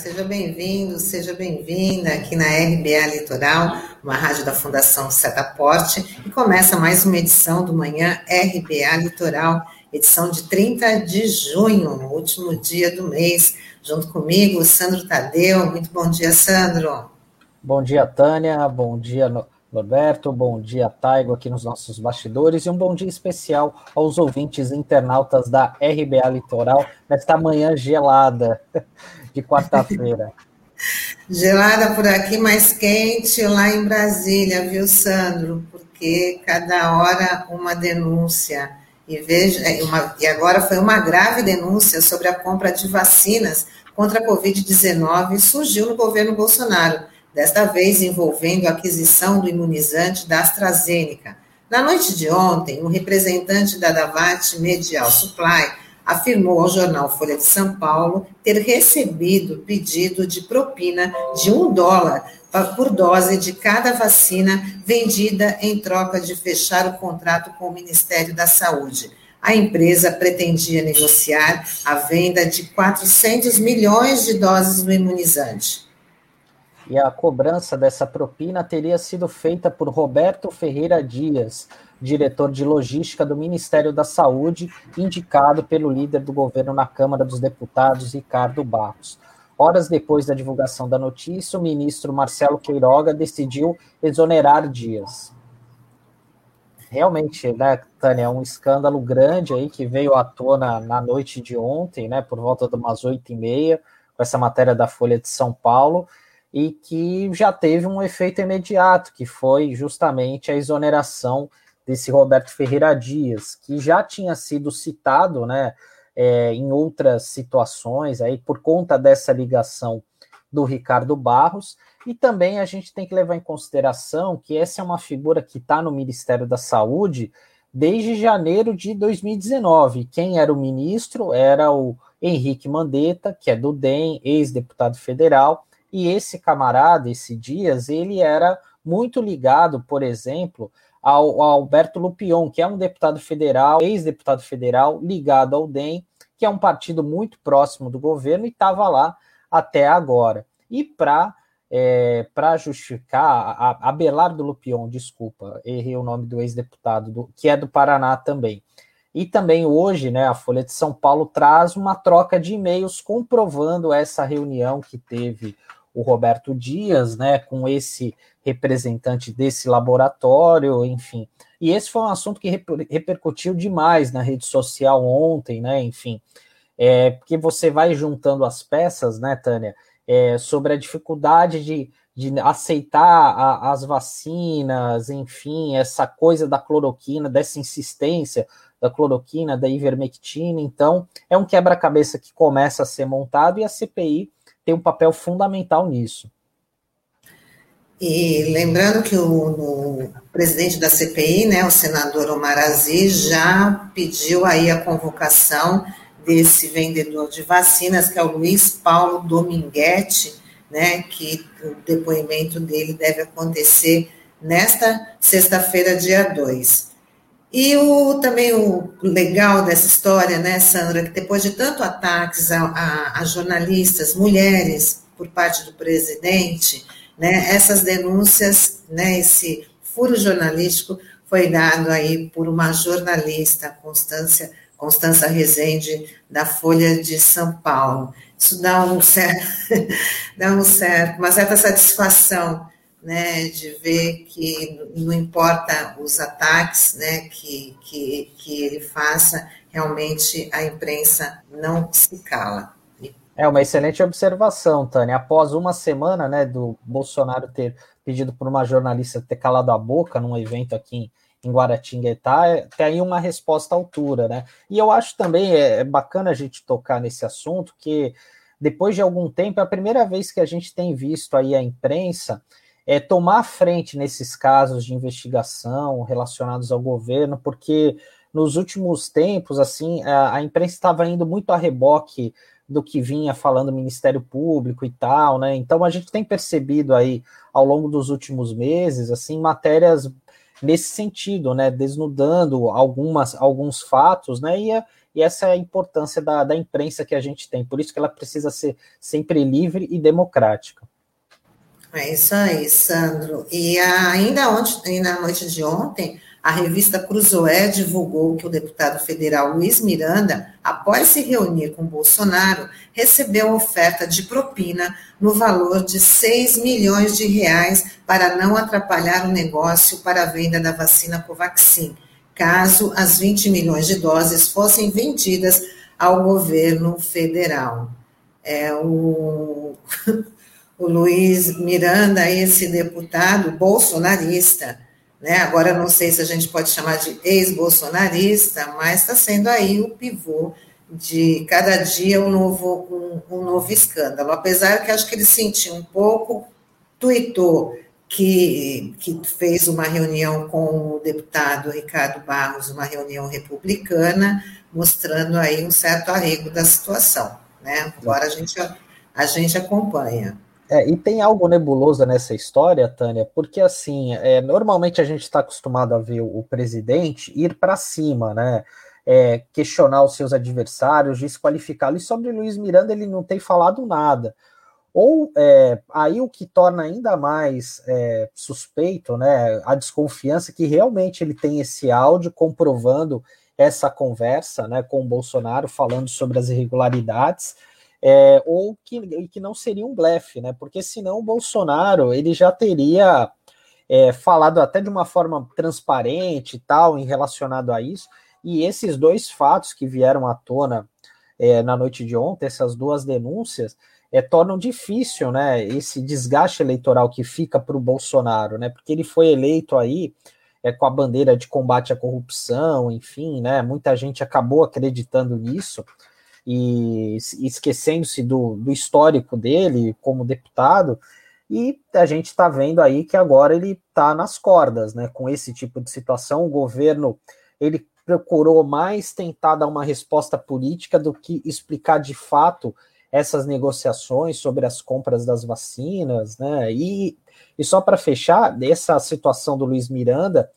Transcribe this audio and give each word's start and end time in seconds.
seja 0.00 0.24
bem-vindo, 0.24 0.98
seja 0.98 1.34
bem-vinda 1.34 2.08
aqui 2.14 2.34
na 2.34 2.46
RBA 2.46 3.18
Litoral, 3.18 3.76
uma 4.02 4.14
rádio 4.14 4.46
da 4.46 4.52
Fundação 4.52 5.10
Setaporte, 5.10 6.22
e 6.24 6.30
começa 6.30 6.78
mais 6.78 7.04
uma 7.04 7.18
edição 7.18 7.62
do 7.62 7.74
Manhã 7.74 8.18
RBA 8.26 8.96
Litoral, 8.96 9.60
edição 9.92 10.30
de 10.30 10.44
30 10.44 11.00
de 11.00 11.28
junho, 11.28 11.96
no 11.96 12.14
último 12.14 12.56
dia 12.56 12.96
do 12.96 13.08
mês. 13.08 13.58
Junto 13.82 14.08
comigo, 14.08 14.64
Sandro 14.64 15.06
Tadeu. 15.06 15.66
Muito 15.70 15.92
bom 15.92 16.08
dia, 16.08 16.32
Sandro. 16.32 17.10
Bom 17.62 17.82
dia, 17.82 18.06
Tânia. 18.06 18.66
Bom 18.70 18.98
dia, 18.98 19.30
Norberto, 19.70 20.32
bom 20.32 20.62
dia, 20.62 20.88
Taigo, 20.88 21.34
aqui 21.34 21.50
nos 21.50 21.62
nossos 21.62 21.98
bastidores, 21.98 22.64
e 22.64 22.70
um 22.70 22.76
bom 22.76 22.94
dia 22.94 23.08
especial 23.08 23.84
aos 23.94 24.16
ouvintes 24.16 24.72
internautas 24.72 25.50
da 25.50 25.76
RBA 25.78 26.26
Litoral, 26.30 26.86
nesta 27.06 27.36
manhã 27.36 27.76
gelada 27.76 28.62
de 29.34 29.42
quarta-feira. 29.42 30.32
Gelada 31.28 31.94
por 31.94 32.06
aqui, 32.08 32.38
mais 32.38 32.72
quente 32.72 33.42
lá 33.42 33.68
em 33.68 33.84
Brasília, 33.84 34.68
viu, 34.68 34.88
Sandro? 34.88 35.64
Porque 35.70 36.40
cada 36.46 36.96
hora 36.96 37.46
uma 37.50 37.74
denúncia. 37.74 38.70
E, 39.06 39.18
veja, 39.18 39.60
é, 39.60 39.82
uma, 39.82 40.16
e 40.18 40.26
agora 40.26 40.60
foi 40.60 40.78
uma 40.78 40.98
grave 40.98 41.42
denúncia 41.42 42.00
sobre 42.00 42.28
a 42.28 42.34
compra 42.34 42.72
de 42.72 42.88
vacinas 42.88 43.66
contra 43.94 44.20
a 44.20 44.26
Covid-19 44.26 45.38
surgiu 45.38 45.86
no 45.90 45.96
governo 45.96 46.34
Bolsonaro 46.34 47.04
desta 47.34 47.66
vez 47.66 48.00
envolvendo 48.02 48.66
a 48.66 48.70
aquisição 48.70 49.40
do 49.40 49.48
imunizante 49.48 50.26
da 50.26 50.40
AstraZeneca. 50.40 51.36
Na 51.68 51.82
noite 51.82 52.16
de 52.16 52.28
ontem, 52.30 52.82
um 52.82 52.88
representante 52.88 53.78
da 53.78 53.92
Davat 53.92 54.58
Medial 54.58 55.10
Supply 55.10 55.70
afirmou 56.10 56.60
ao 56.60 56.68
jornal 56.68 57.08
Folha 57.08 57.36
de 57.36 57.44
São 57.44 57.76
Paulo 57.76 58.26
ter 58.42 58.58
recebido 58.60 59.58
pedido 59.58 60.26
de 60.26 60.42
propina 60.42 61.12
de 61.42 61.52
um 61.52 61.72
dólar 61.72 62.24
por 62.76 62.90
dose 62.90 63.36
de 63.36 63.52
cada 63.52 63.92
vacina 63.92 64.62
vendida 64.84 65.56
em 65.60 65.78
troca 65.78 66.20
de 66.20 66.34
fechar 66.34 66.86
o 66.88 66.98
contrato 66.98 67.56
com 67.58 67.68
o 67.68 67.72
Ministério 67.72 68.34
da 68.34 68.46
Saúde. 68.46 69.10
A 69.40 69.54
empresa 69.54 70.10
pretendia 70.10 70.82
negociar 70.82 71.64
a 71.84 71.94
venda 71.94 72.44
de 72.44 72.64
400 72.64 73.58
milhões 73.58 74.24
de 74.24 74.34
doses 74.34 74.82
do 74.82 74.92
imunizante 74.92 75.88
e 76.90 76.98
a 76.98 77.08
cobrança 77.08 77.78
dessa 77.78 78.04
propina 78.04 78.64
teria 78.64 78.98
sido 78.98 79.28
feita 79.28 79.70
por 79.70 79.88
Roberto 79.88 80.50
Ferreira 80.50 81.00
Dias, 81.00 81.68
diretor 82.00 82.50
de 82.50 82.64
logística 82.64 83.26
do 83.26 83.36
Ministério 83.36 83.92
da 83.92 84.04
Saúde, 84.04 84.72
indicado 84.96 85.62
pelo 85.62 85.90
líder 85.90 86.20
do 86.20 86.32
governo 86.32 86.72
na 86.72 86.86
Câmara 86.86 87.24
dos 87.24 87.40
Deputados, 87.40 88.14
Ricardo 88.14 88.64
Barros. 88.64 89.18
Horas 89.58 89.88
depois 89.88 90.24
da 90.24 90.34
divulgação 90.34 90.88
da 90.88 90.98
notícia, 90.98 91.58
o 91.58 91.62
ministro 91.62 92.12
Marcelo 92.12 92.58
Queiroga 92.58 93.12
decidiu 93.12 93.76
exonerar 94.02 94.66
Dias. 94.68 95.34
Realmente, 96.88 97.52
né, 97.52 97.80
Tânia, 98.00 98.22
é 98.22 98.28
um 98.28 98.42
escândalo 98.42 98.98
grande 99.00 99.52
aí 99.52 99.68
que 99.68 99.86
veio 99.86 100.14
à 100.14 100.24
tona 100.24 100.80
na 100.80 101.00
noite 101.00 101.40
de 101.40 101.56
ontem, 101.56 102.08
né, 102.08 102.22
por 102.22 102.40
volta 102.40 102.66
de 102.66 102.74
umas 102.74 103.04
oito 103.04 103.32
e 103.32 103.36
meia, 103.36 103.80
com 104.16 104.22
essa 104.22 104.38
matéria 104.38 104.74
da 104.74 104.88
Folha 104.88 105.18
de 105.18 105.28
São 105.28 105.52
Paulo, 105.52 106.08
e 106.52 106.72
que 106.72 107.32
já 107.32 107.52
teve 107.52 107.86
um 107.86 108.02
efeito 108.02 108.40
imediato, 108.40 109.12
que 109.14 109.24
foi 109.24 109.74
justamente 109.74 110.50
a 110.50 110.56
exoneração 110.56 111.48
desse 111.90 112.08
Roberto 112.12 112.50
Ferreira 112.50 112.94
Dias, 112.94 113.56
que 113.56 113.80
já 113.80 114.00
tinha 114.00 114.36
sido 114.36 114.70
citado 114.70 115.44
né, 115.44 115.74
é, 116.14 116.54
em 116.54 116.70
outras 116.70 117.24
situações 117.24 118.20
aí 118.20 118.38
por 118.38 118.62
conta 118.62 118.96
dessa 118.96 119.32
ligação 119.32 120.00
do 120.52 120.62
Ricardo 120.62 121.16
Barros, 121.16 121.76
e 122.06 122.14
também 122.14 122.60
a 122.60 122.64
gente 122.64 122.94
tem 122.94 123.08
que 123.08 123.14
levar 123.14 123.34
em 123.34 123.40
consideração 123.40 124.36
que 124.36 124.56
essa 124.56 124.80
é 124.80 124.84
uma 124.84 124.98
figura 124.98 125.42
que 125.42 125.58
está 125.58 125.82
no 125.82 125.90
Ministério 125.90 126.46
da 126.46 126.56
Saúde 126.56 127.32
desde 127.74 128.14
janeiro 128.14 128.72
de 128.76 128.94
2019. 128.94 130.04
Quem 130.04 130.38
era 130.38 130.52
o 130.52 130.56
ministro 130.56 131.34
era 131.34 131.72
o 131.72 131.96
Henrique 132.22 132.68
Mandetta, 132.68 133.36
que 133.38 133.50
é 133.50 133.56
do 133.56 133.72
DEM, 133.72 134.20
ex-deputado 134.22 134.96
federal, 134.96 135.66
e 135.92 136.06
esse 136.06 136.38
camarada, 136.38 137.10
esse 137.10 137.34
Dias, 137.34 137.88
ele 137.88 138.20
era 138.20 138.56
muito 138.84 139.20
ligado, 139.20 139.82
por 139.82 140.04
exemplo, 140.04 140.70
ao, 141.02 141.40
ao 141.40 141.50
Alberto 141.52 141.98
Lupion, 141.98 142.50
que 142.50 142.60
é 142.62 142.66
um 142.66 142.78
deputado 142.78 143.18
federal, 143.18 143.80
ex-deputado 143.82 144.42
federal, 144.42 145.00
ligado 145.02 145.54
ao 145.56 145.66
DEM, 145.66 146.06
que 146.36 146.44
é 146.44 146.48
um 146.48 146.58
partido 146.58 147.02
muito 147.02 147.38
próximo 147.40 147.90
do 147.90 147.98
governo 147.98 148.46
e 148.46 148.48
estava 148.48 148.88
lá 148.88 149.16
até 149.50 149.86
agora. 149.88 150.46
E 150.70 150.84
para 150.84 151.34
é, 151.70 152.26
para 152.34 152.56
justificar, 152.56 153.54
a, 153.56 153.88
Abelardo 153.88 154.42
Lupion, 154.42 154.88
desculpa, 154.88 155.60
errei 155.64 155.96
o 155.96 156.02
nome 156.02 156.26
do 156.26 156.40
ex-deputado, 156.40 157.30
que 157.36 157.48
é 157.48 157.56
do 157.56 157.68
Paraná 157.68 158.16
também. 158.16 158.62
E 159.14 159.24
também 159.24 159.64
hoje, 159.64 160.10
né, 160.10 160.26
a 160.26 160.34
Folha 160.34 160.64
de 160.64 160.72
São 160.72 160.92
Paulo 160.92 161.26
traz 161.26 161.76
uma 161.76 161.94
troca 161.94 162.40
de 162.40 162.54
e-mails 162.54 163.00
comprovando 163.00 163.92
essa 163.92 164.24
reunião 164.24 164.80
que 164.80 164.98
teve 164.98 165.56
o 165.94 166.02
Roberto 166.02 166.54
Dias, 166.54 167.16
né, 167.16 167.38
com 167.38 167.68
esse 167.68 168.14
representante 168.44 169.32
desse 169.32 169.68
laboratório, 169.68 170.84
enfim. 170.84 171.28
E 171.60 171.70
esse 171.70 171.90
foi 171.90 172.02
um 172.02 172.08
assunto 172.08 172.40
que 172.40 172.48
repercutiu 172.90 173.54
demais 173.54 174.12
na 174.12 174.22
rede 174.22 174.46
social 174.46 175.04
ontem, 175.04 175.60
né, 175.60 175.82
enfim, 175.82 176.20
é, 176.78 177.10
porque 177.10 177.36
você 177.36 177.70
vai 177.70 177.94
juntando 177.94 178.44
as 178.44 178.62
peças, 178.62 179.20
né, 179.20 179.36
Tânia, 179.36 179.74
é, 180.06 180.38
sobre 180.38 180.72
a 180.72 180.76
dificuldade 180.76 181.62
de, 181.62 181.90
de 182.14 182.40
aceitar 182.40 183.02
a, 183.04 183.70
as 183.70 183.84
vacinas, 183.84 185.10
enfim, 185.10 185.76
essa 185.76 186.06
coisa 186.06 186.48
da 186.48 186.58
cloroquina, 186.58 187.28
dessa 187.28 187.58
insistência 187.58 188.46
da 188.80 188.88
cloroquina, 188.88 189.58
da 189.58 189.68
ivermectina, 189.68 190.60
então 190.60 191.06
é 191.28 191.36
um 191.36 191.44
quebra-cabeça 191.44 192.18
que 192.18 192.32
começa 192.32 192.82
a 192.82 192.86
ser 192.86 193.04
montado 193.04 193.60
e 193.60 193.64
a 193.64 193.68
CPI 193.68 194.32
tem 194.64 194.74
um 194.74 194.80
papel 194.80 195.12
fundamental 195.12 195.86
nisso. 195.86 196.30
E 198.00 198.44
lembrando 198.44 199.02
que 199.02 199.14
o, 199.14 199.30
o, 199.30 200.14
presidente 200.32 200.78
da 200.78 200.88
CPI, 200.88 201.44
né, 201.46 201.66
o 201.66 201.70
senador 201.70 202.30
Omar 202.30 202.56
Aziz, 202.56 203.28
já 203.28 203.90
pediu 203.94 204.46
aí 204.46 204.70
a 204.70 204.80
convocação 204.80 205.84
desse 206.24 206.68
vendedor 206.68 207.28
de 207.28 207.42
vacinas, 207.42 208.08
que 208.08 208.18
é 208.18 208.22
o 208.22 208.38
Luiz 208.38 208.70
Paulo 208.70 209.28
Dominguete, 209.28 210.34
né, 210.70 211.02
que 211.02 211.44
o 211.62 211.74
depoimento 211.84 212.58
dele 212.58 212.94
deve 212.94 213.22
acontecer 213.22 214.10
nesta 214.40 215.08
sexta-feira, 215.20 215.96
dia 215.96 216.22
2. 216.32 216.88
E 217.52 217.76
o, 217.76 218.20
também 218.20 218.54
o 218.54 218.94
legal 219.02 219.62
dessa 219.64 219.86
história, 219.86 220.38
né, 220.38 220.58
Sandra, 220.58 221.02
que 221.02 221.10
depois 221.10 221.42
de 221.42 221.50
tanto 221.50 221.82
ataques 221.82 222.50
a, 222.50 222.62
a, 222.62 223.20
a 223.20 223.24
jornalistas, 223.24 224.14
mulheres, 224.14 225.02
por 225.18 225.28
parte 225.28 225.66
do 225.66 225.74
presidente, 225.74 226.86
né, 227.20 227.54
essas 227.54 227.82
denúncias, 227.82 228.80
né, 228.88 229.18
esse 229.18 229.68
furo 229.82 230.16
jornalístico 230.16 230.98
foi 231.26 231.50
dado 231.50 231.90
aí 231.90 232.30
por 232.30 232.48
uma 232.48 232.72
jornalista, 232.72 233.68
Constância, 233.68 234.50
Constança 234.74 235.26
Rezende, 235.26 236.16
da 236.30 236.46
Folha 236.46 237.02
de 237.02 237.20
São 237.20 237.52
Paulo. 237.58 238.14
Isso 238.38 238.62
dá 238.62 238.82
um 238.86 239.02
certo, 239.02 239.46
dá 240.34 240.52
um 240.52 240.64
certo, 240.64 241.18
uma 241.18 241.30
certa 241.30 241.58
satisfação 241.58 242.66
né, 243.02 243.50
de 243.50 243.76
ver 243.82 244.24
que 244.26 244.80
não 244.96 245.12
importa 245.12 245.96
os 246.00 246.18
ataques 246.18 246.94
né, 246.94 247.28
que, 247.28 247.76
que, 247.82 248.32
que 248.38 248.64
ele 248.64 248.80
faça, 248.80 249.46
realmente 249.68 250.48
a 250.52 250.64
imprensa 250.64 251.42
não 251.50 251.92
se 251.92 252.18
cala. 252.20 252.79
É 253.40 253.48
uma 253.48 253.62
excelente 253.62 254.02
observação, 254.02 254.86
Tânia. 254.86 255.16
Após 255.16 255.54
uma 255.54 255.72
semana 255.72 256.28
né, 256.28 256.44
do 256.44 256.78
Bolsonaro 256.82 257.48
ter 257.48 257.74
pedido 258.04 258.34
por 258.34 258.46
uma 258.46 258.66
jornalista 258.66 259.24
ter 259.26 259.36
calado 259.36 259.72
a 259.72 259.78
boca 259.78 260.20
num 260.20 260.36
evento 260.36 260.74
aqui 260.74 261.10
em 261.42 261.50
Guaratinguetá, 261.50 262.48
é, 262.48 262.68
tem 262.76 262.84
aí 262.84 263.00
uma 263.00 263.18
resposta 263.18 263.74
à 263.74 263.78
altura, 263.78 264.28
né? 264.28 264.44
E 264.68 264.76
eu 264.76 264.90
acho 264.90 265.16
também 265.16 265.54
é, 265.54 265.78
é 265.78 265.84
bacana 265.84 266.28
a 266.28 266.34
gente 266.34 266.66
tocar 266.66 267.00
nesse 267.00 267.24
assunto, 267.24 267.74
que 267.78 268.12
depois 268.60 268.94
de 268.94 269.00
algum 269.00 269.30
tempo, 269.30 269.58
é 269.58 269.62
a 269.62 269.66
primeira 269.66 270.04
vez 270.04 270.30
que 270.30 270.40
a 270.40 270.44
gente 270.44 270.74
tem 270.74 270.94
visto 270.94 271.34
aí 271.34 271.54
a 271.54 271.62
imprensa 271.62 272.42
é, 272.86 273.00
tomar 273.00 273.42
frente 273.42 273.96
nesses 273.96 274.36
casos 274.36 274.84
de 274.84 274.92
investigação 274.92 276.02
relacionados 276.02 276.70
ao 276.70 276.78
governo, 276.78 277.40
porque 277.42 277.96
nos 278.34 278.56
últimos 278.56 279.08
tempos, 279.08 279.58
assim, 279.58 280.04
a, 280.04 280.34
a 280.34 280.42
imprensa 280.42 280.74
estava 280.74 281.06
indo 281.06 281.24
muito 281.24 281.48
a 281.50 281.56
reboque 281.56 282.34
do 282.70 282.82
que 282.82 283.02
vinha 283.02 283.34
falando 283.34 283.70
o 283.70 283.72
Ministério 283.72 284.20
Público 284.20 284.84
e 284.84 284.90
tal, 284.90 285.40
né? 285.40 285.56
Então 285.56 285.82
a 285.82 285.90
gente 285.90 286.10
tem 286.10 286.22
percebido 286.22 286.94
aí 286.94 287.22
ao 287.52 287.64
longo 287.64 287.88
dos 287.88 288.10
últimos 288.10 288.54
meses, 288.54 289.10
assim, 289.10 289.40
matérias 289.40 290.08
nesse 290.62 290.90
sentido, 290.90 291.52
né? 291.52 291.68
Desnudando 291.68 292.68
algumas, 292.70 293.34
alguns 293.34 293.82
fatos, 293.82 294.40
né? 294.40 294.58
E, 294.58 294.70
e 295.16 295.22
essa 295.22 295.48
é 295.48 295.52
a 295.52 295.56
importância 295.56 296.22
da, 296.22 296.44
da 296.44 296.54
imprensa 296.54 297.04
que 297.04 297.16
a 297.16 297.20
gente 297.20 297.50
tem, 297.50 297.64
por 297.64 297.80
isso 297.80 297.92
que 297.92 297.98
ela 297.98 298.08
precisa 298.08 298.50
ser 298.50 298.76
sempre 299.00 299.42
livre 299.42 299.88
e 299.90 299.98
democrática. 299.98 300.86
É 301.92 302.12
isso 302.14 302.32
aí, 302.36 302.70
Sandro. 302.70 303.44
E 303.50 303.76
ainda 303.80 304.48
ontem, 304.48 305.00
na 305.00 305.20
noite 305.20 305.50
de 305.50 305.64
ontem, 305.64 306.20
a 306.42 306.52
revista 306.52 306.98
Cruzoé 306.98 307.68
divulgou 307.68 308.34
que 308.36 308.46
o 308.46 308.50
deputado 308.50 308.98
federal 308.98 309.54
Luiz 309.54 309.78
Miranda, 309.80 310.54
após 310.64 311.08
se 311.08 311.20
reunir 311.20 311.70
com 311.70 311.84
Bolsonaro, 311.84 312.66
recebeu 312.92 313.52
oferta 313.52 314.06
de 314.06 314.22
propina 314.22 314.96
no 315.20 315.34
valor 315.34 315.84
de 315.84 316.00
6 316.00 316.56
milhões 316.62 317.16
de 317.18 317.26
reais 317.26 317.92
para 318.06 318.36
não 318.36 318.56
atrapalhar 318.56 319.26
o 319.28 319.32
negócio 319.32 319.98
para 319.98 320.22
a 320.22 320.26
venda 320.26 320.58
da 320.58 320.72
vacina 320.72 321.20
Covaxin, 321.20 321.94
caso 322.34 322.90
as 322.96 323.18
20 323.18 323.50
milhões 323.50 323.86
de 323.86 323.96
doses 323.96 324.48
fossem 324.48 324.90
vendidas 324.90 325.62
ao 325.98 326.24
governo 326.24 326.98
federal. 326.98 327.90
É 328.42 328.72
o, 328.72 329.74
o 330.78 330.88
Luiz 330.88 331.58
Miranda, 331.58 332.30
esse 332.30 332.68
deputado 332.68 333.50
bolsonarista, 333.50 334.80
né? 335.20 335.36
Agora, 335.38 335.74
não 335.74 335.88
sei 335.88 336.10
se 336.10 336.22
a 336.22 336.24
gente 336.24 336.48
pode 336.48 336.70
chamar 336.70 336.96
de 336.96 337.20
ex-bolsonarista, 337.22 338.68
mas 338.76 339.02
está 339.02 339.14
sendo 339.14 339.48
aí 339.48 339.80
o 339.80 339.90
pivô 339.90 340.54
de 340.90 341.44
cada 341.48 341.76
dia 341.78 342.20
um 342.20 342.30
novo, 342.30 343.22
um, 343.30 343.36
um, 343.36 343.44
novo 343.44 343.70
escândalo. 343.72 344.32
Apesar 344.32 344.84
que 344.84 344.90
acho 344.90 345.06
que 345.06 345.14
ele 345.14 345.24
sentiu 345.24 345.74
um 345.74 345.84
pouco, 345.84 346.46
tuitou 346.98 347.78
que, 348.08 348.94
que 348.98 349.20
fez 349.24 349.68
uma 349.68 349.84
reunião 349.84 350.48
com 350.48 350.96
o 350.96 351.00
deputado 351.04 351.70
Ricardo 351.70 352.24
Barros, 352.24 352.70
uma 352.70 352.84
reunião 352.84 353.28
republicana, 353.28 354.42
mostrando 354.72 355.38
aí 355.38 355.64
um 355.64 355.70
certo 355.70 356.08
arrego 356.10 356.50
da 356.50 356.64
situação. 356.64 357.38
Né? 357.62 357.92
Agora 358.00 358.24
a 358.24 358.28
gente, 358.30 358.58
a 359.14 359.26
gente 359.26 359.56
acompanha. 359.56 360.36
É, 360.70 360.88
e 360.88 360.96
tem 360.96 361.20
algo 361.20 361.48
nebuloso 361.48 362.06
nessa 362.06 362.32
história, 362.32 362.88
Tânia, 362.88 363.28
porque 363.34 363.60
assim, 363.60 364.14
é, 364.14 364.40
normalmente 364.40 365.00
a 365.00 365.04
gente 365.04 365.22
está 365.22 365.40
acostumado 365.40 365.92
a 365.96 365.98
ver 365.98 366.20
o, 366.20 366.44
presidente 366.48 367.32
ir 367.34 367.58
para 367.58 367.74
cima, 367.76 368.32
né? 368.32 368.64
É, 369.04 369.42
questionar 369.52 370.04
os 370.04 370.14
seus 370.14 370.32
adversários, 370.32 371.18
desqualificá-lo. 371.18 371.96
E 371.96 372.00
sobre 372.00 372.30
Luiz 372.30 372.56
Miranda 372.56 372.92
ele 372.92 373.06
não 373.06 373.24
tem 373.24 373.40
falado 373.40 373.84
nada. 373.84 374.32
Ou 374.94 375.32
é, 375.36 375.80
aí 375.92 376.20
o 376.20 376.28
que 376.28 376.46
torna 376.46 376.84
ainda 376.84 377.16
mais 377.16 377.82
é, 377.88 378.30
suspeito, 378.32 379.16
né, 379.16 379.60
a 379.64 379.74
desconfiança 379.74 380.52
que 380.52 380.66
realmente 380.66 381.24
ele 381.24 381.34
tem 381.34 381.60
esse 381.60 381.90
áudio 381.90 382.30
comprovando 382.30 383.24
essa 383.58 383.90
conversa, 383.90 384.68
né, 384.68 384.82
com 384.82 385.00
o 385.00 385.04
Bolsonaro 385.04 385.68
falando 385.68 386.08
sobre 386.08 386.38
as 386.38 386.48
irregularidades 386.48 387.56
é, 388.02 388.42
ou 388.46 388.78
que, 388.84 389.28
que 389.28 389.40
não 389.40 389.54
seria 389.54 389.86
um 389.86 389.94
blefe, 389.94 390.40
né? 390.40 390.54
Porque 390.58 390.82
senão 390.82 391.18
o 391.18 391.22
Bolsonaro 391.22 392.14
ele 392.14 392.32
já 392.32 392.50
teria 392.50 393.30
é, 393.88 394.12
falado 394.12 394.58
até 394.58 394.80
de 394.80 394.88
uma 394.88 395.04
forma 395.04 395.48
transparente 395.54 396.56
e 396.56 396.60
tal, 396.60 396.98
em 396.98 397.04
relacionado 397.04 397.70
a 397.70 397.80
isso. 397.80 398.08
E 398.42 398.64
esses 398.64 398.96
dois 398.96 399.30
fatos 399.30 399.72
que 399.74 399.86
vieram 399.86 400.26
à 400.26 400.34
tona 400.34 400.88
é, 401.38 401.62
na 401.62 401.76
noite 401.76 402.04
de 402.04 402.16
ontem, 402.16 402.46
essas 402.46 402.74
duas 402.74 403.04
denúncias, 403.04 403.76
é, 404.12 404.20
tornam 404.22 404.58
difícil, 404.58 405.30
né, 405.30 405.64
esse 405.64 406.02
desgaste 406.02 406.62
eleitoral 406.62 407.08
que 407.08 407.22
fica 407.22 407.60
para 407.60 407.76
o 407.76 407.80
Bolsonaro, 407.80 408.58
né? 408.58 408.68
Porque 408.68 408.92
ele 408.92 409.04
foi 409.04 409.28
eleito 409.28 409.76
aí 409.76 410.14
é, 410.62 410.72
com 410.72 410.86
a 410.86 410.90
bandeira 410.90 411.36
de 411.36 411.48
combate 411.48 411.92
à 411.92 411.96
corrupção, 411.96 412.90
enfim, 412.90 413.40
né? 413.40 413.62
Muita 413.62 413.94
gente 413.96 414.22
acabou 414.22 414.64
acreditando 414.64 415.36
nisso 415.36 415.84
e 416.46 417.16
esquecendo-se 417.16 418.22
do, 418.22 418.56
do 418.56 418.72
histórico 418.72 419.36
dele 419.36 419.96
como 420.00 420.24
deputado, 420.24 420.98
e 421.50 421.80
a 421.92 422.06
gente 422.06 422.26
está 422.26 422.48
vendo 422.48 422.80
aí 422.80 423.04
que 423.04 423.16
agora 423.16 423.54
ele 423.54 423.80
está 423.88 424.14
nas 424.14 424.38
cordas, 424.38 424.94
né? 424.94 425.08
Com 425.12 425.28
esse 425.28 425.52
tipo 425.52 425.80
de 425.80 425.90
situação, 425.90 426.44
o 426.46 426.48
governo 426.48 427.18
ele 427.60 427.84
procurou 428.06 428.62
mais 428.62 429.12
tentar 429.12 429.56
dar 429.56 429.66
uma 429.66 429.84
resposta 429.84 430.38
política 430.38 430.98
do 430.98 431.12
que 431.12 431.42
explicar 431.44 431.98
de 431.98 432.14
fato 432.14 432.74
essas 433.12 433.46
negociações 433.46 434.38
sobre 434.38 434.64
as 434.64 434.80
compras 434.80 435.26
das 435.26 435.44
vacinas, 435.44 436.38
né? 436.38 436.72
E, 436.72 437.18
e 437.58 437.64
só 437.64 437.80
para 437.80 437.96
fechar, 437.96 438.56
essa 438.62 438.98
situação 439.00 439.58
do 439.58 439.64
Luiz 439.64 439.88
Miranda, 439.88 440.48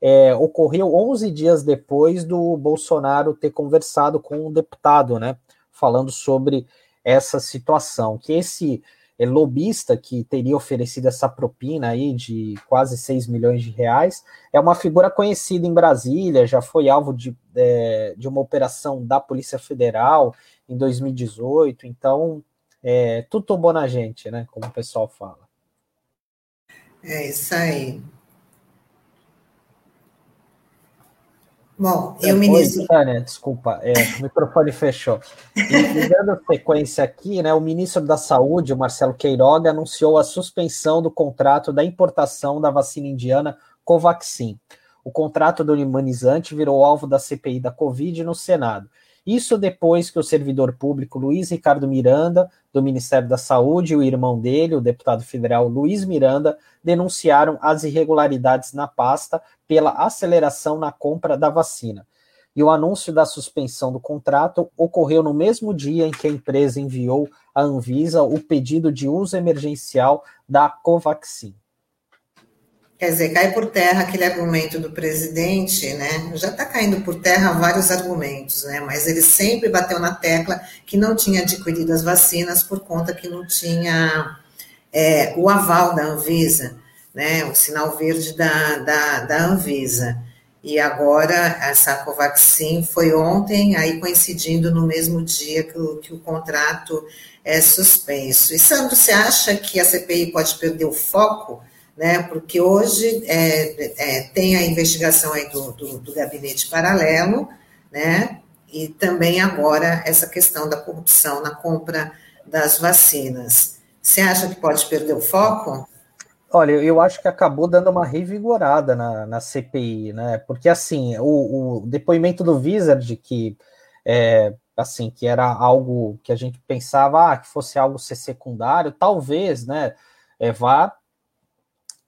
é, 0.00 0.34
ocorreu 0.34 0.94
11 0.94 1.30
dias 1.30 1.62
depois 1.62 2.24
do 2.24 2.56
Bolsonaro 2.56 3.34
ter 3.34 3.50
conversado 3.50 4.20
com 4.20 4.46
um 4.46 4.52
deputado, 4.52 5.18
né, 5.18 5.36
falando 5.70 6.10
sobre 6.10 6.66
essa 7.04 7.40
situação, 7.40 8.18
que 8.18 8.32
esse 8.32 8.82
é, 9.18 9.26
lobista 9.26 9.96
que 9.96 10.22
teria 10.24 10.56
oferecido 10.56 11.06
essa 11.06 11.28
propina 11.28 11.88
aí 11.88 12.12
de 12.14 12.54
quase 12.68 12.96
6 12.96 13.26
milhões 13.26 13.62
de 13.62 13.70
reais, 13.70 14.24
é 14.52 14.60
uma 14.60 14.74
figura 14.74 15.10
conhecida 15.10 15.66
em 15.66 15.74
Brasília, 15.74 16.46
já 16.46 16.62
foi 16.62 16.88
alvo 16.88 17.12
de, 17.12 17.36
é, 17.54 18.14
de 18.16 18.28
uma 18.28 18.40
operação 18.40 19.04
da 19.04 19.18
Polícia 19.18 19.58
Federal 19.58 20.34
em 20.68 20.76
2018, 20.76 21.86
então 21.86 22.44
é, 22.82 23.22
tudo 23.28 23.56
bom 23.56 23.72
na 23.72 23.88
gente, 23.88 24.30
né, 24.30 24.46
como 24.52 24.66
o 24.66 24.70
pessoal 24.70 25.08
fala. 25.08 25.48
É 27.02 27.28
isso 27.28 27.54
aí. 27.54 28.02
Bom, 31.78 32.16
eu, 32.20 32.36
ministro. 32.36 32.84
Tânia, 32.88 33.20
desculpa, 33.20 33.78
é, 33.82 33.92
o 34.18 34.22
microfone 34.24 34.72
fechou. 34.72 35.20
E 35.54 36.08
dando 36.08 36.40
sequência 36.50 37.04
aqui, 37.04 37.40
né, 37.40 37.54
o 37.54 37.60
ministro 37.60 38.04
da 38.04 38.16
Saúde, 38.16 38.72
o 38.72 38.76
Marcelo 38.76 39.14
Queiroga, 39.14 39.70
anunciou 39.70 40.18
a 40.18 40.24
suspensão 40.24 41.00
do 41.00 41.10
contrato 41.10 41.72
da 41.72 41.84
importação 41.84 42.60
da 42.60 42.68
vacina 42.68 43.06
indiana 43.06 43.56
Covaxin. 43.84 44.58
O 45.04 45.12
contrato 45.12 45.62
do 45.62 45.76
imunizante 45.76 46.52
virou 46.52 46.84
alvo 46.84 47.06
da 47.06 47.18
CPI 47.18 47.60
da 47.60 47.70
Covid 47.70 48.24
no 48.24 48.34
Senado. 48.34 48.90
Isso 49.24 49.56
depois 49.58 50.10
que 50.10 50.18
o 50.18 50.22
servidor 50.22 50.72
público 50.78 51.18
Luiz 51.18 51.50
Ricardo 51.50 51.86
Miranda, 51.86 52.50
do 52.72 52.82
Ministério 52.82 53.28
da 53.28 53.36
Saúde, 53.36 53.92
e 53.92 53.96
o 53.96 54.02
irmão 54.02 54.40
dele, 54.40 54.74
o 54.74 54.80
deputado 54.80 55.22
federal 55.22 55.68
Luiz 55.68 56.04
Miranda, 56.04 56.56
denunciaram 56.82 57.58
as 57.60 57.84
irregularidades 57.84 58.72
na 58.72 58.88
pasta 58.88 59.40
pela 59.68 59.90
aceleração 59.90 60.78
na 60.78 60.90
compra 60.90 61.36
da 61.36 61.50
vacina. 61.50 62.06
E 62.56 62.62
o 62.62 62.70
anúncio 62.70 63.12
da 63.12 63.24
suspensão 63.24 63.92
do 63.92 64.00
contrato 64.00 64.68
ocorreu 64.76 65.22
no 65.22 65.32
mesmo 65.32 65.72
dia 65.72 66.06
em 66.06 66.10
que 66.10 66.26
a 66.26 66.30
empresa 66.30 66.80
enviou 66.80 67.28
à 67.54 67.62
Anvisa 67.62 68.22
o 68.22 68.40
pedido 68.40 68.90
de 68.90 69.06
uso 69.06 69.36
emergencial 69.36 70.24
da 70.48 70.68
Covaxin. 70.68 71.54
Quer 72.98 73.10
dizer, 73.10 73.28
cai 73.28 73.52
por 73.52 73.66
terra 73.66 74.02
aquele 74.02 74.24
argumento 74.24 74.80
do 74.80 74.90
presidente, 74.90 75.94
né? 75.94 76.32
Já 76.34 76.48
está 76.48 76.64
caindo 76.64 77.00
por 77.02 77.14
terra 77.20 77.52
vários 77.52 77.92
argumentos, 77.92 78.64
né? 78.64 78.80
Mas 78.80 79.06
ele 79.06 79.22
sempre 79.22 79.68
bateu 79.68 80.00
na 80.00 80.12
tecla 80.12 80.60
que 80.84 80.96
não 80.96 81.14
tinha 81.14 81.42
adquirido 81.42 81.92
as 81.92 82.02
vacinas 82.02 82.60
por 82.60 82.80
conta 82.80 83.14
que 83.14 83.28
não 83.28 83.46
tinha 83.46 84.36
é, 84.92 85.32
o 85.36 85.48
aval 85.48 85.94
da 85.94 86.06
Anvisa, 86.06 86.76
né? 87.18 87.44
O 87.46 87.54
sinal 87.54 87.96
verde 87.96 88.32
da, 88.36 88.78
da, 88.78 89.20
da 89.24 89.44
Anvisa. 89.46 90.16
E 90.62 90.78
agora, 90.78 91.34
essa 91.34 91.96
Covaxin 91.96 92.84
foi 92.84 93.12
ontem, 93.12 93.74
aí 93.74 93.98
coincidindo 93.98 94.72
no 94.72 94.86
mesmo 94.86 95.20
dia 95.24 95.64
que 95.64 95.76
o, 95.76 95.96
que 95.96 96.14
o 96.14 96.20
contrato 96.20 97.04
é 97.44 97.60
suspenso. 97.60 98.54
E, 98.54 98.58
Sandro, 98.58 98.94
você 98.94 99.10
acha 99.10 99.56
que 99.56 99.80
a 99.80 99.84
CPI 99.84 100.30
pode 100.30 100.54
perder 100.58 100.84
o 100.84 100.92
foco? 100.92 101.60
né? 101.96 102.22
Porque 102.22 102.60
hoje 102.60 103.24
é, 103.26 104.18
é, 104.18 104.22
tem 104.28 104.54
a 104.54 104.62
investigação 104.62 105.32
aí 105.32 105.50
do, 105.50 105.72
do, 105.72 105.98
do, 105.98 106.14
gabinete 106.14 106.68
paralelo, 106.68 107.48
né? 107.90 108.38
E 108.72 108.86
também 108.86 109.40
agora 109.40 110.04
essa 110.06 110.28
questão 110.28 110.68
da 110.68 110.76
corrupção 110.76 111.42
na 111.42 111.50
compra 111.50 112.12
das 112.46 112.78
vacinas. 112.78 113.78
Você 114.00 114.20
acha 114.20 114.46
que 114.46 114.54
pode 114.54 114.86
perder 114.86 115.14
o 115.14 115.20
foco? 115.20 115.88
Olha, 116.50 116.72
eu 116.72 117.00
acho 117.00 117.20
que 117.20 117.28
acabou 117.28 117.68
dando 117.68 117.90
uma 117.90 118.06
revigorada 118.06 118.96
na, 118.96 119.26
na 119.26 119.40
CPI, 119.40 120.12
né? 120.14 120.38
Porque 120.38 120.68
assim, 120.68 121.16
o, 121.18 121.82
o 121.82 121.86
depoimento 121.86 122.42
do 122.42 122.56
Wizard, 122.56 123.16
que 123.16 123.56
é, 124.04 124.54
assim, 124.76 125.10
que 125.10 125.26
era 125.26 125.44
algo 125.44 126.18
que 126.22 126.32
a 126.32 126.36
gente 126.36 126.58
pensava 126.66 127.32
ah, 127.32 127.36
que 127.36 127.46
fosse 127.48 127.78
algo 127.78 127.98
ser 127.98 128.16
secundário, 128.16 128.92
talvez, 128.92 129.66
né? 129.66 129.94
É, 130.38 130.50
vá 130.52 130.96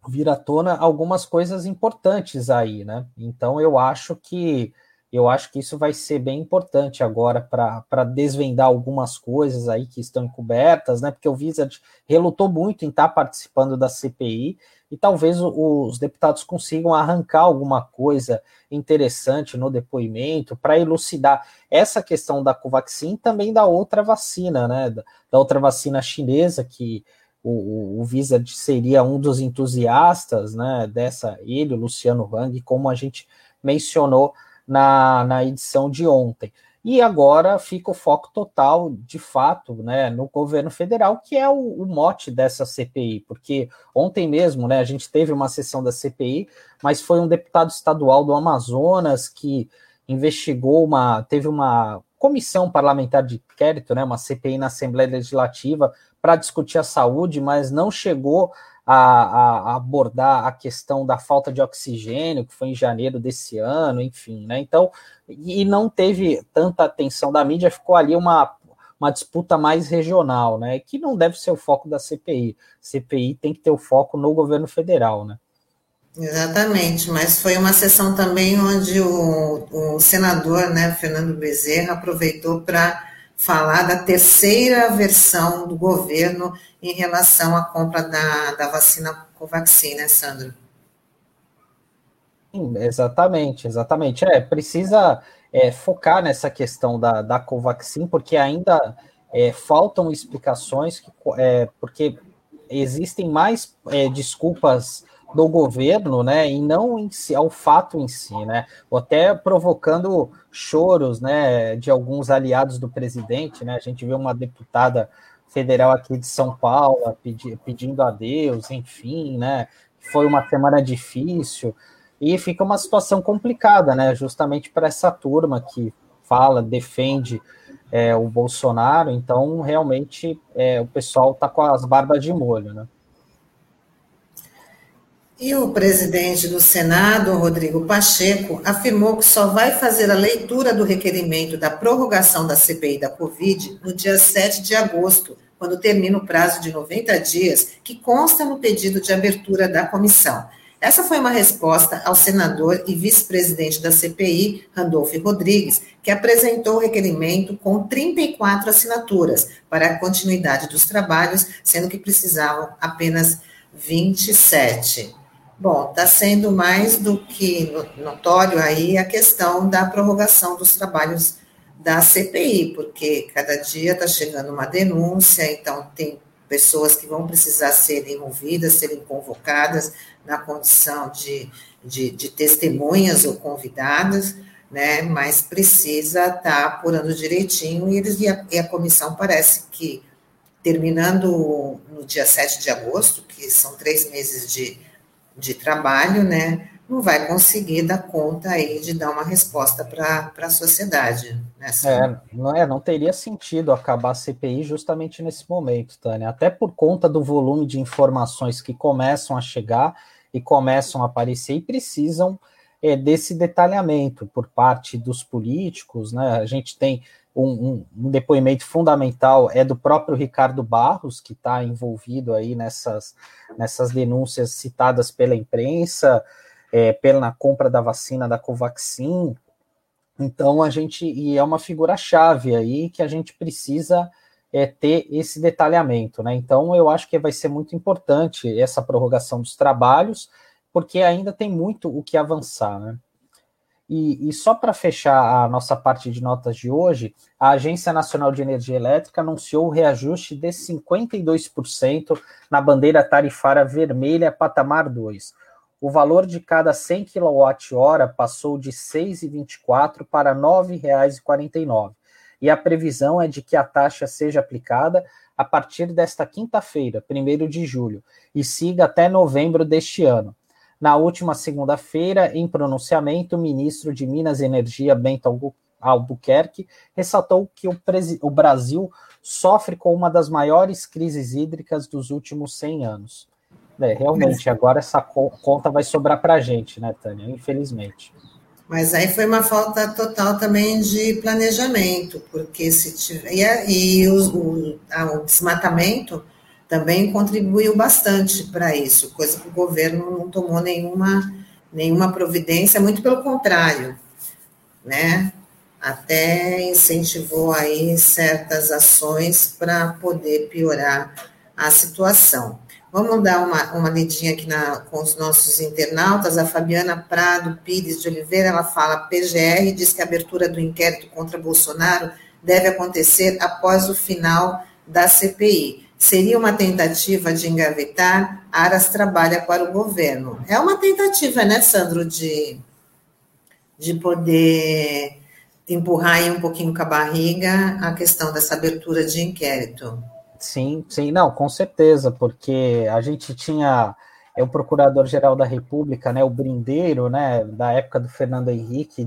vir 0.09 0.29
à 0.29 0.37
tona 0.37 0.77
algumas 0.77 1.27
coisas 1.27 1.67
importantes 1.67 2.49
aí, 2.49 2.85
né? 2.85 3.07
Então 3.19 3.61
eu 3.61 3.79
acho 3.79 4.17
que 4.17 4.73
eu 5.13 5.29
acho 5.29 5.51
que 5.51 5.59
isso 5.59 5.77
vai 5.77 5.93
ser 5.93 6.19
bem 6.21 6.41
importante 6.41 7.03
agora 7.03 7.41
para 7.41 8.05
desvendar 8.05 8.67
algumas 8.67 9.19
coisas 9.19 9.69
aí 9.69 9.87
que 9.87 10.01
estão 10.01 10.25
encobertas, 10.25 11.01
né? 11.01 11.11
Porque 11.11 11.29
o 11.29 11.35
Wizard 11.35 11.81
relutou 12.07 12.49
muito 12.49 12.85
em 12.85 12.89
estar 12.89 13.09
tá 13.09 13.15
participando 13.15 13.77
da 13.77 13.89
CPI, 13.89 14.57
e 14.91 14.97
talvez 14.97 15.41
os 15.41 15.99
deputados 15.99 16.43
consigam 16.43 16.93
arrancar 16.93 17.43
alguma 17.43 17.81
coisa 17.81 18.43
interessante 18.69 19.57
no 19.57 19.71
depoimento 19.71 20.57
para 20.57 20.79
elucidar 20.79 21.47
essa 21.71 22.03
questão 22.03 22.43
da 22.43 22.53
Covaxin 22.53 23.17
também 23.17 23.53
da 23.53 23.65
outra 23.65 24.03
vacina, 24.03 24.67
né? 24.67 24.91
Da 24.91 25.39
outra 25.39 25.61
vacina 25.61 26.03
chinesa 26.03 26.65
que 26.65 27.05
o, 27.43 28.01
o, 28.01 28.05
Visa 28.05 28.43
seria 28.47 29.03
um 29.05 29.19
dos 29.19 29.39
entusiastas, 29.39 30.55
né? 30.55 30.91
Dessa 30.93 31.39
ele, 31.43 31.75
o 31.75 31.77
Luciano 31.77 32.29
Hang, 32.35 32.61
como 32.63 32.89
a 32.91 32.95
gente 32.95 33.29
mencionou 33.63 34.35
na, 34.71 35.25
na 35.25 35.45
edição 35.45 35.91
de 35.91 36.07
ontem. 36.07 36.53
E 36.83 37.03
agora 37.03 37.59
fica 37.59 37.91
o 37.91 37.95
foco 37.95 38.31
total, 38.33 38.91
de 38.91 39.19
fato, 39.19 39.75
né, 39.83 40.09
no 40.09 40.29
governo 40.29 40.71
federal, 40.71 41.19
que 41.19 41.37
é 41.37 41.47
o, 41.47 41.83
o, 41.83 41.85
mote 41.85 42.31
dessa 42.31 42.65
CPI, 42.65 43.21
porque 43.29 43.69
ontem 43.95 44.27
mesmo 44.27 44.67
né, 44.67 44.79
a 44.79 44.85
gente 44.85 45.11
teve 45.11 45.31
uma 45.31 45.49
sessão 45.49 45.83
da 45.83 45.93
CPI, 45.93 46.49
mas 46.83 47.03
foi 47.03 47.21
um 47.21 47.29
deputado 47.29 47.69
estadual 47.69 48.25
do 48.25 48.33
Amazonas 48.33 49.29
que 49.29 49.69
investigou 50.09 50.85
uma. 50.85 51.23
teve 51.25 51.47
uma 51.49 52.01
comissão 52.19 52.71
parlamentar 52.71 53.23
de 53.25 53.43
inquérito, 53.53 53.95
né, 53.95 54.03
uma 54.03 54.17
CPI 54.17 54.57
na 54.57 54.67
Assembleia 54.67 55.11
Legislativa, 55.11 55.93
para 56.23 56.37
discutir 56.37 56.79
a 56.79 56.85
saúde, 56.85 57.41
mas 57.41 57.71
não 57.71 57.91
chegou 57.91 58.53
a, 58.93 59.73
a, 59.73 59.77
abordar 59.77 60.45
a 60.45 60.51
questão 60.51 61.07
da 61.07 61.17
falta 61.17 61.53
de 61.53 61.63
oxigênio, 61.63 62.45
que 62.45 62.53
foi 62.53 62.71
em 62.71 62.75
janeiro 62.75 63.21
desse 63.21 63.57
ano, 63.57 64.03
enfim, 64.03 64.45
né? 64.49 64.59
Então, 64.59 64.91
e 65.29 65.65
não 65.65 65.89
teve 65.89 66.45
tanta 66.53 66.83
atenção 66.83 67.31
da 67.31 67.45
mídia, 67.45 67.71
ficou 67.71 67.95
ali 67.95 68.17
uma, 68.17 68.53
uma 68.99 69.13
disputa 69.13 69.57
mais 69.57 69.89
regional, 69.89 70.59
né? 70.59 70.81
Que 70.81 70.99
não 70.99 71.17
deve 71.17 71.39
ser 71.39 71.53
o 71.53 71.57
foco 71.57 71.89
da 71.89 72.01
CPI. 72.01 72.57
CPI 72.81 73.37
tem 73.37 73.55
que 73.55 73.61
ter 73.61 73.71
o 73.71 73.79
foco 73.79 74.19
no 74.19 74.35
governo 74.35 74.67
federal, 74.67 75.25
né? 75.25 75.39
Exatamente, 76.17 77.13
mas 77.13 77.41
foi 77.41 77.57
uma 77.57 77.73
sessão 77.73 78.17
também 78.17 78.61
onde 78.61 79.01
o, 79.01 79.69
o 79.71 80.01
senador, 80.01 80.69
né, 80.71 80.93
Fernando 80.97 81.37
Bezerra, 81.37 81.93
aproveitou 81.93 82.63
para 82.63 83.09
falar 83.41 83.85
da 83.85 83.97
terceira 83.97 84.91
versão 84.91 85.67
do 85.67 85.75
governo 85.75 86.53
em 86.83 86.93
relação 86.93 87.57
à 87.57 87.65
compra 87.65 88.03
da, 88.03 88.55
da 88.55 88.69
vacina 88.69 89.27
Covaxin, 89.39 89.95
né, 89.95 90.09
Sandro? 90.09 90.53
Sim, 92.53 92.75
exatamente, 92.77 93.67
exatamente. 93.67 94.27
É, 94.27 94.43
precisa 94.43 95.23
é, 95.51 95.73
focar 95.73 96.23
nessa 96.23 96.51
questão 96.51 97.01
da, 97.01 97.23
da 97.23 97.41
Covaxin, 97.41 98.07
porque 98.07 98.37
ainda 98.37 98.95
é, 99.33 99.53
faltam 99.53 100.13
explicações, 100.13 101.01
que, 101.01 101.11
é, 101.39 101.67
porque 101.81 102.19
existem 102.69 103.31
mais 103.31 103.75
é, 103.89 104.11
desculpas 104.11 105.03
do 105.35 105.49
governo, 105.49 106.23
né, 106.23 106.51
e 106.51 106.61
não 106.61 106.99
em 106.99 107.11
si, 107.11 107.35
ao 107.35 107.49
fato 107.49 107.99
em 107.99 108.09
si, 108.09 108.35
né, 108.45 108.67
ou 108.91 108.99
até 108.99 109.35
provocando 109.35 110.31
choros, 110.51 111.21
né, 111.21 111.77
de 111.77 111.91
alguns 111.91 112.31
aliados 112.31 112.79
do 112.79 112.89
presidente, 112.89 113.65
né, 113.65 113.77
a 113.77 113.79
gente 113.79 114.05
viu 114.05 114.17
uma 114.17 114.35
deputada 114.35 115.09
federal 115.49 115.93
aqui 115.93 116.17
de 116.17 116.27
São 116.27 116.57
Paulo 116.57 117.17
pedi, 117.23 117.57
pedindo 117.65 118.03
a 118.03 118.11
Deus, 118.11 118.71
enfim, 118.71 119.39
né, 119.39 119.69
foi 120.13 120.27
uma 120.27 120.49
semana 120.49 120.83
difícil, 120.83 121.75
e 122.21 122.37
fica 122.37 122.63
uma 122.63 122.77
situação 122.77 123.23
complicada, 123.23 123.95
né, 123.95 124.15
justamente 124.15 124.71
para 124.71 124.89
essa 124.89 125.11
turma 125.11 125.61
que 125.61 125.95
fala, 126.23 126.63
defende 126.63 127.41
é, 127.91 128.15
o 128.15 128.29
Bolsonaro, 128.29 129.11
então 129.11 129.61
realmente 129.61 130.41
é, 130.55 130.81
o 130.81 130.87
pessoal 130.87 131.33
está 131.33 131.49
com 131.49 131.63
as 131.63 131.85
barbas 131.85 132.23
de 132.23 132.33
molho, 132.33 132.73
né. 132.73 132.87
E 135.41 135.55
o 135.55 135.71
presidente 135.71 136.49
do 136.49 136.61
Senado, 136.61 137.33
Rodrigo 137.39 137.87
Pacheco, 137.87 138.61
afirmou 138.63 139.17
que 139.17 139.25
só 139.25 139.47
vai 139.47 139.71
fazer 139.71 140.11
a 140.11 140.15
leitura 140.15 140.75
do 140.75 140.85
requerimento 140.85 141.57
da 141.57 141.71
prorrogação 141.71 142.47
da 142.47 142.55
CPI 142.55 143.01
da 143.01 143.09
Covid 143.09 143.81
no 143.83 143.91
dia 143.91 144.19
7 144.19 144.61
de 144.61 144.75
agosto, 144.75 145.39
quando 145.59 145.81
termina 145.81 146.19
o 146.19 146.27
prazo 146.27 146.61
de 146.61 146.71
90 146.71 147.19
dias, 147.21 147.69
que 147.83 147.95
consta 147.95 148.45
no 148.45 148.59
pedido 148.59 149.01
de 149.01 149.15
abertura 149.15 149.67
da 149.67 149.87
comissão. 149.87 150.47
Essa 150.79 151.05
foi 151.05 151.19
uma 151.19 151.31
resposta 151.31 152.03
ao 152.05 152.15
senador 152.15 152.85
e 152.87 152.95
vice-presidente 152.95 153.81
da 153.81 153.91
CPI, 153.91 154.69
Randolfo 154.77 155.19
Rodrigues, 155.23 155.81
que 156.03 156.11
apresentou 156.11 156.77
o 156.77 156.81
requerimento 156.81 157.57
com 157.57 157.85
34 157.85 158.69
assinaturas 158.69 159.49
para 159.71 159.87
a 159.87 159.99
continuidade 159.99 160.69
dos 160.69 160.85
trabalhos, 160.85 161.47
sendo 161.65 161.89
que 161.89 161.97
precisavam 161.97 162.69
apenas 162.79 163.39
27. 163.73 165.19
Bom, 165.61 165.91
está 165.91 166.07
sendo 166.07 166.51
mais 166.51 166.97
do 166.97 167.19
que 167.19 167.71
notório 167.99 168.59
aí 168.59 168.97
a 168.97 169.05
questão 169.05 169.69
da 169.69 169.85
prorrogação 169.85 170.57
dos 170.57 170.75
trabalhos 170.75 171.35
da 171.79 172.01
CPI, 172.01 172.73
porque 172.75 173.29
cada 173.35 173.57
dia 173.57 173.93
está 173.93 174.07
chegando 174.07 174.55
uma 174.55 174.65
denúncia, 174.65 175.53
então 175.53 175.87
tem 175.95 176.19
pessoas 176.49 176.97
que 176.97 177.07
vão 177.07 177.27
precisar 177.27 177.73
ser 177.73 178.09
envolvidas, 178.09 178.73
serem 178.73 179.01
convocadas 179.01 179.93
na 180.25 180.39
condição 180.39 181.11
de, 181.11 181.51
de, 181.85 182.11
de 182.11 182.31
testemunhas 182.31 183.27
ou 183.27 183.35
convidadas, 183.35 184.37
né, 184.71 185.03
mas 185.03 185.43
precisa 185.43 186.21
estar 186.21 186.41
tá 186.41 186.65
apurando 186.65 187.15
direitinho, 187.15 187.87
e, 187.91 187.99
eles, 187.99 188.19
e, 188.19 188.27
a, 188.27 188.47
e 188.51 188.59
a 188.59 188.67
comissão 188.67 189.15
parece 189.15 189.65
que, 189.71 190.03
terminando 190.63 191.79
no 191.91 192.03
dia 192.03 192.25
7 192.25 192.63
de 192.63 192.71
agosto, 192.71 193.23
que 193.29 193.51
são 193.51 193.77
três 193.77 194.11
meses 194.11 194.51
de 194.51 194.89
de 195.37 195.55
trabalho, 195.55 196.23
né, 196.23 196.69
não 196.91 197.01
vai 197.01 197.29
conseguir 197.29 197.83
dar 197.83 198.03
conta 198.03 198.51
aí 198.51 198.81
de 198.81 198.93
dar 198.93 199.11
uma 199.11 199.23
resposta 199.23 199.85
para 199.85 200.33
a 200.37 200.51
sociedade. 200.51 201.41
Né? 201.57 201.71
É, 201.85 202.37
não, 202.37 202.57
é, 202.57 202.67
não 202.67 202.81
teria 202.81 203.13
sentido 203.13 203.71
acabar 203.73 204.11
a 204.11 204.15
CPI 204.15 204.65
justamente 204.65 205.23
nesse 205.23 205.49
momento, 205.49 205.97
Tânia, 206.01 206.29
até 206.29 206.51
por 206.51 206.73
conta 206.73 207.09
do 207.09 207.23
volume 207.23 207.65
de 207.65 207.79
informações 207.79 208.61
que 208.61 208.75
começam 208.75 209.37
a 209.37 209.41
chegar 209.41 209.95
e 210.35 210.41
começam 210.41 211.03
a 211.03 211.07
aparecer 211.07 211.55
e 211.55 211.61
precisam 211.61 212.39
é, 212.83 212.97
desse 212.97 213.35
detalhamento 213.35 214.27
por 214.27 214.49
parte 214.49 214.99
dos 214.99 215.23
políticos, 215.23 216.13
né? 216.13 216.39
A 216.39 216.47
gente 216.47 216.77
tem 216.77 217.03
um, 217.35 217.85
um, 217.97 218.11
depoimento 218.11 218.65
fundamental 218.65 219.51
é 219.53 219.65
do 219.65 219.77
próprio 219.77 220.17
Ricardo 220.17 220.63
Barros, 220.63 221.21
que 221.21 221.33
está 221.33 221.63
envolvido 221.63 222.35
aí 222.35 222.55
nessas, 222.55 223.15
nessas 223.57 223.93
denúncias 223.93 224.53
citadas 224.53 225.11
pela 225.11 225.35
imprensa, 225.35 226.25
é, 226.73 226.93
pela 226.93 227.33
compra 227.33 227.71
da 227.71 227.81
vacina 227.81 228.29
da 228.29 228.39
Covaxin. 228.39 229.35
Então 230.19 230.63
a 230.63 230.71
gente 230.71 231.07
e 231.07 231.39
é 231.39 231.43
uma 231.43 231.59
figura-chave 231.59 232.55
aí 232.55 232.91
que 232.91 233.03
a 233.03 233.09
gente 233.09 233.35
precisa 233.35 234.11
é, 234.53 234.67
ter 234.67 235.07
esse 235.11 235.41
detalhamento, 235.41 236.23
né? 236.23 236.35
Então 236.35 236.75
eu 236.75 236.91
acho 236.91 237.09
que 237.09 237.19
vai 237.19 237.33
ser 237.33 237.49
muito 237.49 237.75
importante 237.75 238.61
essa 238.61 238.83
prorrogação 238.83 239.41
dos 239.41 239.57
trabalhos, 239.57 240.29
porque 240.73 241.01
ainda 241.01 241.33
tem 241.33 241.51
muito 241.51 241.97
o 241.97 242.03
que 242.03 242.17
avançar, 242.17 242.79
né? 242.81 242.99
E, 243.93 244.29
e 244.29 244.33
só 244.33 244.55
para 244.55 244.73
fechar 244.73 245.21
a 245.21 245.49
nossa 245.49 245.75
parte 245.75 246.13
de 246.13 246.23
notas 246.23 246.57
de 246.57 246.71
hoje, 246.71 247.13
a 247.41 247.51
Agência 247.51 247.93
Nacional 247.93 248.31
de 248.31 248.41
Energia 248.41 248.77
Elétrica 248.77 249.21
anunciou 249.21 249.67
o 249.67 249.71
reajuste 249.71 250.37
de 250.37 250.47
52% 250.47 252.17
na 252.49 252.61
bandeira 252.61 253.03
tarifária 253.03 253.65
vermelha 253.65 254.31
patamar 254.31 254.89
2. 254.89 255.35
O 255.81 255.91
valor 255.91 256.25
de 256.25 256.39
cada 256.39 256.73
100 256.73 257.07
kWh 257.07 258.15
passou 258.17 258.57
de 258.57 258.69
R$ 258.69 258.77
6,24 258.77 260.07
para 260.09 260.35
R$ 260.35 260.39
9,49. 260.39 261.93
E 262.41 262.49
a 262.49 262.57
previsão 262.57 263.21
é 263.21 263.27
de 263.27 263.43
que 263.43 263.57
a 263.57 263.65
taxa 263.65 264.07
seja 264.07 264.39
aplicada 264.39 265.05
a 265.37 265.45
partir 265.45 265.87
desta 265.87 266.25
quinta-feira, 266.25 267.05
1 267.11 267.49
de 267.49 267.67
julho, 267.67 268.05
e 268.33 268.45
siga 268.45 268.85
até 268.85 269.09
novembro 269.09 269.65
deste 269.65 270.05
ano. 270.05 270.37
Na 270.81 270.97
última 270.97 271.35
segunda-feira, 271.35 272.35
em 272.35 272.49
pronunciamento, 272.49 273.37
o 273.37 273.39
ministro 273.39 273.93
de 273.93 274.07
Minas 274.07 274.41
e 274.41 274.47
Energia, 274.47 274.95
Bento 274.95 275.53
Albuquerque, 275.79 276.67
ressaltou 276.97 277.51
que 277.55 277.69
o, 277.69 277.79
o 278.23 278.31
Brasil 278.31 278.91
sofre 279.23 279.77
com 279.77 279.95
uma 279.95 280.09
das 280.09 280.31
maiores 280.31 280.87
crises 280.87 281.35
hídricas 281.35 281.87
dos 281.87 282.11
últimos 282.11 282.57
100 282.57 282.87
anos. 282.87 283.29
É, 283.79 283.95
realmente, 283.95 284.49
agora 284.49 284.79
essa 284.79 285.01
conta 285.01 285.71
vai 285.71 285.83
sobrar 285.83 286.21
para 286.21 286.35
a 286.35 286.41
gente, 286.41 286.81
né, 286.81 286.95
Tânia? 287.03 287.31
Infelizmente. 287.31 288.13
Mas 288.69 288.95
aí 288.95 289.09
foi 289.09 289.27
uma 289.27 289.43
falta 289.43 289.89
total 289.89 290.39
também 290.39 290.81
de 290.81 291.15
planejamento, 291.15 292.23
porque 292.31 292.71
se 292.71 292.95
tiver. 292.97 293.69
E, 293.69 294.03
e 294.03 294.09
o, 294.09 294.15
o, 294.15 294.81
o 295.17 295.25
desmatamento 295.25 296.23
também 296.71 297.13
contribuiu 297.13 297.77
bastante 297.77 298.45
para 298.45 298.77
isso, 298.77 299.11
coisa 299.11 299.41
que 299.41 299.49
o 299.49 299.51
governo 299.51 300.09
não 300.13 300.31
tomou 300.31 300.61
nenhuma, 300.61 301.35
nenhuma 301.73 302.13
providência, 302.13 302.81
muito 302.81 303.03
pelo 303.03 303.25
contrário, 303.25 303.99
né? 304.85 305.33
Até 305.81 306.63
incentivou 306.63 307.53
aí 307.53 307.99
certas 307.99 308.71
ações 308.71 309.57
para 309.59 309.95
poder 309.95 310.49
piorar 310.49 311.13
a 311.57 311.73
situação. 311.73 312.61
Vamos 312.93 313.23
dar 313.25 313.41
uma, 313.41 313.73
uma 313.73 313.91
lidinha 313.91 314.33
aqui 314.33 314.47
na, 314.47 314.77
com 314.77 315.03
os 315.03 315.17
nossos 315.17 315.61
internautas. 315.61 316.39
A 316.39 316.47
Fabiana 316.47 316.97
Prado 316.97 317.59
Pires 317.65 318.01
de 318.01 318.09
Oliveira, 318.09 318.51
ela 318.51 318.65
fala, 318.65 319.09
PGR 319.09 319.73
diz 319.75 319.93
que 319.93 320.03
a 320.03 320.05
abertura 320.05 320.49
do 320.49 320.61
inquérito 320.61 321.09
contra 321.09 321.39
Bolsonaro 321.39 322.13
deve 322.41 322.69
acontecer 322.69 323.39
após 323.41 323.89
o 323.89 323.95
final 323.95 324.65
da 324.87 325.09
CPI. 325.09 325.90
Seria 326.01 326.39
uma 326.39 326.55
tentativa 326.55 327.31
de 327.31 327.47
engavetar, 327.47 328.47
Aras 328.51 328.89
trabalha 328.89 329.43
para 329.43 329.65
o 329.65 329.71
governo. 329.71 330.43
É 330.49 330.59
uma 330.59 330.79
tentativa, 330.79 331.45
né, 331.45 331.61
Sandro, 331.61 332.07
de, 332.07 332.59
de 333.79 333.93
poder 333.93 335.19
empurrar 335.69 336.17
aí 336.17 336.31
um 336.31 336.41
pouquinho 336.41 336.73
com 336.75 336.81
a 336.81 336.87
barriga 336.87 337.77
a 337.83 337.93
questão 337.93 338.33
dessa 338.33 338.55
abertura 338.55 339.05
de 339.05 339.21
inquérito. 339.21 340.03
Sim, 340.39 340.83
sim, 340.89 341.13
não, 341.13 341.31
com 341.31 341.51
certeza, 341.51 342.11
porque 342.11 342.87
a 342.91 343.03
gente 343.03 343.35
tinha 343.35 343.95
é 344.35 344.43
o 344.43 344.49
Procurador-Geral 344.49 345.37
da 345.37 345.45
República, 345.45 346.15
né, 346.15 346.25
o 346.25 346.31
Brindeiro, 346.31 347.11
né, 347.11 347.45
da 347.45 347.73
época 347.73 348.01
do 348.01 348.09
Fernando 348.09 348.49
Henrique, 348.49 349.07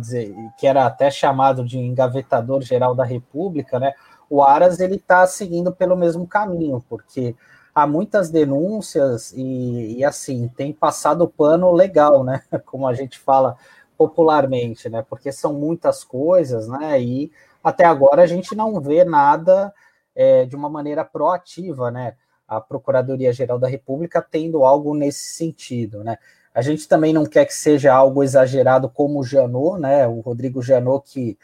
que 0.60 0.68
era 0.68 0.86
até 0.86 1.10
chamado 1.10 1.66
de 1.66 1.80
engavetador-geral 1.80 2.94
da 2.94 3.04
República, 3.04 3.80
né, 3.80 3.94
o 4.34 4.42
Aras 4.44 4.80
ele 4.80 4.96
está 4.96 5.28
seguindo 5.28 5.72
pelo 5.72 5.96
mesmo 5.96 6.26
caminho, 6.26 6.84
porque 6.90 7.36
há 7.74 7.86
muitas 7.86 8.30
denúncias 8.30 9.32
e, 9.36 9.98
e 9.98 10.04
assim 10.04 10.48
tem 10.48 10.74
passado 10.74 11.24
o 11.24 11.30
pano 11.30 11.72
legal, 11.72 12.24
né, 12.24 12.42
como 12.66 12.88
a 12.88 12.94
gente 12.94 13.20
fala 13.20 13.56
popularmente, 13.98 14.90
né, 14.90 15.06
porque 15.08 15.32
são 15.32 15.54
muitas 15.54 16.04
coisas, 16.04 16.68
né, 16.68 17.00
e 17.00 17.32
até 17.64 17.86
agora 17.86 18.24
a 18.24 18.28
gente 18.28 18.56
não 18.56 18.82
vê 18.82 19.06
nada 19.06 19.72
é, 20.16 20.46
de 20.46 20.56
uma 20.56 20.70
maneira 20.70 21.06
proativa, 21.06 21.90
né? 21.90 22.16
A 22.48 22.60
Procuradoria-Geral 22.60 23.58
da 23.58 23.68
República 23.68 24.22
tendo 24.22 24.66
algo 24.66 24.94
nesse 24.94 25.34
sentido, 25.34 26.04
né? 26.04 26.18
A 26.54 26.62
gente 26.62 26.88
também 26.88 27.14
não 27.14 27.26
quer 27.26 27.46
que 27.46 27.54
seja 27.54 27.94
algo 27.94 28.22
exagerado 28.22 28.90
como 28.90 29.20
o 29.20 29.24
Janot, 29.24 29.80
né? 29.80 30.06
O 30.08 30.20
Rodrigo 30.20 30.62
Janot, 30.62 31.10
que 31.10 31.38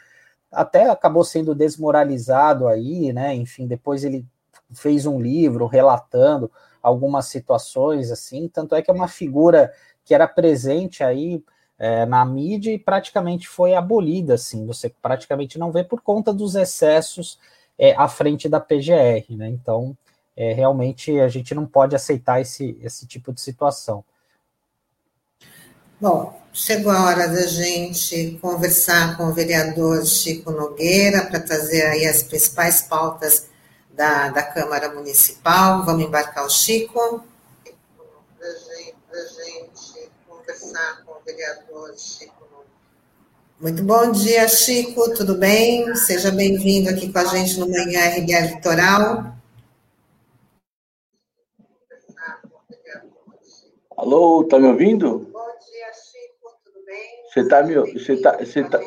até 0.50 0.88
acabou 0.88 1.24
sendo 1.24 1.54
desmoralizado 1.54 2.66
aí, 2.66 3.12
né? 3.12 3.34
Enfim, 3.34 3.66
depois 3.66 4.04
ele 4.04 4.26
fez 4.72 5.06
um 5.06 5.20
livro 5.20 5.66
relatando 5.66 6.50
algumas 6.82 7.26
situações 7.26 8.10
assim, 8.10 8.48
tanto 8.48 8.74
é 8.74 8.82
que 8.82 8.90
é 8.90 8.94
uma 8.94 9.08
figura 9.08 9.72
que 10.04 10.14
era 10.14 10.26
presente 10.26 11.04
aí 11.04 11.42
é, 11.78 12.04
na 12.04 12.24
mídia 12.24 12.72
e 12.72 12.78
praticamente 12.78 13.48
foi 13.48 13.74
abolida, 13.74 14.34
assim, 14.34 14.66
você 14.66 14.92
praticamente 15.00 15.58
não 15.58 15.72
vê 15.72 15.82
por 15.82 16.00
conta 16.00 16.32
dos 16.32 16.54
excessos 16.54 17.38
é, 17.78 17.94
à 17.96 18.06
frente 18.08 18.48
da 18.48 18.60
PGR, 18.60 19.36
né? 19.36 19.48
Então, 19.48 19.96
é, 20.36 20.52
realmente 20.52 21.18
a 21.20 21.28
gente 21.28 21.54
não 21.54 21.66
pode 21.66 21.96
aceitar 21.96 22.40
esse, 22.40 22.78
esse 22.82 23.06
tipo 23.06 23.32
de 23.32 23.40
situação. 23.40 24.04
Bom, 26.00 26.40
chegou 26.52 26.90
a 26.90 27.04
hora 27.04 27.28
da 27.28 27.46
gente 27.46 28.38
conversar 28.40 29.16
com 29.16 29.24
o 29.24 29.32
vereador 29.32 30.04
Chico 30.06 30.50
Nogueira 30.50 31.26
para 31.26 31.40
trazer 31.40 31.82
aí 31.82 32.06
as 32.06 32.22
principais 32.22 32.82
pautas 32.82 33.48
da, 33.92 34.30
da 34.30 34.42
Câmara 34.42 34.94
Municipal. 34.94 35.84
Vamos 35.84 36.04
embarcar 36.04 36.46
o 36.46 36.50
Chico. 36.50 37.22
Da 38.40 38.48
gente, 38.48 38.96
da 39.12 39.24
gente 39.26 40.10
conversar 40.26 41.04
com 41.04 41.12
o 41.12 41.24
vereador 41.24 41.94
Chico 41.98 42.40
muito 43.60 43.82
bom 43.82 44.10
dia, 44.10 44.48
Chico, 44.48 45.14
tudo 45.14 45.34
bem? 45.34 45.94
Seja 45.94 46.30
bem-vindo 46.30 46.88
aqui 46.88 47.12
com 47.12 47.18
a 47.18 47.24
gente 47.26 47.60
no 47.60 47.68
Manhã 47.68 48.08
RBA 48.08 48.54
Litoral. 48.54 49.34
Alô, 53.98 54.44
tá 54.44 54.58
me 54.58 54.66
ouvindo? 54.66 55.28
Bom 55.30 55.46
dia, 55.60 55.92
Chico, 55.92 56.56
tudo 56.64 56.82
bem? 56.86 57.19
Você 57.30 57.46
tá 57.46 57.62
me 57.62 57.74
você 57.76 58.16
tá, 58.16 58.36
você 58.38 58.64
tá... 58.64 58.80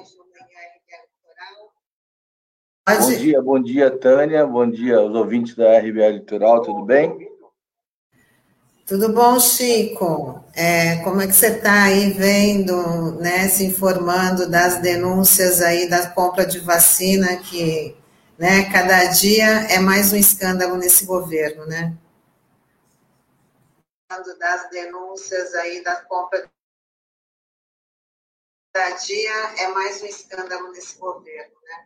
Bom 2.86 3.12
dia, 3.18 3.42
bom 3.42 3.64
dia, 3.64 3.90
Tânia, 3.90 4.46
bom 4.46 4.70
dia 4.70 4.98
aos 4.98 5.16
ouvintes 5.16 5.56
da 5.56 5.80
RBA 5.80 6.10
Litoral, 6.10 6.62
tudo 6.62 6.84
bem? 6.84 7.32
Tudo 8.86 9.14
bom, 9.14 9.40
Chico? 9.40 10.44
É, 10.54 10.98
como 11.06 11.22
é 11.22 11.28
que 11.28 11.32
você 11.32 11.56
está 11.56 11.84
aí 11.84 12.10
vendo, 12.10 13.14
né, 13.22 13.48
se 13.48 13.64
informando 13.64 14.50
das 14.50 14.82
denúncias 14.82 15.62
aí 15.62 15.88
da 15.88 16.10
compra 16.10 16.46
de 16.46 16.60
vacina 16.60 17.38
que, 17.38 17.96
né, 18.38 18.70
cada 18.74 19.06
dia 19.06 19.74
é 19.74 19.80
mais 19.80 20.12
um 20.12 20.18
escândalo 20.18 20.76
nesse 20.76 21.06
governo, 21.06 21.66
né? 21.66 21.96
Das 24.38 24.70
denúncias 24.70 25.56
aí 25.56 25.82
da 25.82 25.96
compra 26.02 26.46
cada 28.74 28.96
dia 28.96 29.32
é 29.60 29.68
mais 29.68 30.02
um 30.02 30.08
escândalo 30.08 30.72
nesse 30.72 31.00
governo, 31.00 31.54
né? 31.64 31.86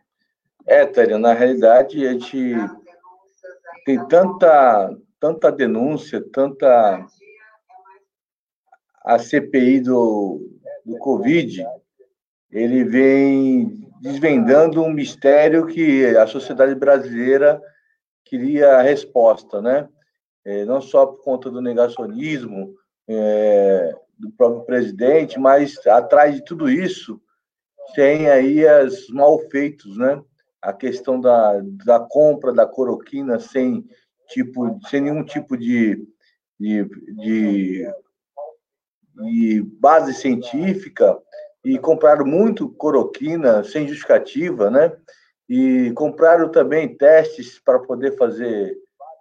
É, 0.66 0.86
Tânia, 0.86 1.18
na 1.18 1.34
realidade 1.34 2.06
a 2.06 2.12
gente 2.12 2.54
tem 3.84 4.06
tanta 4.08 4.96
tanta 5.20 5.52
denúncia, 5.52 6.24
tanta 6.32 7.06
a 9.04 9.18
CPI 9.18 9.80
do, 9.80 10.40
do 10.84 10.96
Covid, 10.98 11.66
ele 12.50 12.84
vem 12.84 13.90
desvendando 14.00 14.82
um 14.82 14.92
mistério 14.92 15.66
que 15.66 16.06
a 16.16 16.26
sociedade 16.26 16.74
brasileira 16.74 17.60
queria 18.24 18.76
a 18.76 18.82
resposta, 18.82 19.60
né? 19.60 19.88
É, 20.44 20.64
não 20.64 20.80
só 20.80 21.04
por 21.04 21.22
conta 21.22 21.50
do 21.50 21.60
negacionismo 21.60 22.74
é, 23.08 23.94
do 24.18 24.30
próprio 24.30 24.64
presidente, 24.64 25.38
mas 25.38 25.86
atrás 25.86 26.34
de 26.34 26.44
tudo 26.44 26.68
isso 26.68 27.20
tem 27.94 28.28
aí 28.28 28.64
os 28.84 29.08
malfeitos, 29.10 29.96
né? 29.96 30.22
A 30.60 30.72
questão 30.72 31.20
da, 31.20 31.60
da 31.84 32.00
compra 32.00 32.52
da 32.52 32.66
coroquina 32.66 33.38
sem 33.38 33.88
tipo, 34.28 34.78
sem 34.88 35.00
nenhum 35.00 35.24
tipo 35.24 35.56
de, 35.56 36.06
de, 36.58 36.84
de, 37.16 37.92
de 39.14 39.62
base 39.80 40.12
científica 40.14 41.18
e 41.64 41.78
compraram 41.78 42.26
muito 42.26 42.68
coroquina 42.68 43.64
sem 43.64 43.86
justificativa, 43.86 44.70
né? 44.70 44.92
E 45.48 45.92
compraram 45.92 46.50
também 46.50 46.94
testes 46.96 47.58
para 47.58 47.78
poder 47.78 48.16
fazer 48.16 48.76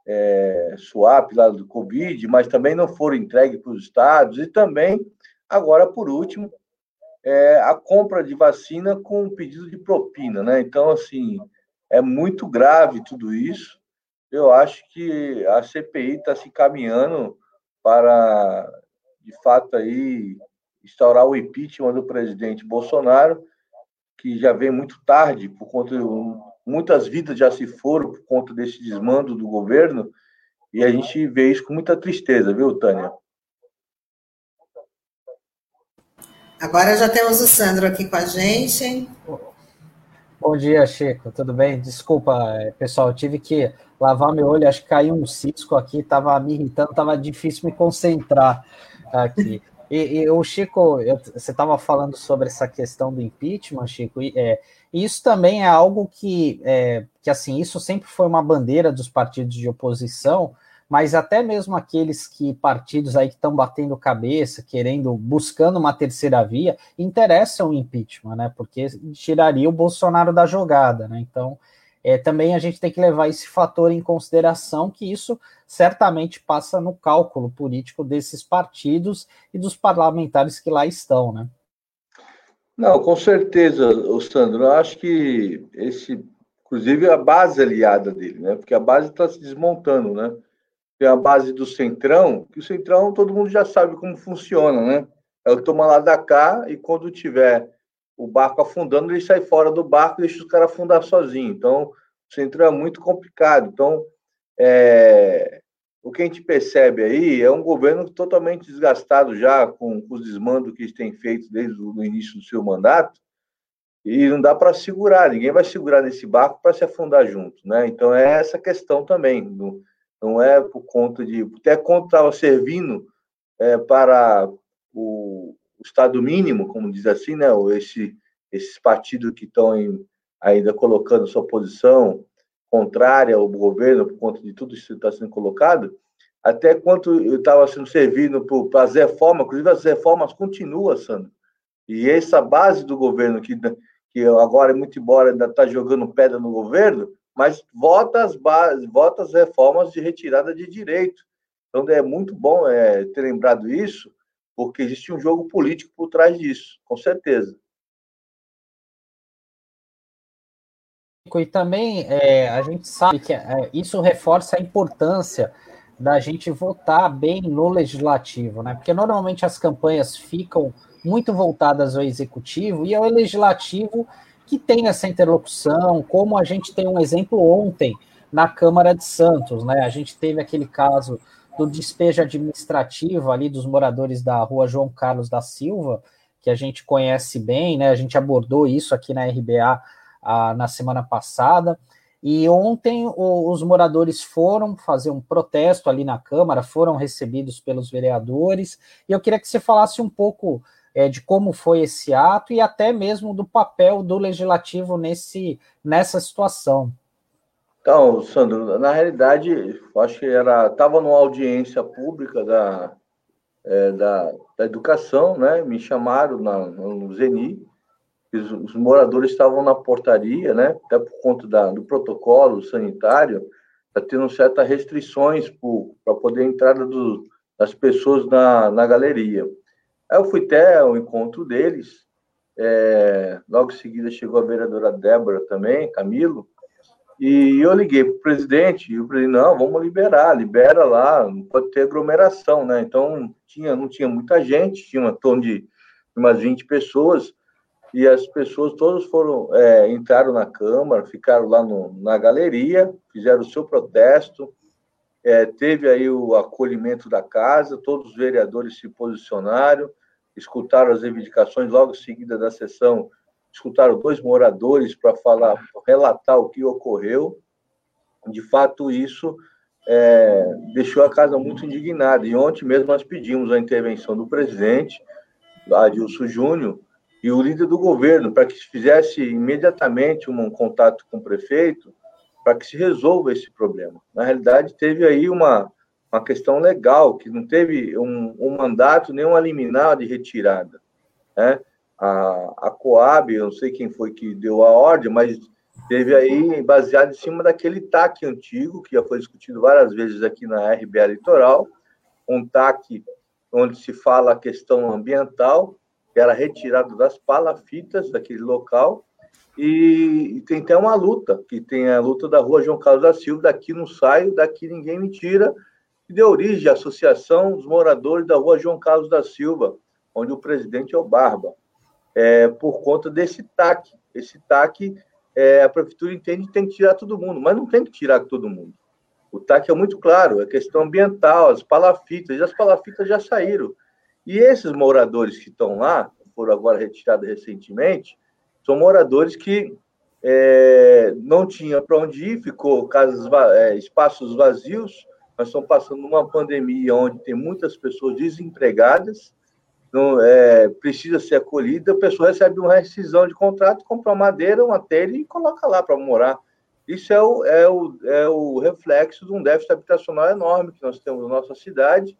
é, 0.07 0.75
swap 0.77 1.33
lá 1.33 1.49
do 1.49 1.67
Covid, 1.67 2.27
mas 2.27 2.47
também 2.47 2.73
não 2.73 2.87
foram 2.87 3.17
entregues 3.17 3.61
para 3.61 3.71
os 3.71 3.83
estados. 3.83 4.37
E 4.39 4.47
também, 4.47 4.99
agora 5.49 5.87
por 5.87 6.09
último, 6.09 6.51
é, 7.23 7.59
a 7.59 7.75
compra 7.75 8.23
de 8.23 8.33
vacina 8.33 8.95
com 8.95 9.29
pedido 9.29 9.69
de 9.69 9.77
propina, 9.77 10.41
né? 10.41 10.61
Então, 10.61 10.89
assim, 10.89 11.37
é 11.89 12.01
muito 12.01 12.47
grave 12.47 13.03
tudo 13.03 13.33
isso 13.33 13.77
eu 14.31 14.51
acho 14.51 14.83
que 14.89 15.45
a 15.47 15.63
CPI 15.63 16.15
está 16.15 16.35
se 16.35 16.49
caminhando 16.49 17.37
para, 17.81 18.69
de 19.21 19.33
fato, 19.41 19.75
aí 19.75 20.37
instaurar 20.83 21.25
o 21.25 21.35
impeachment 21.35 21.93
do 21.93 22.03
presidente 22.03 22.65
Bolsonaro, 22.65 23.43
que 24.17 24.37
já 24.37 24.51
vem 24.51 24.71
muito 24.71 25.01
tarde, 25.05 25.49
por 25.49 25.69
conta 25.69 25.95
de 25.97 26.03
muitas 26.67 27.07
vidas 27.07 27.39
já 27.39 27.49
se 27.49 27.65
foram 27.65 28.11
por 28.11 28.23
conta 28.25 28.53
desse 28.53 28.83
desmando 28.83 29.33
do 29.33 29.47
governo, 29.47 30.11
e 30.73 30.83
a 30.83 30.91
gente 30.91 31.25
vê 31.27 31.49
isso 31.51 31.63
com 31.63 31.73
muita 31.73 31.95
tristeza, 31.95 32.53
viu, 32.53 32.77
Tânia? 32.77 33.11
Agora 36.59 36.97
já 36.97 37.07
temos 37.07 37.39
o 37.39 37.47
Sandro 37.47 37.87
aqui 37.87 38.05
com 38.09 38.15
a 38.15 38.25
gente. 38.25 39.09
Bom 40.39 40.57
dia, 40.57 40.85
Chico. 40.85 41.31
Tudo 41.31 41.53
bem? 41.53 41.79
Desculpa, 41.79 42.35
pessoal, 42.77 43.09
eu 43.09 43.13
tive 43.13 43.39
que 43.39 43.71
lavar 43.99 44.33
meu 44.33 44.47
olho, 44.47 44.67
acho 44.67 44.83
que 44.83 44.89
caiu 44.89 45.15
um 45.15 45.25
cisco 45.25 45.75
aqui, 45.75 45.99
estava 45.99 46.37
me 46.39 46.53
irritando, 46.53 46.91
estava 46.91 47.17
difícil 47.17 47.69
me 47.69 47.75
concentrar 47.75 48.65
aqui. 49.13 49.61
E, 49.89 50.19
e 50.19 50.29
o 50.29 50.43
Chico, 50.43 50.99
eu, 50.99 51.17
você 51.17 51.51
estava 51.51 51.77
falando 51.77 52.17
sobre 52.17 52.47
essa 52.47 52.67
questão 52.67 53.13
do 53.13 53.21
impeachment, 53.21 53.87
Chico, 53.87 54.21
e 54.21 54.33
é, 54.35 54.59
isso 54.93 55.21
também 55.21 55.63
é 55.63 55.67
algo 55.67 56.07
que, 56.11 56.61
é, 56.63 57.05
que, 57.21 57.29
assim, 57.29 57.59
isso 57.59 57.79
sempre 57.79 58.07
foi 58.07 58.27
uma 58.27 58.41
bandeira 58.41 58.91
dos 58.91 59.09
partidos 59.09 59.55
de 59.55 59.67
oposição, 59.67 60.55
mas 60.89 61.13
até 61.13 61.43
mesmo 61.43 61.75
aqueles 61.75 62.27
que 62.27 62.53
partidos 62.53 63.17
aí 63.17 63.27
que 63.27 63.35
estão 63.35 63.53
batendo 63.53 63.97
cabeça, 63.97 64.63
querendo, 64.63 65.13
buscando 65.15 65.77
uma 65.77 65.93
terceira 65.93 66.43
via, 66.43 66.77
interessam 66.97 67.69
o 67.69 67.73
impeachment, 67.73 68.35
né? 68.35 68.53
Porque 68.55 68.87
tiraria 69.13 69.67
o 69.67 69.71
Bolsonaro 69.71 70.31
da 70.31 70.45
jogada, 70.45 71.07
né? 71.07 71.19
Então, 71.19 71.59
é, 72.03 72.17
também 72.17 72.55
a 72.55 72.59
gente 72.59 72.79
tem 72.79 72.89
que 72.89 73.01
levar 73.01 73.27
esse 73.27 73.49
fator 73.49 73.91
em 73.91 74.01
consideração, 74.01 74.89
que 74.89 75.11
isso 75.11 75.37
certamente 75.67 76.39
passa 76.39 76.79
no 76.79 76.93
cálculo 76.93 77.49
político 77.49 78.01
desses 78.01 78.41
partidos 78.41 79.27
e 79.53 79.59
dos 79.59 79.75
parlamentares 79.75 80.57
que 80.57 80.69
lá 80.69 80.85
estão, 80.85 81.33
né? 81.33 81.49
Não, 82.77 83.01
com 83.01 83.15
certeza, 83.15 83.89
Sandro. 84.21 84.63
Eu 84.63 84.71
acho 84.73 84.99
que 84.99 85.65
esse, 85.73 86.23
inclusive, 86.61 87.09
a 87.09 87.17
base 87.17 87.61
aliada 87.61 88.13
dele, 88.13 88.39
né? 88.39 88.55
Porque 88.55 88.73
a 88.73 88.79
base 88.79 89.09
está 89.09 89.27
se 89.27 89.39
desmontando, 89.39 90.13
né? 90.13 90.35
tem 90.97 91.07
a 91.07 91.15
base 91.15 91.53
do 91.53 91.65
Centrão, 91.65 92.45
que 92.51 92.59
o 92.59 92.63
Centrão 92.63 93.13
todo 93.13 93.33
mundo 93.33 93.49
já 93.49 93.63
sabe 93.63 93.95
como 93.95 94.17
funciona, 94.17 94.81
né? 94.81 95.07
É 95.45 95.51
o 95.51 95.61
toma 95.61 95.85
lá 95.85 95.99
da 95.99 96.17
cá 96.17 96.65
e 96.67 96.75
quando 96.75 97.11
tiver 97.11 97.69
o 98.17 98.27
barco 98.27 98.61
afundando, 98.61 99.13
ele 99.13 99.21
sai 99.21 99.41
fora 99.41 99.71
do 99.71 99.83
barco 99.83 100.19
e 100.19 100.25
deixa 100.25 100.39
os 100.39 100.47
caras 100.47 100.71
afundar 100.71 101.03
sozinho. 101.03 101.51
Então, 101.51 101.83
o 101.83 102.33
Centrão 102.33 102.65
é 102.65 102.71
muito 102.71 102.99
complicado. 102.99 103.69
Então, 103.71 104.03
é, 104.59 105.61
o 106.03 106.11
que 106.11 106.21
a 106.21 106.25
gente 106.25 106.41
percebe 106.41 107.03
aí 107.03 107.41
é 107.41 107.51
um 107.51 107.61
governo 107.61 108.09
totalmente 108.09 108.67
desgastado 108.67 109.35
já 109.35 109.67
com, 109.67 110.01
com 110.01 110.15
os 110.15 110.23
desmandos 110.23 110.73
que 110.73 110.83
eles 110.83 110.93
têm 110.93 111.11
feito 111.11 111.51
desde 111.51 111.81
o 111.81 112.03
início 112.03 112.35
do 112.35 112.43
seu 112.43 112.63
mandato 112.63 113.19
e 114.05 114.29
não 114.29 114.39
dá 114.39 114.55
para 114.55 114.73
segurar, 114.73 115.29
ninguém 115.29 115.51
vai 115.51 115.65
segurar 115.65 116.01
nesse 116.01 116.25
barco 116.25 116.61
para 116.61 116.73
se 116.73 116.83
afundar 116.83 117.27
junto, 117.27 117.67
né? 117.67 117.87
Então 117.87 118.13
é 118.13 118.39
essa 118.39 118.57
questão 118.57 119.03
também, 119.03 119.41
não, 119.41 119.81
não 120.21 120.41
é 120.41 120.61
por 120.61 120.85
conta 120.85 121.25
de 121.25 121.41
até 121.57 121.75
quando 121.75 122.05
estava 122.05 122.31
servindo 122.31 123.05
é, 123.59 123.77
para 123.77 124.49
o, 124.93 125.55
o, 125.77 125.81
Estado 125.83 126.21
mínimo, 126.21 126.67
como 126.69 126.91
diz 126.91 127.05
assim, 127.05 127.35
né? 127.35 127.47
Esse, 127.75 128.15
esses 128.49 128.79
partidos 128.79 129.31
que 129.31 129.43
estão 129.43 129.73
ainda 130.39 130.73
colocando 130.73 131.27
sua 131.27 131.45
posição 131.45 132.23
contrária 132.69 133.35
ao 133.35 133.47
governo 133.47 134.07
por 134.07 134.17
conta 134.17 134.41
de 134.41 134.53
tudo 134.53 134.73
isso 134.73 134.87
que 134.87 134.93
está 134.93 135.11
sendo 135.11 135.29
colocado, 135.29 135.95
até 136.43 136.75
quanto 136.75 137.21
estava 137.35 137.67
sendo 137.67 137.87
servido 137.87 138.45
para 138.69 138.83
as 138.83 138.95
reformas, 138.95 139.45
inclusive 139.45 139.69
as 139.69 139.83
reformas 139.83 140.33
continuam, 140.33 140.95
Sandro. 140.97 141.31
E 141.87 142.09
essa 142.09 142.41
base 142.41 142.85
do 142.85 142.97
governo 142.97 143.41
que 143.41 143.55
que 144.09 144.25
agora, 144.25 144.73
muito 144.73 144.99
embora 144.99 145.31
ainda 145.31 145.45
está 145.45 145.67
jogando 145.67 146.07
pedra 146.07 146.39
no 146.39 146.51
governo, 146.51 147.13
mas 147.35 147.63
vota 147.71 148.23
as, 148.23 148.35
bases, 148.35 148.89
vota 148.91 149.21
as 149.21 149.31
reformas 149.31 149.91
de 149.91 149.99
retirada 149.99 150.55
de 150.55 150.65
direito. 150.67 151.23
Então, 151.69 151.87
é 151.87 152.01
muito 152.01 152.33
bom 152.33 152.67
é, 152.67 153.05
ter 153.05 153.21
lembrado 153.21 153.69
isso, 153.69 154.11
porque 154.55 154.81
existe 154.81 155.13
um 155.13 155.19
jogo 155.19 155.47
político 155.47 155.93
por 155.95 156.07
trás 156.07 156.35
disso, 156.39 156.79
com 156.83 156.97
certeza. 156.97 157.55
E 161.39 161.45
também 161.45 162.05
é, 162.07 162.49
a 162.49 162.61
gente 162.61 162.87
sabe 162.87 163.19
que 163.19 163.33
é, 163.33 163.69
isso 163.73 163.99
reforça 164.01 164.57
a 164.57 164.61
importância 164.61 165.51
da 165.99 166.19
gente 166.19 166.51
votar 166.51 167.09
bem 167.09 167.41
no 167.41 167.69
legislativo, 167.69 168.61
né? 168.61 168.75
Porque 168.75 168.93
normalmente 168.93 169.45
as 169.45 169.57
campanhas 169.57 170.15
ficam 170.15 170.73
muito 171.03 171.33
voltadas 171.33 171.95
ao 171.95 172.03
executivo 172.03 172.85
e 172.85 172.93
ao 172.93 173.03
legislativo 173.05 174.07
que 174.45 174.57
tem 174.57 174.87
essa 174.87 175.07
interlocução, 175.07 176.03
como 176.03 176.37
a 176.37 176.43
gente 176.43 176.73
tem 176.73 176.87
um 176.87 176.99
exemplo 176.99 177.39
ontem 177.39 177.95
na 178.31 178.47
Câmara 178.47 178.93
de 178.93 179.03
Santos, 179.03 179.63
né? 179.63 179.81
A 179.81 179.89
gente 179.89 180.17
teve 180.17 180.39
aquele 180.39 180.67
caso 180.67 181.19
do 181.57 181.65
despejo 181.65 182.21
administrativo 182.21 183.31
ali 183.31 183.49
dos 183.49 183.65
moradores 183.65 184.21
da 184.21 184.37
rua 184.43 184.67
João 184.67 184.89
Carlos 184.89 185.27
da 185.27 185.41
Silva, 185.41 186.03
que 186.41 186.49
a 186.49 186.55
gente 186.55 186.85
conhece 186.85 187.39
bem, 187.39 187.77
né? 187.77 187.89
A 187.89 187.95
gente 187.95 188.17
abordou 188.17 188.67
isso 188.67 188.93
aqui 188.93 189.13
na 189.13 189.25
RBA 189.25 189.81
a, 190.21 190.53
na 190.53 190.67
semana 190.67 191.03
passada. 191.03 191.79
E 192.21 192.49
ontem 192.49 193.05
o, 193.05 193.51
os 193.51 193.61
moradores 193.61 194.23
foram 194.23 194.75
fazer 194.75 195.11
um 195.11 195.21
protesto 195.21 195.89
ali 195.89 196.03
na 196.03 196.17
Câmara, 196.17 196.63
foram 196.63 196.95
recebidos 196.95 197.59
pelos 197.59 197.89
vereadores. 197.89 198.79
E 199.07 199.11
eu 199.11 199.19
queria 199.19 199.39
que 199.39 199.47
você 199.47 199.59
falasse 199.59 200.01
um 200.01 200.09
pouco 200.09 200.61
é, 200.95 201.07
de 201.07 201.21
como 201.21 201.53
foi 201.53 201.81
esse 201.81 202.13
ato 202.13 202.51
e 202.51 202.59
até 202.59 202.91
mesmo 202.91 203.33
do 203.33 203.45
papel 203.45 204.01
do 204.01 204.17
legislativo 204.17 204.97
nesse, 204.97 205.59
nessa 205.83 206.19
situação. 206.19 206.91
Então, 207.79 208.21
Sandro, 208.21 208.77
na 208.79 208.91
realidade, 208.91 209.79
acho 209.97 210.19
que 210.19 210.25
era 210.25 210.67
estava 210.67 210.99
numa 210.99 211.17
audiência 211.17 211.81
pública 211.81 212.43
da, 212.43 212.91
é, 213.63 213.91
da, 213.91 214.33
da, 214.57 214.65
educação, 214.65 215.37
né? 215.37 215.61
Me 215.61 215.79
chamaram 215.79 216.39
na, 216.39 216.65
no 216.65 217.13
Zeni, 217.13 217.65
os, 218.33 218.51
os, 218.51 218.75
moradores 218.75 219.31
estavam 219.31 219.63
na 219.63 219.73
portaria, 219.73 220.53
né? 220.53 220.75
Até 220.85 220.99
por 220.99 221.21
conta 221.21 221.47
da, 221.47 221.71
do 221.71 221.83
protocolo 221.83 222.61
sanitário, 222.61 223.47
está 223.87 224.01
tendo 224.01 224.29
certas 224.29 224.67
restrições 224.67 225.49
para 226.03 226.13
poder 226.15 226.43
entrada 226.43 226.85
do, 226.85 227.23
das 227.57 227.73
pessoas 227.73 228.25
na, 228.27 228.69
na 228.69 228.85
galeria. 228.85 229.45
Aí 230.09 230.19
eu 230.19 230.25
fui 230.25 230.45
até 230.45 230.83
o 230.83 230.95
encontro 230.95 231.45
deles. 231.45 232.05
É, 232.59 233.39
logo 233.47 233.71
em 233.71 233.75
seguida 233.75 234.09
chegou 234.09 234.39
a 234.39 234.45
vereadora 234.45 234.91
Débora 234.91 235.39
também, 235.47 235.91
Camilo, 235.91 236.47
e 237.19 237.59
eu 237.61 237.73
liguei 237.73 238.03
para 238.03 238.13
o 238.13 238.19
presidente, 238.19 238.91
e 238.91 238.99
o 238.99 239.07
presidente, 239.07 239.33
não, 239.33 239.57
vamos 239.57 239.81
liberar, 239.81 240.35
libera 240.35 240.83
lá, 240.83 241.27
não 241.27 241.43
pode 241.43 241.71
ter 241.71 241.81
aglomeração, 241.81 242.63
né? 242.63 242.81
Então, 242.81 243.33
tinha, 243.47 243.75
não 243.75 243.87
tinha 243.87 244.07
muita 244.07 244.43
gente, 244.43 244.87
tinha 244.87 245.01
um 245.01 245.15
torno 245.15 245.41
de 245.41 245.67
umas 246.15 246.39
20 246.39 246.65
pessoas, 246.65 247.33
e 247.93 248.07
as 248.07 248.27
pessoas 248.27 248.73
todas 248.73 249.05
foram, 249.05 249.53
é, 249.55 249.89
entraram 249.89 250.33
na 250.33 250.45
Câmara, 250.45 251.05
ficaram 251.05 251.47
lá 251.47 251.63
no, 251.63 251.93
na 252.01 252.17
galeria, 252.17 252.93
fizeram 253.11 253.41
o 253.41 253.45
seu 253.45 253.65
protesto, 253.65 254.53
é, 255.23 255.45
teve 255.45 255.89
aí 255.89 256.09
o 256.09 256.35
acolhimento 256.35 257.09
da 257.09 257.21
casa, 257.21 257.77
todos 257.77 258.11
os 258.11 258.15
vereadores 258.15 258.79
se 258.79 258.87
posicionaram, 258.87 259.89
escutaram 260.35 260.91
as 260.91 261.01
reivindicações, 261.01 261.71
logo 261.71 261.91
em 261.91 261.95
seguida 261.95 262.37
da 262.37 262.51
sessão, 262.51 263.09
escutaram 263.51 263.99
dois 263.99 264.21
moradores 264.21 264.95
para 264.95 265.15
falar, 265.15 265.61
relatar 265.85 266.37
o 266.37 266.49
que 266.49 266.63
ocorreu. 266.63 267.39
De 268.27 268.41
fato, 268.41 268.91
isso 268.91 269.35
é, 269.87 270.45
deixou 270.73 271.03
a 271.03 271.09
casa 271.09 271.37
muito 271.37 271.65
indignada. 271.65 272.27
E 272.27 272.35
ontem 272.35 272.65
mesmo 272.65 272.87
nós 272.87 273.03
pedimos 273.03 273.51
a 273.51 273.59
intervenção 273.59 274.15
do 274.15 274.27
presidente, 274.27 275.01
Adilson 275.71 276.27
Júnior, 276.27 276.79
e 277.27 277.31
o 277.31 277.41
líder 277.41 277.67
do 277.67 277.77
governo, 277.77 278.31
para 278.31 278.45
que 278.45 278.55
fizesse 278.55 279.21
imediatamente 279.21 280.31
um 280.31 280.49
contato 280.49 281.05
com 281.11 281.17
o 281.17 281.21
prefeito, 281.21 281.93
para 282.41 282.55
que 282.55 282.65
se 282.65 282.77
resolva 282.77 283.33
esse 283.33 283.51
problema. 283.51 284.01
Na 284.15 284.23
realidade, 284.23 284.77
teve 284.77 285.05
aí 285.05 285.29
uma, 285.29 285.69
uma 286.09 286.23
questão 286.23 286.57
legal, 286.57 287.17
que 287.17 287.29
não 287.29 287.45
teve 287.45 287.97
um, 287.97 288.33
um 288.39 288.55
mandato 288.55 289.11
nem 289.11 289.25
uma 289.25 289.41
liminar 289.41 289.97
de 289.97 290.05
retirada. 290.05 290.79
Né? 291.35 291.59
A, 291.99 292.53
a 292.59 292.71
Coab, 292.71 293.33
eu 293.33 293.43
não 293.43 293.51
sei 293.51 293.71
quem 293.71 293.89
foi 293.89 294.11
que 294.11 294.33
deu 294.33 294.63
a 294.63 294.71
ordem, 294.71 295.11
mas 295.11 295.37
teve 295.89 296.15
aí, 296.15 296.63
baseado 296.63 297.11
em 297.11 297.17
cima 297.17 297.43
daquele 297.43 297.81
TAC 297.81 298.25
antigo, 298.25 298.81
que 298.81 298.95
já 298.95 299.03
foi 299.03 299.19
discutido 299.19 299.59
várias 299.59 299.93
vezes 299.93 300.23
aqui 300.23 300.47
na 300.47 300.71
RBA 300.71 301.07
Litoral, 301.07 301.67
um 302.25 302.47
TAC 302.47 303.03
onde 303.51 303.77
se 303.77 303.91
fala 303.91 304.31
a 304.31 304.39
questão 304.39 304.89
ambiental, 304.89 305.77
que 306.17 306.21
era 306.21 306.33
retirado 306.33 306.97
das 306.97 307.15
palafitas 307.15 308.09
daquele 308.09 308.41
local, 308.41 309.05
e, 309.55 310.43
tem 310.47 310.61
até 310.61 310.75
uma 310.75 310.95
luta, 310.95 311.43
que 311.47 311.61
tem 311.61 311.91
a 311.91 311.99
luta 311.99 312.27
da 312.27 312.39
rua 312.39 312.63
João 312.63 312.79
Carlos 312.79 313.03
da 313.03 313.13
Silva, 313.13 313.43
daqui 313.43 313.71
não 313.71 313.85
saio, 313.85 314.33
daqui 314.33 314.67
ninguém 314.67 314.97
me 314.99 315.11
tira, 315.11 315.53
que 316.07 316.13
deu 316.13 316.27
origem 316.27 316.69
à 316.69 316.73
Associação 316.73 317.55
dos 317.55 317.67
Moradores 317.67 318.25
da 318.25 318.35
rua 318.35 318.57
João 318.57 318.79
Carlos 318.79 319.07
da 319.07 319.21
Silva, 319.21 319.77
onde 320.15 320.31
o 320.31 320.37
presidente 320.37 320.95
é 320.95 320.97
o 320.97 321.03
Barba, 321.03 321.53
é, 322.15 322.47
por 322.47 322.81
conta 322.81 323.11
desse 323.11 323.43
TAC. 323.55 323.93
Esse 324.15 324.39
TAC, 324.39 324.95
é, 325.35 325.61
a 325.61 325.69
prefeitura 325.69 326.15
entende 326.15 326.47
que 326.47 326.53
tem 326.53 326.65
que 326.65 326.77
tirar 326.77 326.95
todo 326.95 327.19
mundo, 327.19 327.39
mas 327.39 327.55
não 327.55 327.67
tem 327.67 327.83
que 327.83 327.91
tirar 327.91 328.21
todo 328.21 328.49
mundo. 328.49 328.73
O 329.31 329.39
TAC 329.39 329.69
é 329.69 329.75
muito 329.75 329.99
claro, 329.99 330.41
é 330.41 330.47
questão 330.47 330.81
ambiental, 330.81 331.51
as 331.51 331.61
palafitas, 331.61 332.35
e 332.35 332.41
as 332.41 332.53
palafitas 332.53 333.07
já 333.07 333.19
saíram. 333.19 333.75
E 334.27 334.39
esses 334.39 334.73
moradores 334.73 335.37
que 335.37 335.49
estão 335.49 335.77
lá, 335.77 336.11
foram 336.35 336.51
agora 336.51 336.77
retirados 336.77 337.25
recentemente, 337.25 338.17
são 338.65 338.77
moradores 338.77 339.37
que 339.37 339.73
é, 340.21 341.13
não 341.15 341.47
tinha 341.47 341.81
para 341.81 341.97
onde 341.97 342.25
ir, 342.25 342.43
ficou 342.43 342.85
casas, 342.89 343.25
é, 343.53 343.77
espaços 343.77 344.35
vazios. 344.35 345.07
Nós 345.37 345.47
estamos 345.47 345.65
passando 345.69 346.05
uma 346.05 346.27
pandemia 346.27 346.93
onde 346.93 347.23
tem 347.23 347.33
muitas 347.33 347.77
pessoas 347.77 348.17
desempregadas, 348.17 349.33
não, 349.93 350.19
é, 350.19 350.67
precisa 350.67 351.21
ser 351.21 351.35
acolhida, 351.35 351.93
a 351.93 351.97
pessoa 351.97 352.27
recebe 352.27 352.59
uma 352.59 352.75
rescisão 352.75 353.25
de 353.29 353.33
contrato, 353.33 353.85
compra 353.85 354.11
uma 354.11 354.25
madeira, 354.25 354.65
uma 354.65 354.77
telha 354.77 355.15
e 355.15 355.23
coloca 355.23 355.65
lá 355.65 355.81
para 355.81 355.95
morar. 355.95 356.37
Isso 356.85 357.13
é 357.13 357.21
o, 357.21 357.45
é, 357.45 357.69
o, 357.69 357.97
é 358.03 358.27
o 358.27 358.59
reflexo 358.59 359.25
de 359.25 359.31
um 359.31 359.41
déficit 359.41 359.71
habitacional 359.71 360.29
enorme 360.29 360.73
que 360.73 360.83
nós 360.83 360.99
temos 360.99 361.23
na 361.23 361.29
nossa 361.29 361.55
cidade 361.55 362.17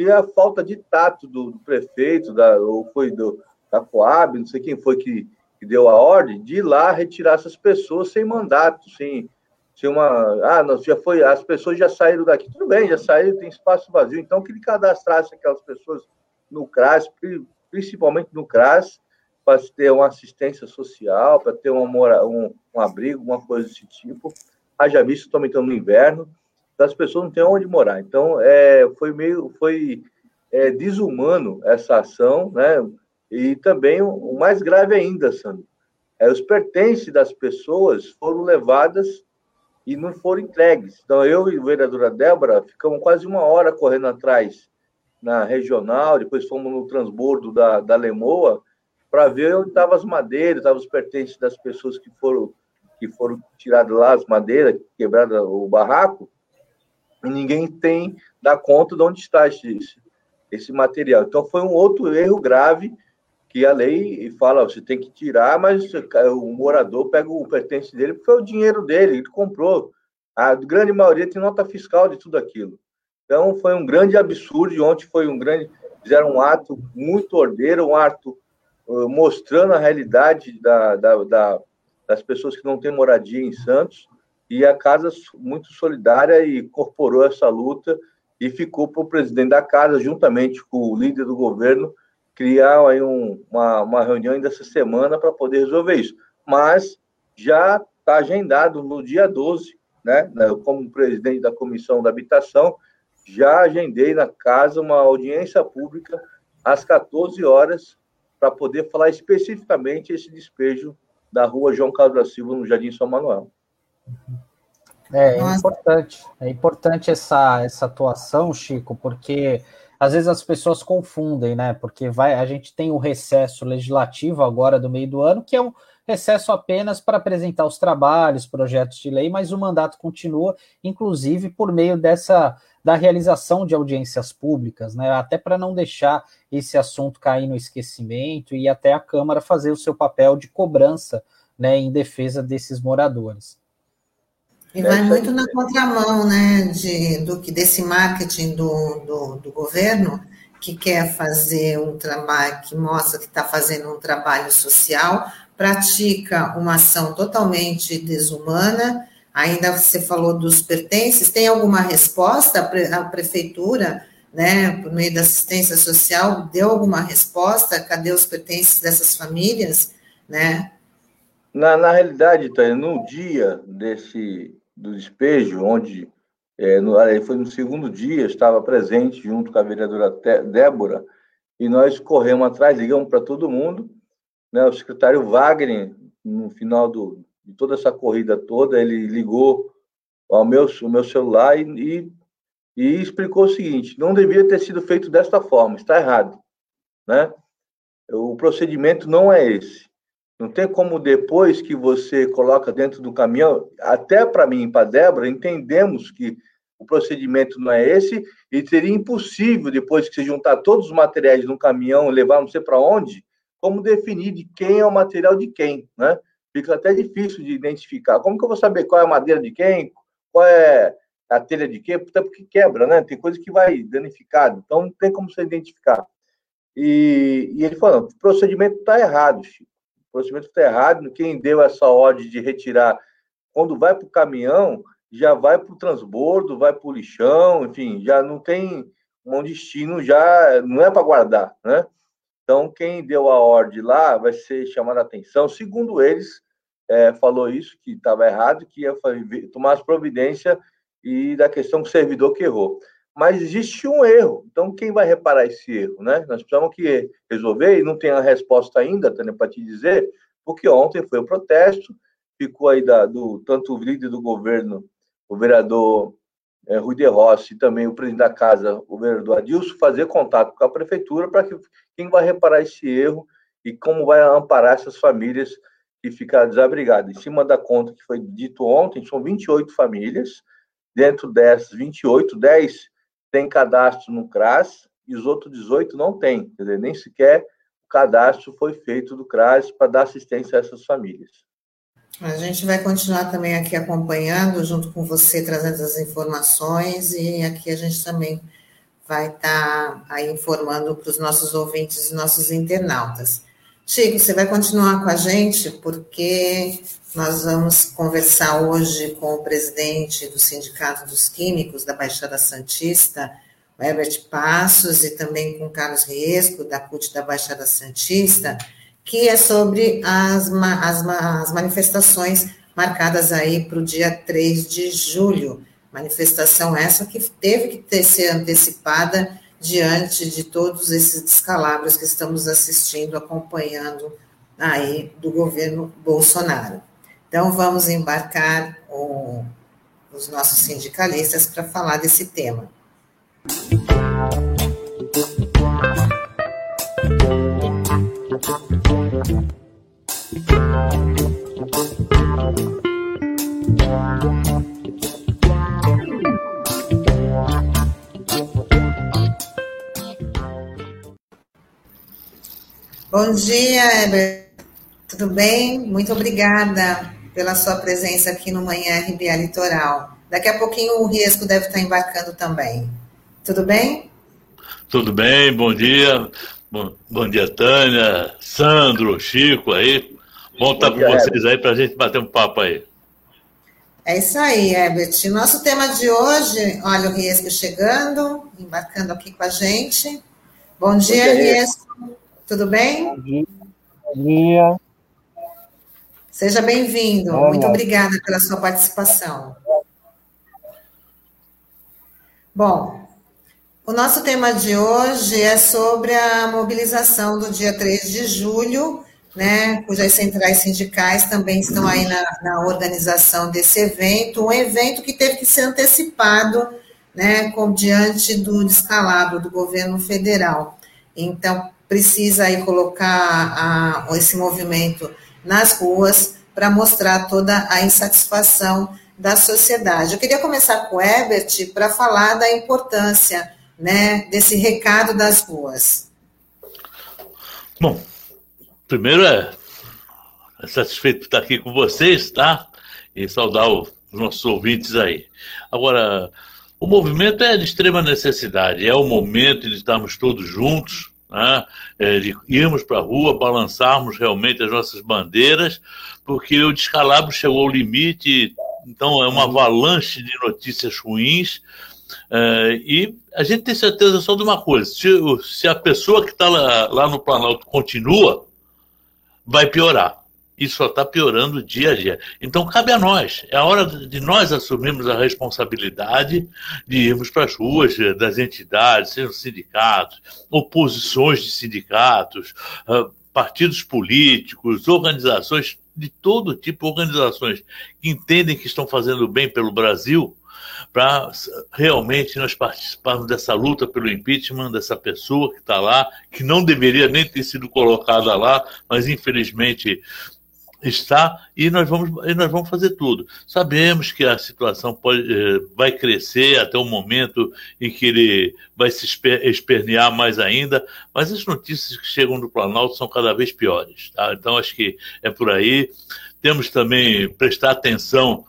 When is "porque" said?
68.14-68.26, 118.96-119.62, 121.74-122.10, 222.20-222.44, 260.44-260.68, 305.72-306.80, 456.24-456.62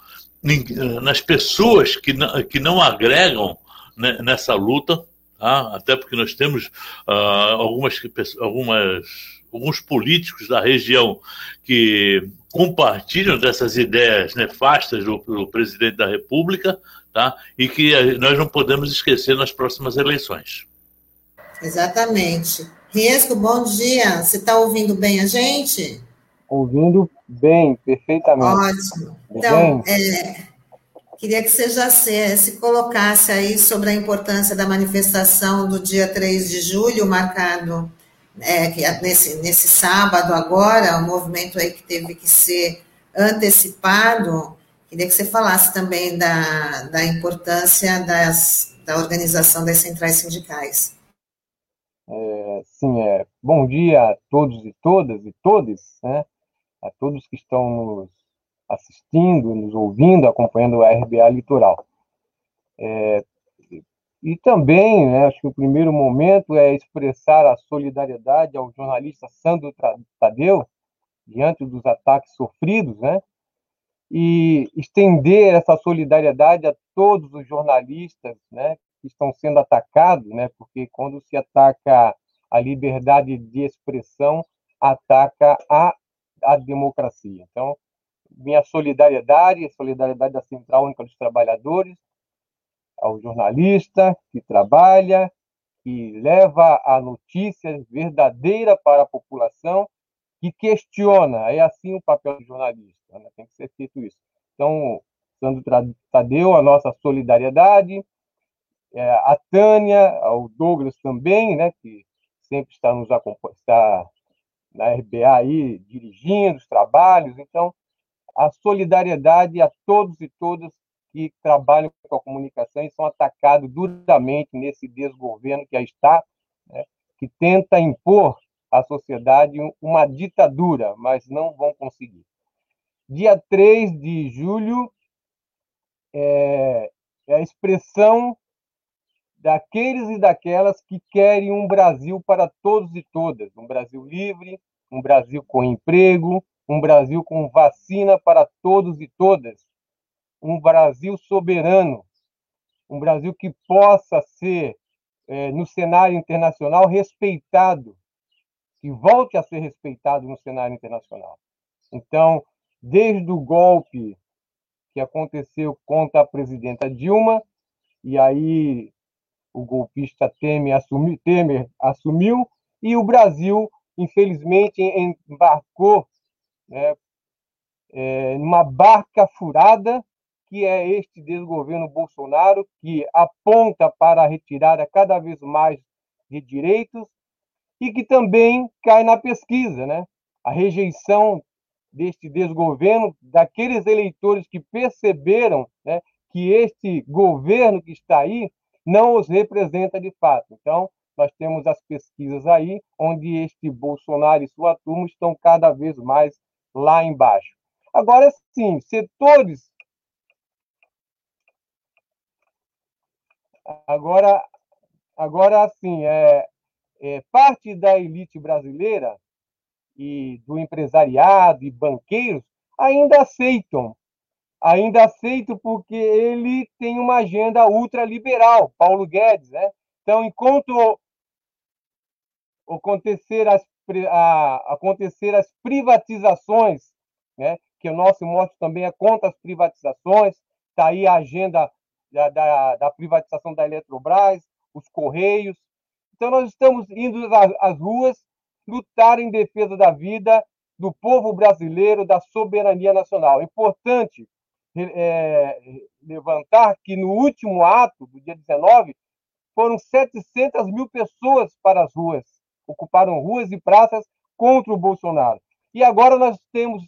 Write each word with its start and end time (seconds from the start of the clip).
nas 1.01 1.21
pessoas 1.21 1.95
que 1.95 2.13
não, 2.13 2.43
que 2.43 2.59
não 2.59 2.81
agregam 2.81 3.57
né, 3.97 4.17
nessa 4.21 4.53
luta, 4.53 5.03
tá? 5.39 5.75
até 5.75 5.95
porque 5.95 6.15
nós 6.15 6.33
temos 6.33 6.65
uh, 7.07 7.11
algumas, 7.57 7.99
algumas 8.39 9.05
alguns 9.51 9.79
políticos 9.79 10.47
da 10.47 10.61
região 10.61 11.19
que 11.63 12.27
compartilham 12.51 13.37
dessas 13.37 13.77
ideias 13.77 14.35
nefastas 14.35 15.03
do, 15.03 15.17
do 15.17 15.47
presidente 15.47 15.97
da 15.97 16.07
República, 16.07 16.79
tá? 17.13 17.35
E 17.57 17.67
que 17.67 18.17
nós 18.17 18.37
não 18.37 18.47
podemos 18.47 18.91
esquecer 18.91 19.35
nas 19.35 19.51
próximas 19.51 19.97
eleições. 19.97 20.65
Exatamente. 21.61 22.65
Riesco, 22.89 23.35
bom 23.35 23.63
dia. 23.63 24.23
Você 24.23 24.37
está 24.37 24.57
ouvindo 24.57 24.95
bem 24.95 25.19
a 25.19 25.25
gente? 25.25 26.01
Ouvindo 26.47 27.09
bem, 27.27 27.77
perfeitamente. 27.85 28.93
Ótimo. 28.93 29.17
Então, 29.31 29.83
é, 29.85 30.43
queria 31.17 31.43
que 31.43 31.49
você 31.49 31.69
já 31.69 31.89
se, 31.89 32.37
se 32.37 32.53
colocasse 32.53 33.31
aí 33.31 33.57
sobre 33.57 33.89
a 33.89 33.93
importância 33.93 34.55
da 34.55 34.65
manifestação 34.65 35.67
do 35.67 35.79
dia 35.79 36.07
3 36.07 36.49
de 36.49 36.61
julho, 36.61 37.05
marcado 37.05 37.91
é, 38.41 38.69
que 38.71 38.81
nesse, 39.01 39.41
nesse 39.41 39.67
sábado 39.67 40.33
agora, 40.33 40.97
o 40.97 41.05
movimento 41.05 41.59
aí 41.59 41.71
que 41.71 41.83
teve 41.83 42.15
que 42.15 42.29
ser 42.29 42.83
antecipado, 43.15 44.57
queria 44.89 45.07
que 45.07 45.13
você 45.13 45.25
falasse 45.25 45.73
também 45.73 46.17
da, 46.17 46.83
da 46.89 47.03
importância 47.05 48.05
das, 48.05 48.75
da 48.85 48.97
organização 48.97 49.63
das 49.63 49.77
centrais 49.77 50.17
sindicais. 50.17 50.95
É, 52.07 52.61
sim, 52.65 53.01
é, 53.01 53.25
bom 53.41 53.65
dia 53.65 54.01
a 54.11 54.17
todos 54.29 54.63
e 54.65 54.75
todas 54.81 55.25
e 55.25 55.33
todos, 55.41 55.81
né, 56.03 56.23
a 56.83 56.91
todos 56.99 57.25
que 57.27 57.35
estão 57.35 57.85
nos 57.85 58.09
assistindo, 58.69 59.55
nos 59.55 59.73
ouvindo, 59.73 60.27
acompanhando 60.27 60.77
o 60.77 60.83
RBA 60.83 61.29
Litoral. 61.29 61.85
É, 62.77 63.23
e 64.25 64.35
também, 64.35 65.05
né, 65.05 65.27
acho 65.27 65.39
que 65.39 65.45
o 65.45 65.53
primeiro 65.53 65.93
momento 65.93 66.55
é 66.55 66.73
expressar 66.73 67.45
a 67.45 67.55
solidariedade 67.57 68.57
ao 68.57 68.71
jornalista 68.71 69.27
Sandro 69.29 69.71
Tadeu, 70.19 70.67
diante 71.27 71.63
dos 71.63 71.85
ataques 71.85 72.33
sofridos, 72.33 72.97
né, 72.97 73.21
e 74.09 74.67
estender 74.75 75.53
essa 75.53 75.77
solidariedade 75.77 76.65
a 76.65 76.75
todos 76.95 77.31
os 77.35 77.47
jornalistas 77.47 78.35
né, 78.51 78.77
que 78.99 79.05
estão 79.05 79.31
sendo 79.31 79.59
atacados, 79.59 80.27
né, 80.27 80.49
porque 80.57 80.89
quando 80.91 81.21
se 81.21 81.37
ataca 81.37 82.15
a 82.49 82.59
liberdade 82.59 83.37
de 83.37 83.61
expressão, 83.61 84.43
ataca 84.81 85.55
a, 85.69 85.93
a 86.43 86.57
democracia. 86.57 87.45
Então, 87.51 87.77
minha 88.35 88.63
solidariedade, 88.63 89.63
a 89.63 89.69
solidariedade 89.69 90.33
da 90.33 90.41
Central 90.41 90.85
Única 90.85 91.03
dos 91.03 91.15
Trabalhadores, 91.15 91.95
ao 92.97 93.19
jornalista 93.19 94.17
que 94.31 94.41
trabalha, 94.41 95.31
que 95.83 96.19
leva 96.19 96.81
a 96.83 96.99
notícia 96.99 97.85
verdadeira 97.89 98.77
para 98.77 99.03
a 99.03 99.07
população, 99.07 99.87
que 100.41 100.51
questiona. 100.51 101.51
É 101.51 101.59
assim 101.59 101.93
o 101.93 102.01
papel 102.01 102.37
do 102.37 102.43
jornalista, 102.43 103.19
né? 103.19 103.29
tem 103.35 103.45
que 103.45 103.53
ser 103.53 103.71
feito 103.77 103.99
isso. 103.99 104.17
Então, 104.53 105.01
Sandro 105.39 105.63
Tadeu, 106.11 106.55
a 106.55 106.61
nossa 106.61 106.91
solidariedade, 107.01 108.03
é, 108.93 109.11
a 109.11 109.37
Tânia, 109.51 110.13
o 110.31 110.49
Douglas 110.49 110.95
também, 111.03 111.55
né, 111.55 111.71
que 111.81 112.05
sempre 112.41 112.73
está 112.73 112.93
nos 112.93 113.11
acompanhando, 113.11 114.09
na 114.73 114.93
RBA 114.93 115.35
aí, 115.35 115.79
dirigindo 115.79 116.57
os 116.57 116.67
trabalhos. 116.67 117.37
Então, 117.37 117.73
a 118.35 118.49
solidariedade 118.51 119.61
a 119.61 119.71
todos 119.85 120.19
e 120.21 120.29
todas 120.39 120.71
que 121.15 121.33
trabalham 121.41 121.89
com 122.03 122.15
a 122.17 122.19
comunicação 122.19 122.83
e 122.83 122.91
são 122.91 123.05
atacados 123.05 123.71
duramente 123.71 124.49
nesse 124.51 124.85
desgoverno 124.85 125.65
que 125.65 125.77
aí 125.77 125.85
está, 125.85 126.21
né, 126.67 126.83
que 127.17 127.29
tenta 127.39 127.79
impor 127.79 128.37
à 128.69 128.83
sociedade 128.83 129.57
uma 129.81 130.05
ditadura, 130.05 130.93
mas 130.97 131.25
não 131.29 131.53
vão 131.53 131.73
conseguir. 131.75 132.25
Dia 133.07 133.41
3 133.49 133.97
de 133.97 134.29
julho 134.29 134.91
é, 136.13 136.91
é 137.27 137.35
a 137.35 137.41
expressão 137.41 138.37
daqueles 139.37 140.09
e 140.09 140.19
daquelas 140.19 140.81
que 140.81 140.99
querem 141.11 141.49
um 141.49 141.65
Brasil 141.65 142.21
para 142.25 142.51
todos 142.61 142.93
e 142.93 143.03
todas, 143.13 143.55
um 143.55 143.65
Brasil 143.65 144.03
livre, 144.03 144.59
um 144.91 145.01
Brasil 145.01 145.41
com 145.47 145.63
emprego, 145.63 146.43
um 146.67 146.81
Brasil 146.81 147.23
com 147.23 147.47
vacina 147.49 148.19
para 148.19 148.49
todos 148.61 148.99
e 148.99 149.09
todas, 149.17 149.64
um 150.41 150.59
Brasil 150.59 151.17
soberano, 151.17 152.05
um 152.89 152.99
Brasil 152.99 153.33
que 153.33 153.53
possa 153.67 154.21
ser, 154.21 154.77
é, 155.27 155.51
no 155.51 155.65
cenário 155.65 156.17
internacional, 156.17 156.87
respeitado, 156.87 157.97
que 158.79 158.91
volte 158.91 159.37
a 159.37 159.43
ser 159.43 159.59
respeitado 159.59 160.27
no 160.27 160.37
cenário 160.37 160.75
internacional. 160.75 161.39
Então, 161.91 162.43
desde 162.81 163.31
o 163.31 163.39
golpe 163.39 164.17
que 164.93 164.99
aconteceu 164.99 165.77
contra 165.85 166.21
a 166.21 166.27
presidenta 166.27 166.89
Dilma, 166.89 167.41
e 168.03 168.17
aí 168.17 168.93
o 169.51 169.65
golpista 169.65 170.29
Temer, 170.39 170.75
assumi, 170.75 171.17
Temer 171.17 171.69
assumiu, 171.79 172.47
e 172.81 172.95
o 172.95 173.03
Brasil, 173.03 173.71
infelizmente, 173.97 174.81
embarcou 175.27 176.07
né, 176.67 176.95
é, 177.91 178.37
numa 178.37 178.63
barca 178.63 179.27
furada, 179.27 180.03
que 180.55 180.63
é 180.63 180.87
este 180.87 181.21
desgoverno 181.21 181.89
Bolsonaro, 181.89 182.65
que 182.79 183.05
aponta 183.13 183.91
para 183.99 184.23
a 184.23 184.27
retirada 184.27 184.87
cada 184.89 185.19
vez 185.19 185.37
mais 185.41 185.81
de 186.29 186.39
direitos 186.39 187.09
e 187.81 187.91
que 187.91 188.05
também 188.05 188.69
cai 188.81 189.03
na 189.03 189.17
pesquisa, 189.17 189.85
né? 189.85 190.05
A 190.45 190.53
rejeição 190.53 191.43
deste 191.91 192.29
desgoverno, 192.29 193.13
daqueles 193.21 193.85
eleitores 193.85 194.47
que 194.47 194.61
perceberam 194.61 195.67
né, 195.83 195.99
que 196.31 196.53
este 196.53 197.01
governo 197.01 197.83
que 197.83 197.91
está 197.91 198.19
aí 198.19 198.49
não 198.85 199.17
os 199.17 199.27
representa 199.27 199.99
de 199.99 200.13
fato. 200.21 200.45
Então, 200.53 200.89
nós 201.17 201.29
temos 201.37 201.67
as 201.67 201.81
pesquisas 201.83 202.47
aí, 202.47 202.81
onde 202.97 203.43
este 203.43 203.69
Bolsonaro 203.69 204.41
e 204.41 204.47
sua 204.47 204.73
turma 204.85 205.05
estão 205.05 205.35
cada 205.35 205.73
vez 205.73 205.97
mais 205.97 206.33
lá 206.73 207.03
embaixo. 207.03 207.53
Agora, 207.93 208.31
sim, 208.53 208.79
setores. 208.79 209.74
Agora, 213.87 214.43
agora 215.17 215.67
sim, 215.79 216.05
é, 216.05 216.47
é, 217.01 217.21
parte 217.31 217.75
da 217.75 217.97
elite 217.97 218.39
brasileira 218.39 219.17
e 219.95 220.41
do 220.45 220.59
empresariado 220.59 221.63
e 221.63 221.71
banqueiros 221.71 222.43
ainda 222.77 223.21
aceitam, 223.21 223.95
ainda 224.61 225.05
aceitam 225.05 225.57
porque 225.57 225.95
ele 225.95 226.69
tem 226.77 226.99
uma 226.99 227.17
agenda 227.17 227.67
ultraliberal, 227.67 228.73
Paulo 228.77 229.07
Guedes, 229.07 229.49
né? 229.49 229.71
Então, 230.03 230.23
enquanto 230.23 230.99
acontecer 232.69 233.47
as 233.47 233.63
a 234.09 234.73
acontecer 234.73 235.35
as 235.35 235.47
privatizações, 235.61 236.91
né? 237.37 237.57
que 237.79 237.89
o 237.89 237.95
nosso 237.95 238.25
mote 238.25 238.55
também 238.59 238.83
é 238.83 238.91
contra 238.91 239.29
as 239.29 239.37
privatizações, 239.37 240.35
está 240.69 240.87
aí 240.87 241.05
a 241.05 241.15
agenda 241.15 241.71
da, 242.15 242.29
da, 242.29 242.75
da, 242.77 242.91
privatização 242.91 243.53
da 243.53 243.65
Eletrobras, 243.65 244.41
os 244.73 244.87
Correios. 244.89 245.57
Então, 246.15 246.31
nós 246.31 246.49
estamos 246.49 246.89
indo 246.89 247.29
às, 247.59 247.77
ruas 247.77 248.17
lutar 248.67 249.19
em 249.19 249.29
defesa 249.29 249.75
da 249.77 249.91
vida 249.91 250.43
do 250.79 250.91
povo 250.93 251.33
brasileiro, 251.33 252.05
da 252.05 252.19
soberania 252.19 252.93
nacional. 252.93 253.41
É 253.41 253.43
importante 253.43 254.27
é, 254.75 255.81
levantar 256.01 256.75
que 256.83 256.95
no 256.95 257.11
último 257.11 257.63
ato, 257.63 258.07
do 258.07 258.19
dia 258.21 258.35
19, 258.35 258.95
foram 259.53 259.77
700 259.77 260.67
mil 260.71 260.89
pessoas 260.89 261.55
para 261.61 261.83
as 261.83 261.93
ruas 261.93 262.25
ocuparam 262.67 263.19
ruas 263.19 263.51
e 263.51 263.59
praças 263.59 264.05
contra 264.35 264.73
o 264.73 264.77
Bolsonaro. 264.77 265.39
E 265.73 265.83
agora 265.83 266.17
nós 266.17 266.37
temos, 266.51 266.83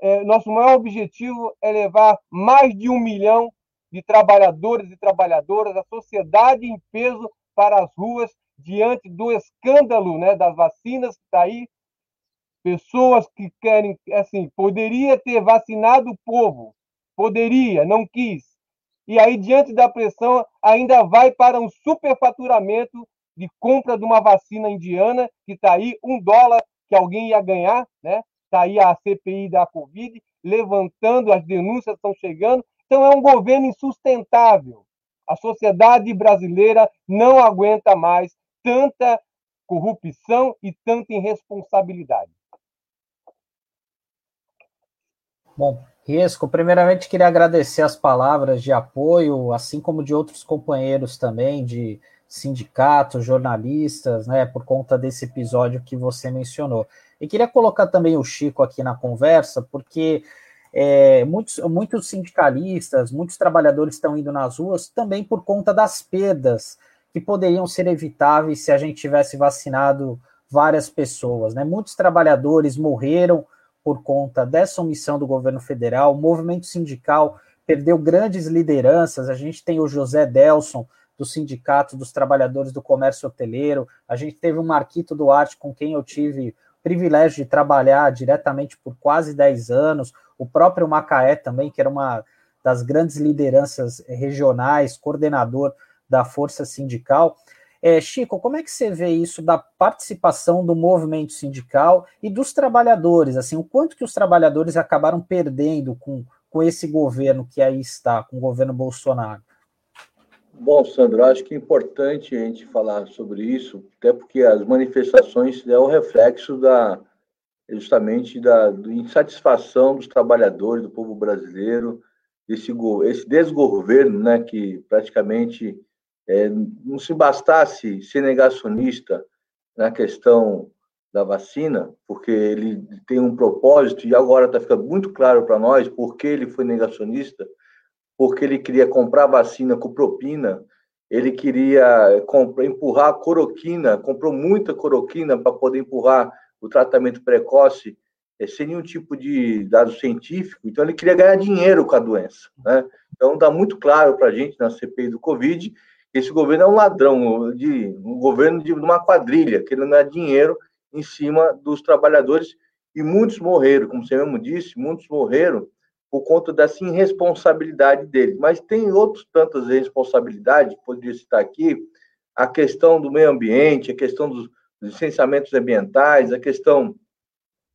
é, 0.00 0.24
nosso 0.24 0.50
maior 0.50 0.76
objetivo 0.76 1.54
é 1.60 1.70
levar 1.70 2.18
mais 2.30 2.76
de 2.76 2.88
um 2.88 2.98
milhão 2.98 3.52
de 3.92 4.02
trabalhadores 4.02 4.90
e 4.90 4.96
trabalhadoras, 4.96 5.76
a 5.76 5.84
sociedade 5.84 6.66
em 6.66 6.80
peso 6.90 7.30
para 7.54 7.84
as 7.84 7.94
ruas, 7.94 8.30
diante 8.58 9.08
do 9.10 9.30
escândalo 9.30 10.18
né, 10.18 10.34
das 10.34 10.56
vacinas 10.56 11.16
que 11.16 11.22
está 11.24 11.42
aí. 11.42 11.68
Pessoas 12.62 13.28
que 13.36 13.52
querem, 13.60 13.98
assim, 14.12 14.48
poderia 14.56 15.18
ter 15.18 15.42
vacinado 15.42 16.10
o 16.10 16.18
povo, 16.24 16.74
poderia, 17.16 17.84
não 17.84 18.06
quis. 18.06 18.44
E 19.06 19.18
aí, 19.18 19.36
diante 19.36 19.74
da 19.74 19.88
pressão, 19.88 20.46
ainda 20.62 21.02
vai 21.02 21.32
para 21.32 21.60
um 21.60 21.68
superfaturamento 21.68 23.06
de 23.36 23.48
compra 23.58 23.98
de 23.98 24.04
uma 24.04 24.20
vacina 24.20 24.70
indiana, 24.70 25.28
que 25.44 25.52
está 25.54 25.74
aí, 25.74 25.98
um 26.04 26.20
dólar 26.20 26.62
que 26.88 26.94
alguém 26.94 27.30
ia 27.30 27.42
ganhar, 27.42 27.86
né? 28.02 28.22
Está 28.44 28.62
aí 28.62 28.78
a 28.78 28.94
CPI 28.94 29.48
da 29.50 29.66
Covid, 29.66 30.22
levantando, 30.44 31.32
as 31.32 31.44
denúncias 31.44 31.96
estão 31.96 32.14
chegando. 32.14 32.64
Então, 32.92 33.06
é 33.06 33.16
um 33.16 33.22
governo 33.22 33.68
insustentável. 33.68 34.84
A 35.26 35.34
sociedade 35.34 36.12
brasileira 36.12 36.90
não 37.08 37.38
aguenta 37.38 37.96
mais 37.96 38.36
tanta 38.62 39.18
corrupção 39.66 40.54
e 40.62 40.76
tanta 40.84 41.10
irresponsabilidade. 41.14 42.30
Bom, 45.56 45.82
Riesco, 46.06 46.46
primeiramente 46.46 47.08
queria 47.08 47.28
agradecer 47.28 47.80
as 47.80 47.96
palavras 47.96 48.62
de 48.62 48.74
apoio, 48.74 49.54
assim 49.54 49.80
como 49.80 50.04
de 50.04 50.14
outros 50.14 50.44
companheiros 50.44 51.16
também, 51.16 51.64
de 51.64 51.98
sindicatos, 52.28 53.24
jornalistas, 53.24 54.26
né, 54.26 54.44
por 54.44 54.66
conta 54.66 54.98
desse 54.98 55.24
episódio 55.24 55.82
que 55.82 55.96
você 55.96 56.30
mencionou. 56.30 56.86
E 57.18 57.26
queria 57.26 57.48
colocar 57.48 57.86
também 57.86 58.18
o 58.18 58.24
Chico 58.24 58.62
aqui 58.62 58.82
na 58.82 58.94
conversa, 58.94 59.62
porque 59.62 60.22
é, 60.72 61.24
muitos, 61.24 61.58
muitos 61.58 62.08
sindicalistas, 62.08 63.10
muitos 63.12 63.36
trabalhadores 63.36 63.94
estão 63.94 64.16
indo 64.16 64.32
nas 64.32 64.58
ruas 64.58 64.88
também 64.88 65.22
por 65.22 65.44
conta 65.44 65.72
das 65.72 66.02
perdas 66.02 66.78
que 67.12 67.20
poderiam 67.20 67.66
ser 67.66 67.86
evitáveis 67.86 68.64
se 68.64 68.72
a 68.72 68.78
gente 68.78 69.00
tivesse 69.00 69.36
vacinado 69.36 70.18
várias 70.50 70.88
pessoas. 70.88 71.54
Né? 71.54 71.62
Muitos 71.64 71.94
trabalhadores 71.94 72.76
morreram 72.76 73.44
por 73.84 74.02
conta 74.02 74.46
dessa 74.46 74.80
omissão 74.80 75.18
do 75.18 75.26
governo 75.26 75.60
federal, 75.60 76.14
o 76.14 76.20
movimento 76.20 76.66
sindical 76.66 77.38
perdeu 77.66 77.98
grandes 77.98 78.46
lideranças, 78.46 79.28
a 79.28 79.34
gente 79.34 79.64
tem 79.64 79.80
o 79.80 79.88
José 79.88 80.24
Delson, 80.24 80.86
do 81.16 81.24
Sindicato 81.24 81.96
dos 81.96 82.12
Trabalhadores 82.12 82.72
do 82.72 82.82
Comércio 82.82 83.28
Hoteleiro. 83.28 83.86
A 84.08 84.16
gente 84.16 84.34
teve 84.34 84.58
o 84.58 84.64
Marquito 84.64 85.14
Duarte, 85.14 85.56
com 85.56 85.72
quem 85.74 85.92
eu 85.92 86.02
tive 86.02 86.54
privilégio 86.82 87.44
de 87.44 87.50
trabalhar 87.50 88.10
diretamente 88.10 88.76
por 88.78 88.96
quase 88.98 89.34
10 89.34 89.70
anos. 89.70 90.12
O 90.38 90.46
próprio 90.46 90.88
Macaé 90.88 91.36
também, 91.36 91.70
que 91.70 91.80
era 91.80 91.88
uma 91.88 92.24
das 92.62 92.82
grandes 92.82 93.16
lideranças 93.16 94.04
regionais, 94.06 94.96
coordenador 94.96 95.72
da 96.08 96.24
Força 96.24 96.64
Sindical. 96.64 97.36
É, 97.80 98.00
Chico, 98.00 98.38
como 98.38 98.56
é 98.56 98.62
que 98.62 98.70
você 98.70 98.90
vê 98.92 99.08
isso 99.08 99.42
da 99.42 99.58
participação 99.58 100.64
do 100.64 100.74
movimento 100.74 101.32
sindical 101.32 102.06
e 102.22 102.30
dos 102.30 102.52
trabalhadores? 102.52 103.36
Assim, 103.36 103.56
o 103.56 103.64
quanto 103.64 103.96
que 103.96 104.04
os 104.04 104.12
trabalhadores 104.12 104.76
acabaram 104.76 105.20
perdendo 105.20 105.96
com, 105.96 106.24
com 106.48 106.62
esse 106.62 106.86
governo 106.86 107.48
que 107.50 107.60
aí 107.60 107.80
está, 107.80 108.22
com 108.22 108.36
o 108.36 108.40
governo 108.40 108.72
Bolsonaro? 108.72 109.42
Bom, 110.64 110.84
Sandro, 110.84 111.24
acho 111.24 111.42
que 111.42 111.54
é 111.54 111.58
importante 111.58 112.36
a 112.36 112.38
gente 112.38 112.64
falar 112.66 113.08
sobre 113.08 113.42
isso, 113.42 113.84
até 113.98 114.12
porque 114.12 114.44
as 114.44 114.64
manifestações 114.64 115.66
é 115.66 115.76
o 115.76 115.88
reflexo 115.88 116.56
da 116.56 117.00
justamente 117.68 118.38
da, 118.38 118.70
da 118.70 118.92
insatisfação 118.92 119.96
dos 119.96 120.06
trabalhadores, 120.06 120.84
do 120.84 120.90
povo 120.90 121.16
brasileiro, 121.16 122.00
desse 122.46 122.72
esse 123.04 123.28
desgoverno, 123.28 124.20
né, 124.20 124.40
que 124.40 124.78
praticamente 124.88 125.76
é, 126.28 126.48
não 126.48 126.96
se 126.96 127.12
bastasse 127.12 128.00
ser 128.00 128.20
negacionista 128.20 129.24
na 129.76 129.90
questão 129.90 130.70
da 131.12 131.24
vacina, 131.24 131.92
porque 132.06 132.30
ele 132.30 132.86
tem 133.08 133.18
um 133.18 133.34
propósito, 133.34 134.06
e 134.06 134.14
agora 134.14 134.46
está 134.46 134.60
ficando 134.60 134.84
muito 134.84 135.12
claro 135.12 135.44
para 135.44 135.58
nós 135.58 135.88
por 135.88 136.16
que 136.16 136.28
ele 136.28 136.46
foi 136.46 136.64
negacionista, 136.64 137.48
porque 138.16 138.44
ele 138.44 138.58
queria 138.58 138.86
comprar 138.86 139.26
vacina 139.26 139.76
com 139.76 139.92
propina, 139.92 140.64
ele 141.10 141.32
queria 141.32 142.22
comprar, 142.26 142.64
empurrar 142.64 143.14
coroquina, 143.14 143.98
comprou 143.98 144.32
muita 144.32 144.72
coroquina 144.72 145.36
para 145.36 145.52
poder 145.52 145.78
empurrar 145.78 146.32
o 146.60 146.68
tratamento 146.68 147.22
precoce 147.22 147.96
é, 148.38 148.46
sem 148.46 148.66
nenhum 148.66 148.82
tipo 148.82 149.16
de 149.16 149.64
dado 149.64 149.92
científico, 149.92 150.60
então 150.64 150.82
ele 150.84 150.94
queria 150.94 151.14
ganhar 151.14 151.36
dinheiro 151.36 151.84
com 151.84 151.94
a 151.94 152.00
doença. 152.00 152.48
Né? 152.64 152.84
Então 153.14 153.36
dá 153.36 153.50
muito 153.50 153.78
claro 153.78 154.16
para 154.16 154.28
a 154.28 154.32
gente 154.32 154.58
na 154.58 154.70
CPI 154.70 155.08
do 155.08 155.20
Covid 155.20 155.70
que 155.70 156.18
esse 156.18 156.30
governo 156.30 156.64
é 156.64 156.66
um 156.66 156.74
ladrão, 156.74 157.54
de, 157.54 157.86
um 158.04 158.18
governo 158.18 158.62
de 158.62 158.72
uma 158.72 159.02
quadrilha, 159.02 159.62
querendo 159.62 159.88
ganhar 159.88 160.02
dinheiro 160.02 160.58
em 160.92 161.02
cima 161.02 161.52
dos 161.62 161.80
trabalhadores, 161.80 162.54
e 162.94 163.02
muitos 163.02 163.38
morreram, 163.38 163.88
como 163.88 164.06
você 164.06 164.16
mesmo 164.16 164.38
disse, 164.38 164.78
muitos 164.78 165.08
morreram 165.08 165.66
por 166.12 166.24
conta 166.24 166.52
dessa 166.52 166.84
irresponsabilidade 166.84 168.04
deles. 168.04 168.36
Mas 168.38 168.60
tem 168.60 168.92
outras 168.92 169.24
tantas 169.32 169.66
responsabilidades, 169.68 170.76
poderia 170.84 171.14
citar 171.14 171.40
aqui, 171.40 171.78
a 172.36 172.46
questão 172.46 173.00
do 173.00 173.10
meio 173.10 173.30
ambiente, 173.30 173.90
a 173.90 173.96
questão 173.96 174.28
dos 174.28 174.50
licenciamentos 174.80 175.54
ambientais, 175.54 176.30
a 176.30 176.38
questão 176.38 176.94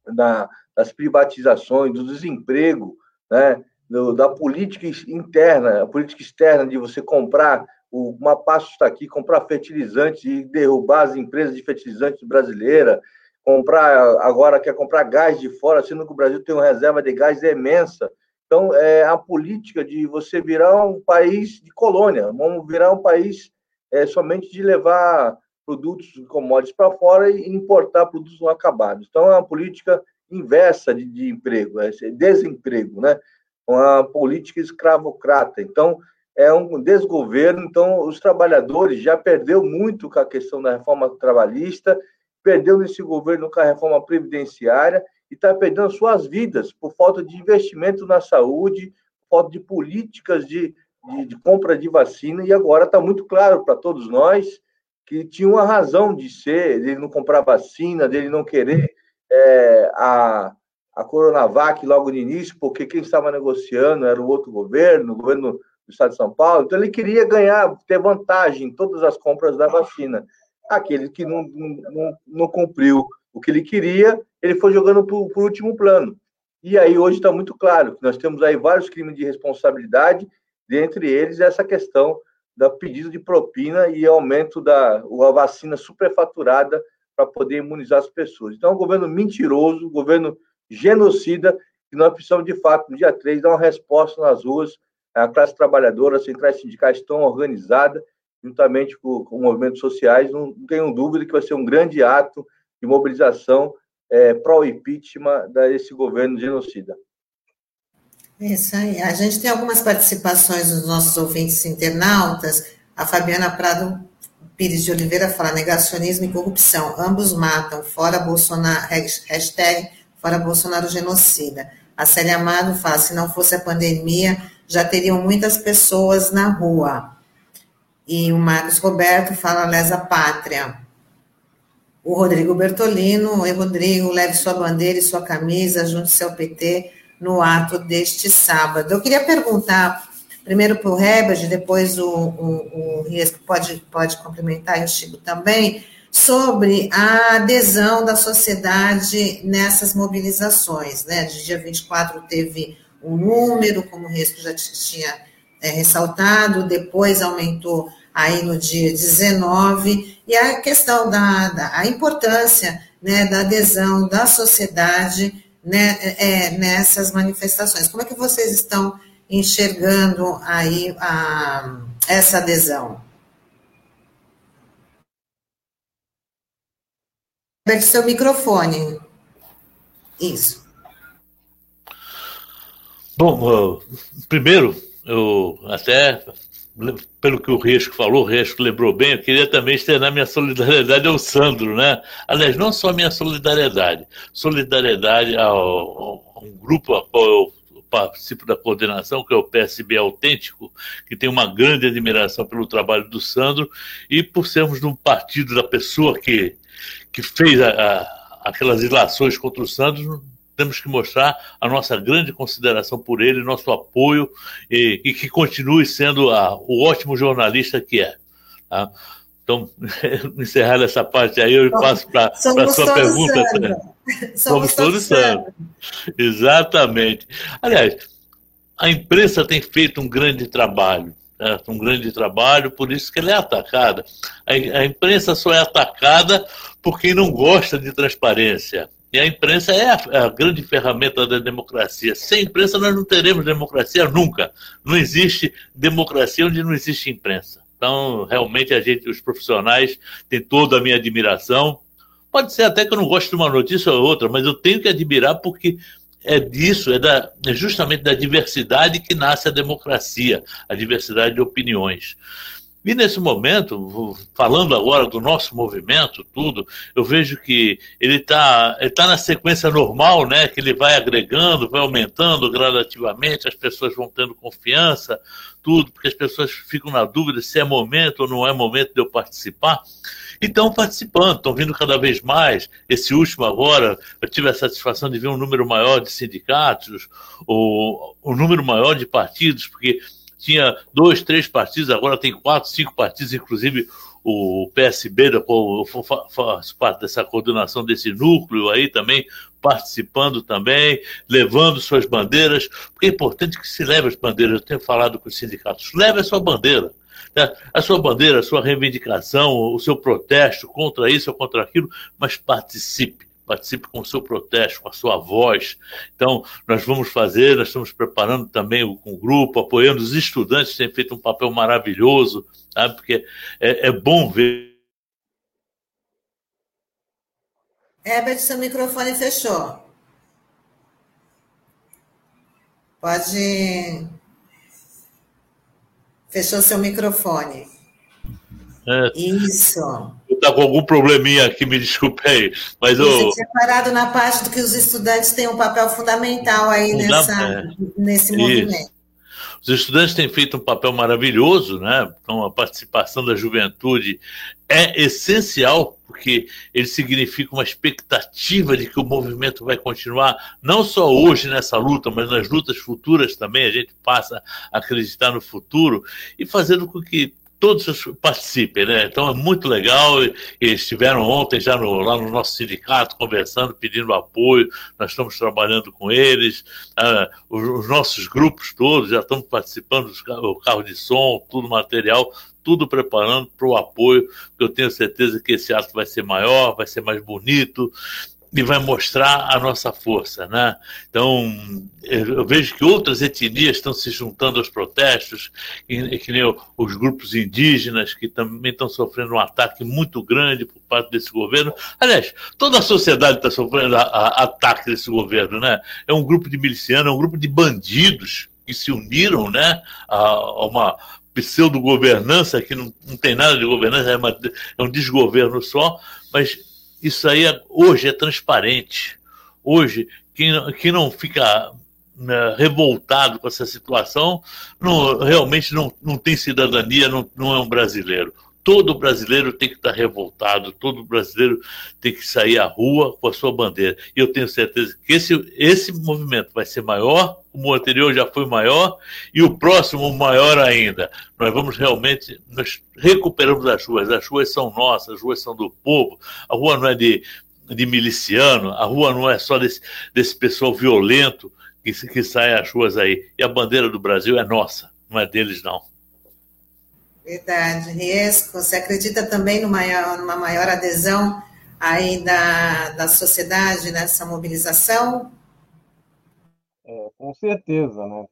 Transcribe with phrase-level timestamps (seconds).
[0.05, 2.95] da, das privatizações, do desemprego,
[3.31, 9.07] né, do, da política interna, a política externa de você comprar, o Mapasso está aqui,
[9.07, 12.99] comprar fertilizantes e derrubar as empresas de fertilizantes brasileiras,
[13.43, 17.13] comprar, agora quer comprar gás de fora, sendo que o Brasil tem uma reserva de
[17.13, 18.11] gás imensa.
[18.47, 23.51] Então, é a política de você virar um país de colônia, vamos virar um país
[23.91, 29.05] é, somente de levar produtos commodities para fora e importar produtos não acabados.
[29.09, 33.19] Então, é uma política inversa de, de emprego, é desemprego, né?
[33.67, 35.61] Uma política escravocrata.
[35.61, 35.99] Então,
[36.37, 37.65] é um desgoverno.
[37.65, 41.99] Então, os trabalhadores já perdeu muito com a questão da reforma trabalhista,
[42.41, 47.35] perdeu nesse governo com a reforma previdenciária e está perdendo suas vidas por falta de
[47.35, 48.93] investimento na saúde,
[49.29, 50.73] falta de políticas de,
[51.03, 52.43] de, de compra de vacina.
[52.45, 54.61] E agora está muito claro para todos nós
[55.05, 58.93] que tinha uma razão de ser, dele não comprar vacina, dele não querer
[59.31, 60.53] é, a,
[60.93, 65.53] a Coronavac logo no início, porque quem estava negociando era o outro governo, o governo
[65.53, 69.55] do Estado de São Paulo, então ele queria ganhar, ter vantagem em todas as compras
[69.55, 70.25] da vacina.
[70.69, 73.07] Aquele que não, não, não cumpriu
[73.37, 76.17] o que ele queria, ele foi jogando para o último plano.
[76.63, 80.27] E aí hoje está muito claro que nós temos aí vários crimes de responsabilidade,
[80.67, 82.19] dentre eles essa questão
[82.55, 86.83] da pedido de propina e aumento da a vacina superfaturada
[87.15, 88.55] para poder imunizar as pessoas.
[88.55, 90.35] Então, é um governo mentiroso, um governo
[90.69, 91.55] genocida,
[91.89, 94.77] que nós precisamos, de fato, no dia 3, dar uma resposta nas ruas.
[95.15, 98.03] A classe trabalhadora, as centrais sindicais estão organizadas,
[98.43, 100.31] juntamente com, com movimentos sociais.
[100.31, 102.45] Não, não tenho dúvida que vai ser um grande ato
[102.81, 103.73] de mobilização
[104.09, 106.95] é, pró-impeachment desse governo genocida.
[108.39, 109.01] Isso aí.
[109.01, 112.71] A gente tem algumas participações dos nossos ouvintes internautas.
[112.95, 114.07] A Fabiana Prado
[114.55, 116.95] Pires de Oliveira fala negacionismo e corrupção.
[116.99, 117.83] Ambos matam.
[117.83, 119.89] Fora Bolsonaro, hashtag
[120.21, 121.71] fora Bolsonaro genocida.
[121.95, 127.17] A Célia Amado fala, se não fosse a pandemia, já teriam muitas pessoas na rua.
[128.07, 130.86] E o Marcos Roberto fala lesa pátria.
[132.07, 136.89] O Rodrigo Bertolino, oi Rodrigo, leve sua bandeira e sua camisa, junte-se ao PT
[137.19, 138.93] no ato deste sábado.
[138.93, 140.09] Eu queria perguntar,
[140.45, 145.17] primeiro para o Herbert, depois o, o, o Riesco pode, pode complementar e o Chico
[145.17, 151.03] também, sobre a adesão da sociedade nessas mobilizações.
[151.03, 151.25] Né?
[151.25, 155.13] De dia 24 teve um número, como o Riesco já tinha
[155.61, 162.81] é, ressaltado, depois aumentou aí no dia 19, e a questão da, da a importância
[162.99, 167.87] né, da adesão da sociedade né, é, nessas manifestações.
[167.87, 168.99] Como é que vocês estão
[169.29, 172.99] enxergando aí a, essa adesão?
[177.67, 178.99] Aperte seu microfone.
[180.19, 180.65] Isso.
[183.15, 183.79] Bom,
[184.27, 186.25] primeiro, eu até
[187.19, 191.07] pelo que o Risco falou, o Risco lembrou bem, eu queria também externar minha solidariedade
[191.07, 192.01] ao Sandro, né?
[192.27, 197.53] Aliás, não só minha solidariedade, solidariedade ao, a um grupo a qual eu
[197.89, 200.71] participo da coordenação, que é o PSB Autêntico,
[201.07, 203.69] que tem uma grande admiração pelo trabalho do Sandro,
[204.09, 206.55] e por sermos de um partido da pessoa que,
[207.11, 210.23] que fez a, a, aquelas ilações contra o Sandro,
[210.57, 214.29] temos que mostrar a nossa grande consideração por ele, nosso apoio
[214.69, 218.15] e, e que continue sendo a, o ótimo jornalista que é.
[218.67, 218.89] Tá?
[219.43, 219.69] Então,
[220.37, 223.45] encerrar essa parte aí, eu passo para a sua pergunta.
[224.35, 225.53] Somos, Somos todos Sandro.
[226.17, 227.27] Exatamente.
[227.61, 227.95] Aliás,
[228.77, 231.13] a imprensa tem feito um grande trabalho.
[231.37, 231.71] Certo?
[231.71, 234.03] Um grande trabalho, por isso que ela é atacada.
[234.45, 236.45] A, a imprensa só é atacada
[236.81, 238.89] por quem não gosta de transparência.
[239.11, 242.13] E a imprensa é a, a, grande ferramenta da democracia.
[242.13, 244.51] Sem imprensa, nós não teremos democracia nunca.
[244.83, 247.61] Não existe democracia onde não existe imprensa.
[247.77, 249.97] Então, realmente, a gente, os profissionais,
[250.27, 251.79] têm toda a minha admiração.
[252.31, 254.81] Pode ser até que eu não goste de uma notícia ou outra, mas eu tenho
[254.81, 255.77] que admirar porque
[256.23, 261.41] é disso, é, da, é justamente da diversidade que nasce a democracia, a diversidade de
[261.41, 262.17] opiniões.
[262.85, 266.65] E nesse momento, falando agora do nosso movimento, tudo,
[266.95, 270.47] eu vejo que ele está ele tá na sequência normal, né?
[270.47, 275.19] Que ele vai agregando, vai aumentando gradativamente, as pessoas vão tendo confiança,
[275.61, 279.01] tudo, porque as pessoas ficam na dúvida se é momento ou não é momento de
[279.01, 279.81] eu participar.
[280.41, 282.69] E estão participando, estão vindo cada vez mais.
[282.87, 287.09] Esse último agora, eu tive a satisfação de ver um número maior de sindicatos,
[287.45, 289.99] o, um número maior de partidos, porque
[290.37, 293.87] tinha dois, três partidos, agora tem quatro, cinco partidos, inclusive
[294.23, 295.85] o PSB, eu
[296.29, 299.25] faço parte dessa coordenação desse núcleo aí também,
[299.61, 304.59] participando também, levando suas bandeiras, porque é importante que se leve as bandeiras.
[304.59, 306.91] Eu tenho falado com os sindicatos, leve a sua bandeira.
[307.33, 307.53] Né?
[307.73, 312.35] A sua bandeira, a sua reivindicação, o seu protesto contra isso ou contra aquilo, mas
[312.35, 315.77] participe participe com o seu protesto, com a sua voz.
[316.13, 320.93] Então, nós vamos fazer, nós estamos preparando também com o grupo, apoiando os estudantes, têm
[320.93, 322.95] feito um papel maravilhoso, sabe?
[322.95, 323.25] porque
[323.59, 324.75] é, é bom ver.
[328.05, 329.87] Herbert, seu microfone fechou.
[333.01, 334.07] Pode.
[336.29, 337.76] Fechou seu microfone.
[339.15, 340.11] Isso.
[340.29, 342.53] Está com algum probleminha aqui, me desculpe aí.
[342.79, 343.31] Mas Você eu...
[343.31, 347.63] tinha parado na parte do que os estudantes têm um papel fundamental aí nessa, é.
[347.97, 348.37] nesse Isso.
[348.37, 348.97] movimento.
[349.61, 352.09] Os estudantes têm feito um papel maravilhoso, né?
[352.21, 354.19] Então, a participação da juventude
[354.69, 361.11] é essencial, porque ele significa uma expectativa de que o movimento vai continuar, não só
[361.11, 363.65] hoje nessa luta, mas nas lutas futuras também.
[363.65, 366.03] A gente passa a acreditar no futuro
[366.37, 367.85] e fazendo com que todos
[368.21, 369.05] participem, né?
[369.05, 370.21] Então é muito legal.
[370.23, 374.67] Eles estiveram ontem já no, lá no nosso sindicato conversando, pedindo apoio.
[374.97, 376.63] Nós estamos trabalhando com eles.
[376.95, 382.31] Ah, os, os, nossos grupos todos já estão participando, o carro de som, tudo material,
[382.63, 384.27] tudo preparando para o apoio.
[384.59, 387.91] Eu tenho certeza que esse ato vai ser maior, vai ser mais bonito
[388.53, 390.75] e vai mostrar a nossa força, né?
[391.09, 391.53] Então,
[392.03, 395.51] eu vejo que outras etnias estão se juntando aos protestos,
[395.87, 396.43] que, que nem
[396.77, 401.73] os grupos indígenas, que também estão sofrendo um ataque muito grande por parte desse governo.
[401.99, 405.81] Aliás, toda a sociedade está sofrendo a, a, ataque desse governo, né?
[406.07, 410.17] É um grupo de milicianos, é um grupo de bandidos que se uniram, né, a,
[410.17, 410.97] a uma
[411.33, 414.29] pseudo-governança que não, não tem nada de governança, é, uma,
[414.77, 415.99] é um desgoverno só,
[416.33, 416.57] mas
[417.01, 419.19] isso aí é, hoje é transparente.
[419.63, 421.71] Hoje, quem, quem não fica
[422.15, 424.41] né, revoltado com essa situação
[424.79, 428.33] não, realmente não, não tem cidadania, não, não é um brasileiro.
[428.67, 431.57] Todo brasileiro tem que estar revoltado, todo brasileiro
[432.01, 433.95] tem que sair à rua com a sua bandeira.
[434.13, 438.45] E eu tenho certeza que esse, esse movimento vai ser maior, o anterior já foi
[438.45, 438.97] maior,
[439.33, 441.09] e o próximo maior ainda.
[441.39, 445.69] Nós vamos realmente, nós recuperamos as ruas, as ruas são nossas, as ruas são do
[445.69, 447.23] povo, a rua não é de,
[447.69, 449.79] de miliciano, a rua não é só desse,
[450.13, 451.49] desse pessoal violento
[451.81, 453.29] que, que sai às ruas aí.
[453.39, 455.81] E a bandeira do Brasil é nossa, não é deles, não.
[457.27, 457.91] Verdade.
[457.91, 461.43] Riesco, você acredita também numa maior, numa maior adesão
[461.77, 465.29] aí da, da sociedade nessa mobilização?
[466.85, 468.25] É, com certeza, né?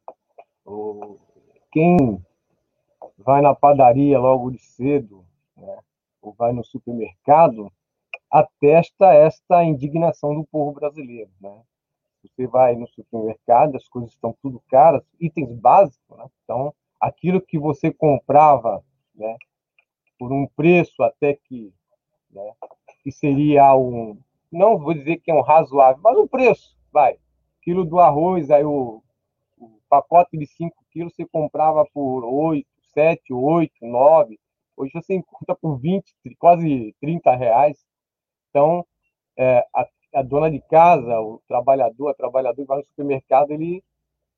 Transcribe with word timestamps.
O, 0.65 1.17
quem 1.73 2.25
vai 3.17 3.41
na 3.41 3.53
padaria 3.53 4.17
logo 4.17 4.49
de 4.49 4.59
cedo, 4.59 5.25
né, 5.57 5.77
ou 6.21 6.33
vai 6.33 6.53
no 6.53 6.63
supermercado, 6.63 7.69
atesta 8.31 9.13
esta 9.13 9.61
indignação 9.61 10.33
do 10.33 10.45
povo 10.45 10.71
brasileiro, 10.71 11.31
né? 11.41 11.61
Você 12.23 12.47
vai 12.47 12.77
no 12.77 12.87
supermercado, 12.87 13.75
as 13.75 13.89
coisas 13.89 14.11
estão 14.11 14.33
tudo 14.41 14.63
caras, 14.69 15.03
itens 15.19 15.51
básicos, 15.51 16.17
né? 16.17 16.25
Então, 16.45 16.73
aquilo 16.99 17.41
que 17.41 17.57
você 17.57 17.91
comprava 17.91 18.83
né, 19.13 19.35
por 20.17 20.31
um 20.31 20.47
preço 20.55 21.03
até 21.03 21.33
que, 21.33 21.73
né, 22.31 22.53
que 23.03 23.11
seria 23.11 23.75
um, 23.75 24.17
não 24.51 24.77
vou 24.77 24.93
dizer 24.93 25.17
que 25.17 25.29
é 25.29 25.33
um 25.33 25.41
razoável, 25.41 26.01
mas 26.01 26.17
um 26.17 26.27
preço, 26.27 26.75
vai. 26.91 27.17
Quilo 27.61 27.83
do 27.83 27.99
arroz, 27.99 28.49
aí 28.51 28.63
o, 28.63 29.03
o 29.57 29.79
pacote 29.89 30.37
de 30.37 30.45
5 30.45 30.75
quilos 30.91 31.13
você 31.15 31.25
comprava 31.25 31.85
por 31.93 32.23
8, 32.23 32.65
7, 32.93 33.33
8, 33.33 33.73
9. 33.81 34.39
Hoje 34.77 34.91
você 34.93 35.15
encontra 35.15 35.55
por 35.55 35.77
20, 35.77 36.05
quase 36.37 36.95
30 37.01 37.35
reais. 37.35 37.77
Então, 38.49 38.85
é, 39.37 39.65
a, 39.73 39.87
a, 40.15 40.21
dona 40.21 40.49
de 40.49 40.61
casa, 40.61 41.19
o 41.19 41.41
trabalhador, 41.47 42.09
a 42.09 42.13
trabalhadora 42.13 42.65
vai 42.65 42.77
no 42.77 42.85
supermercado, 42.85 43.51
ele 43.51 43.83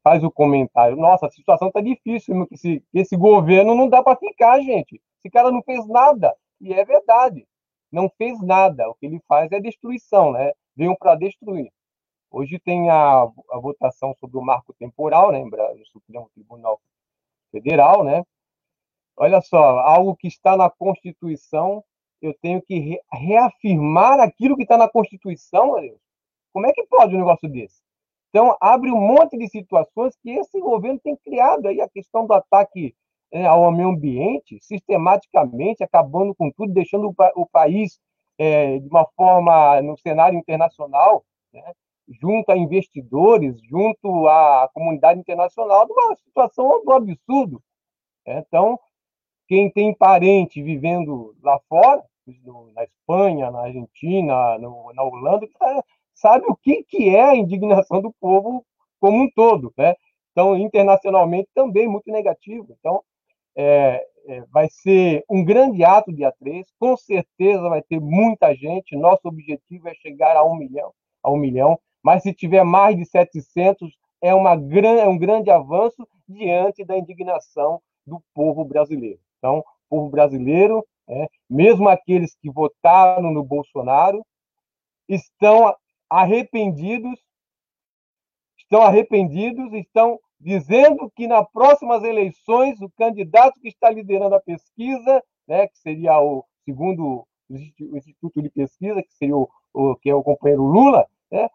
faz 0.07 0.23
o 0.23 0.31
comentário: 0.31 0.95
nossa, 0.95 1.27
a 1.27 1.29
situação 1.29 1.67
está 1.67 1.81
difícil, 1.81 2.47
esse, 2.49 2.81
esse 2.93 3.17
governo 3.17 3.75
não 3.75 3.89
dá 3.89 4.01
para 4.01 4.17
ficar, 4.17 4.61
gente. 4.61 5.01
Esse 5.19 5.29
cara 5.29 5.51
não 5.51 5.61
fez 5.61 5.85
nada. 5.87 6.33
E 6.61 6.73
é 6.73 6.85
verdade, 6.85 7.45
não 7.91 8.09
fez 8.17 8.41
nada. 8.41 8.89
O 8.89 8.95
que 8.95 9.05
ele 9.05 9.21
faz 9.27 9.51
é 9.51 9.59
destruição, 9.59 10.31
né? 10.31 10.53
Veio 10.75 10.97
para 10.97 11.15
destruir. 11.15 11.69
Hoje 12.31 12.57
tem 12.59 12.89
a, 12.89 13.23
a, 13.23 13.59
votação 13.59 14.15
sobre 14.19 14.37
o 14.37 14.41
marco 14.41 14.73
temporal, 14.73 15.31
né, 15.31 15.43
no 15.43 15.85
Supremo 15.85 16.29
Tribunal 16.33 16.79
Federal, 17.51 18.03
né? 18.03 18.23
Olha 19.15 19.41
só, 19.41 19.79
algo 19.79 20.15
que 20.15 20.27
está 20.27 20.55
na 20.55 20.69
Constituição, 20.69 21.83
eu 22.21 22.33
tenho 22.41 22.61
que 22.61 22.79
re, 22.79 23.01
reafirmar 23.11 24.19
aquilo 24.19 24.55
que 24.55 24.63
está 24.63 24.77
na 24.77 24.89
Constituição, 24.89 25.79
Deus. 25.79 25.99
Como 26.53 26.65
é 26.65 26.73
que 26.73 26.85
pode 26.85 27.15
um 27.15 27.19
negócio 27.19 27.49
desse? 27.49 27.86
Então, 28.37 28.55
abre 28.61 28.91
um 28.91 29.01
monte 29.01 29.35
de 29.35 29.47
situações 29.49 30.15
que 30.21 30.29
esse 30.29 30.59
governo 30.59 30.99
tem 30.99 31.15
criado 31.15 31.67
aí, 31.67 31.81
a 31.81 31.89
questão 31.89 32.27
do 32.27 32.33
ataque 32.33 32.93
é, 33.31 33.47
ao 33.47 33.71
meio 33.71 33.89
ambiente, 33.89 34.59
sistematicamente, 34.61 35.83
acabando 35.83 36.35
com 36.35 36.51
tudo, 36.51 36.71
deixando 36.71 37.07
o, 37.07 37.15
o 37.35 37.47
país 37.47 37.99
é, 38.37 38.77
de 38.77 38.87
uma 38.89 39.07
forma, 39.15 39.81
no 39.81 39.97
cenário 39.97 40.37
internacional, 40.37 41.25
né, 41.51 41.63
junto 42.21 42.51
a 42.51 42.55
investidores, 42.55 43.59
junto 43.63 44.27
à 44.27 44.69
comunidade 44.71 45.19
internacional, 45.19 45.87
de 45.87 45.93
uma 45.93 46.15
situação 46.17 46.85
do 46.85 46.91
absurdo. 46.91 47.59
Então, 48.23 48.79
quem 49.47 49.67
tem 49.67 49.95
parente 49.95 50.61
vivendo 50.61 51.35
lá 51.41 51.59
fora, 51.67 52.03
na 52.75 52.83
Espanha, 52.83 53.49
na 53.49 53.61
Argentina, 53.61 54.59
no, 54.59 54.93
na 54.93 55.01
Holanda, 55.01 55.47
sabe 56.17 56.45
o 56.47 56.55
que, 56.55 56.83
que 56.83 57.15
é 57.15 57.23
a 57.23 57.35
indignação 57.35 58.01
do 58.01 58.13
povo 58.19 58.65
como 58.99 59.23
um 59.23 59.29
todo. 59.31 59.73
Né? 59.77 59.95
Então, 60.31 60.57
internacionalmente 60.57 61.49
também 61.53 61.87
muito 61.87 62.11
negativo. 62.11 62.75
Então, 62.79 63.01
é, 63.55 64.05
é, 64.27 64.41
vai 64.51 64.67
ser 64.69 65.23
um 65.29 65.43
grande 65.43 65.83
ato 65.83 66.13
dia 66.13 66.31
3, 66.39 66.67
com 66.79 66.97
certeza 66.97 67.69
vai 67.69 67.81
ter 67.81 67.99
muita 67.99 68.53
gente. 68.53 68.95
Nosso 68.95 69.27
objetivo 69.27 69.87
é 69.87 69.93
chegar 69.95 70.35
a 70.35 70.43
um 70.43 70.55
milhão, 70.55 70.91
a 71.23 71.31
um 71.31 71.37
milhão. 71.37 71.79
Mas 72.03 72.23
se 72.23 72.33
tiver 72.33 72.63
mais 72.63 72.95
de 72.95 73.05
700, 73.05 73.91
é, 74.21 74.33
uma, 74.33 74.51
é 74.51 75.07
um 75.07 75.17
grande 75.17 75.49
avanço 75.49 76.07
diante 76.27 76.83
da 76.83 76.97
indignação 76.97 77.81
do 78.05 78.21
povo 78.33 78.63
brasileiro. 78.63 79.19
Então, 79.37 79.59
o 79.59 79.63
povo 79.89 80.09
brasileiro, 80.09 80.85
é, 81.07 81.27
mesmo 81.49 81.87
aqueles 81.89 82.35
que 82.35 82.49
votaram 82.49 83.31
no 83.31 83.43
Bolsonaro, 83.43 84.25
estão 85.07 85.73
arrependidos, 86.09 87.19
estão 88.57 88.81
arrependidos, 88.81 89.73
estão 89.73 90.19
dizendo 90.39 91.11
que 91.15 91.27
nas 91.27 91.49
próximas 91.51 92.03
eleições 92.03 92.79
o 92.81 92.89
candidato 92.91 93.59
que 93.59 93.69
está 93.69 93.89
liderando 93.89 94.35
a 94.35 94.41
pesquisa, 94.41 95.23
né, 95.47 95.67
que 95.67 95.77
seria 95.79 96.19
o 96.19 96.45
segundo 96.65 97.25
o 97.49 97.97
Instituto 97.97 98.41
de 98.41 98.49
Pesquisa, 98.49 99.01
que 99.01 99.13
seria 99.13 99.37
o, 99.37 99.49
o 99.73 99.95
que 99.95 100.09
é 100.09 100.15
o 100.15 100.23
companheiro 100.23 100.63
Lula, 100.63 101.07
né, 101.31 101.49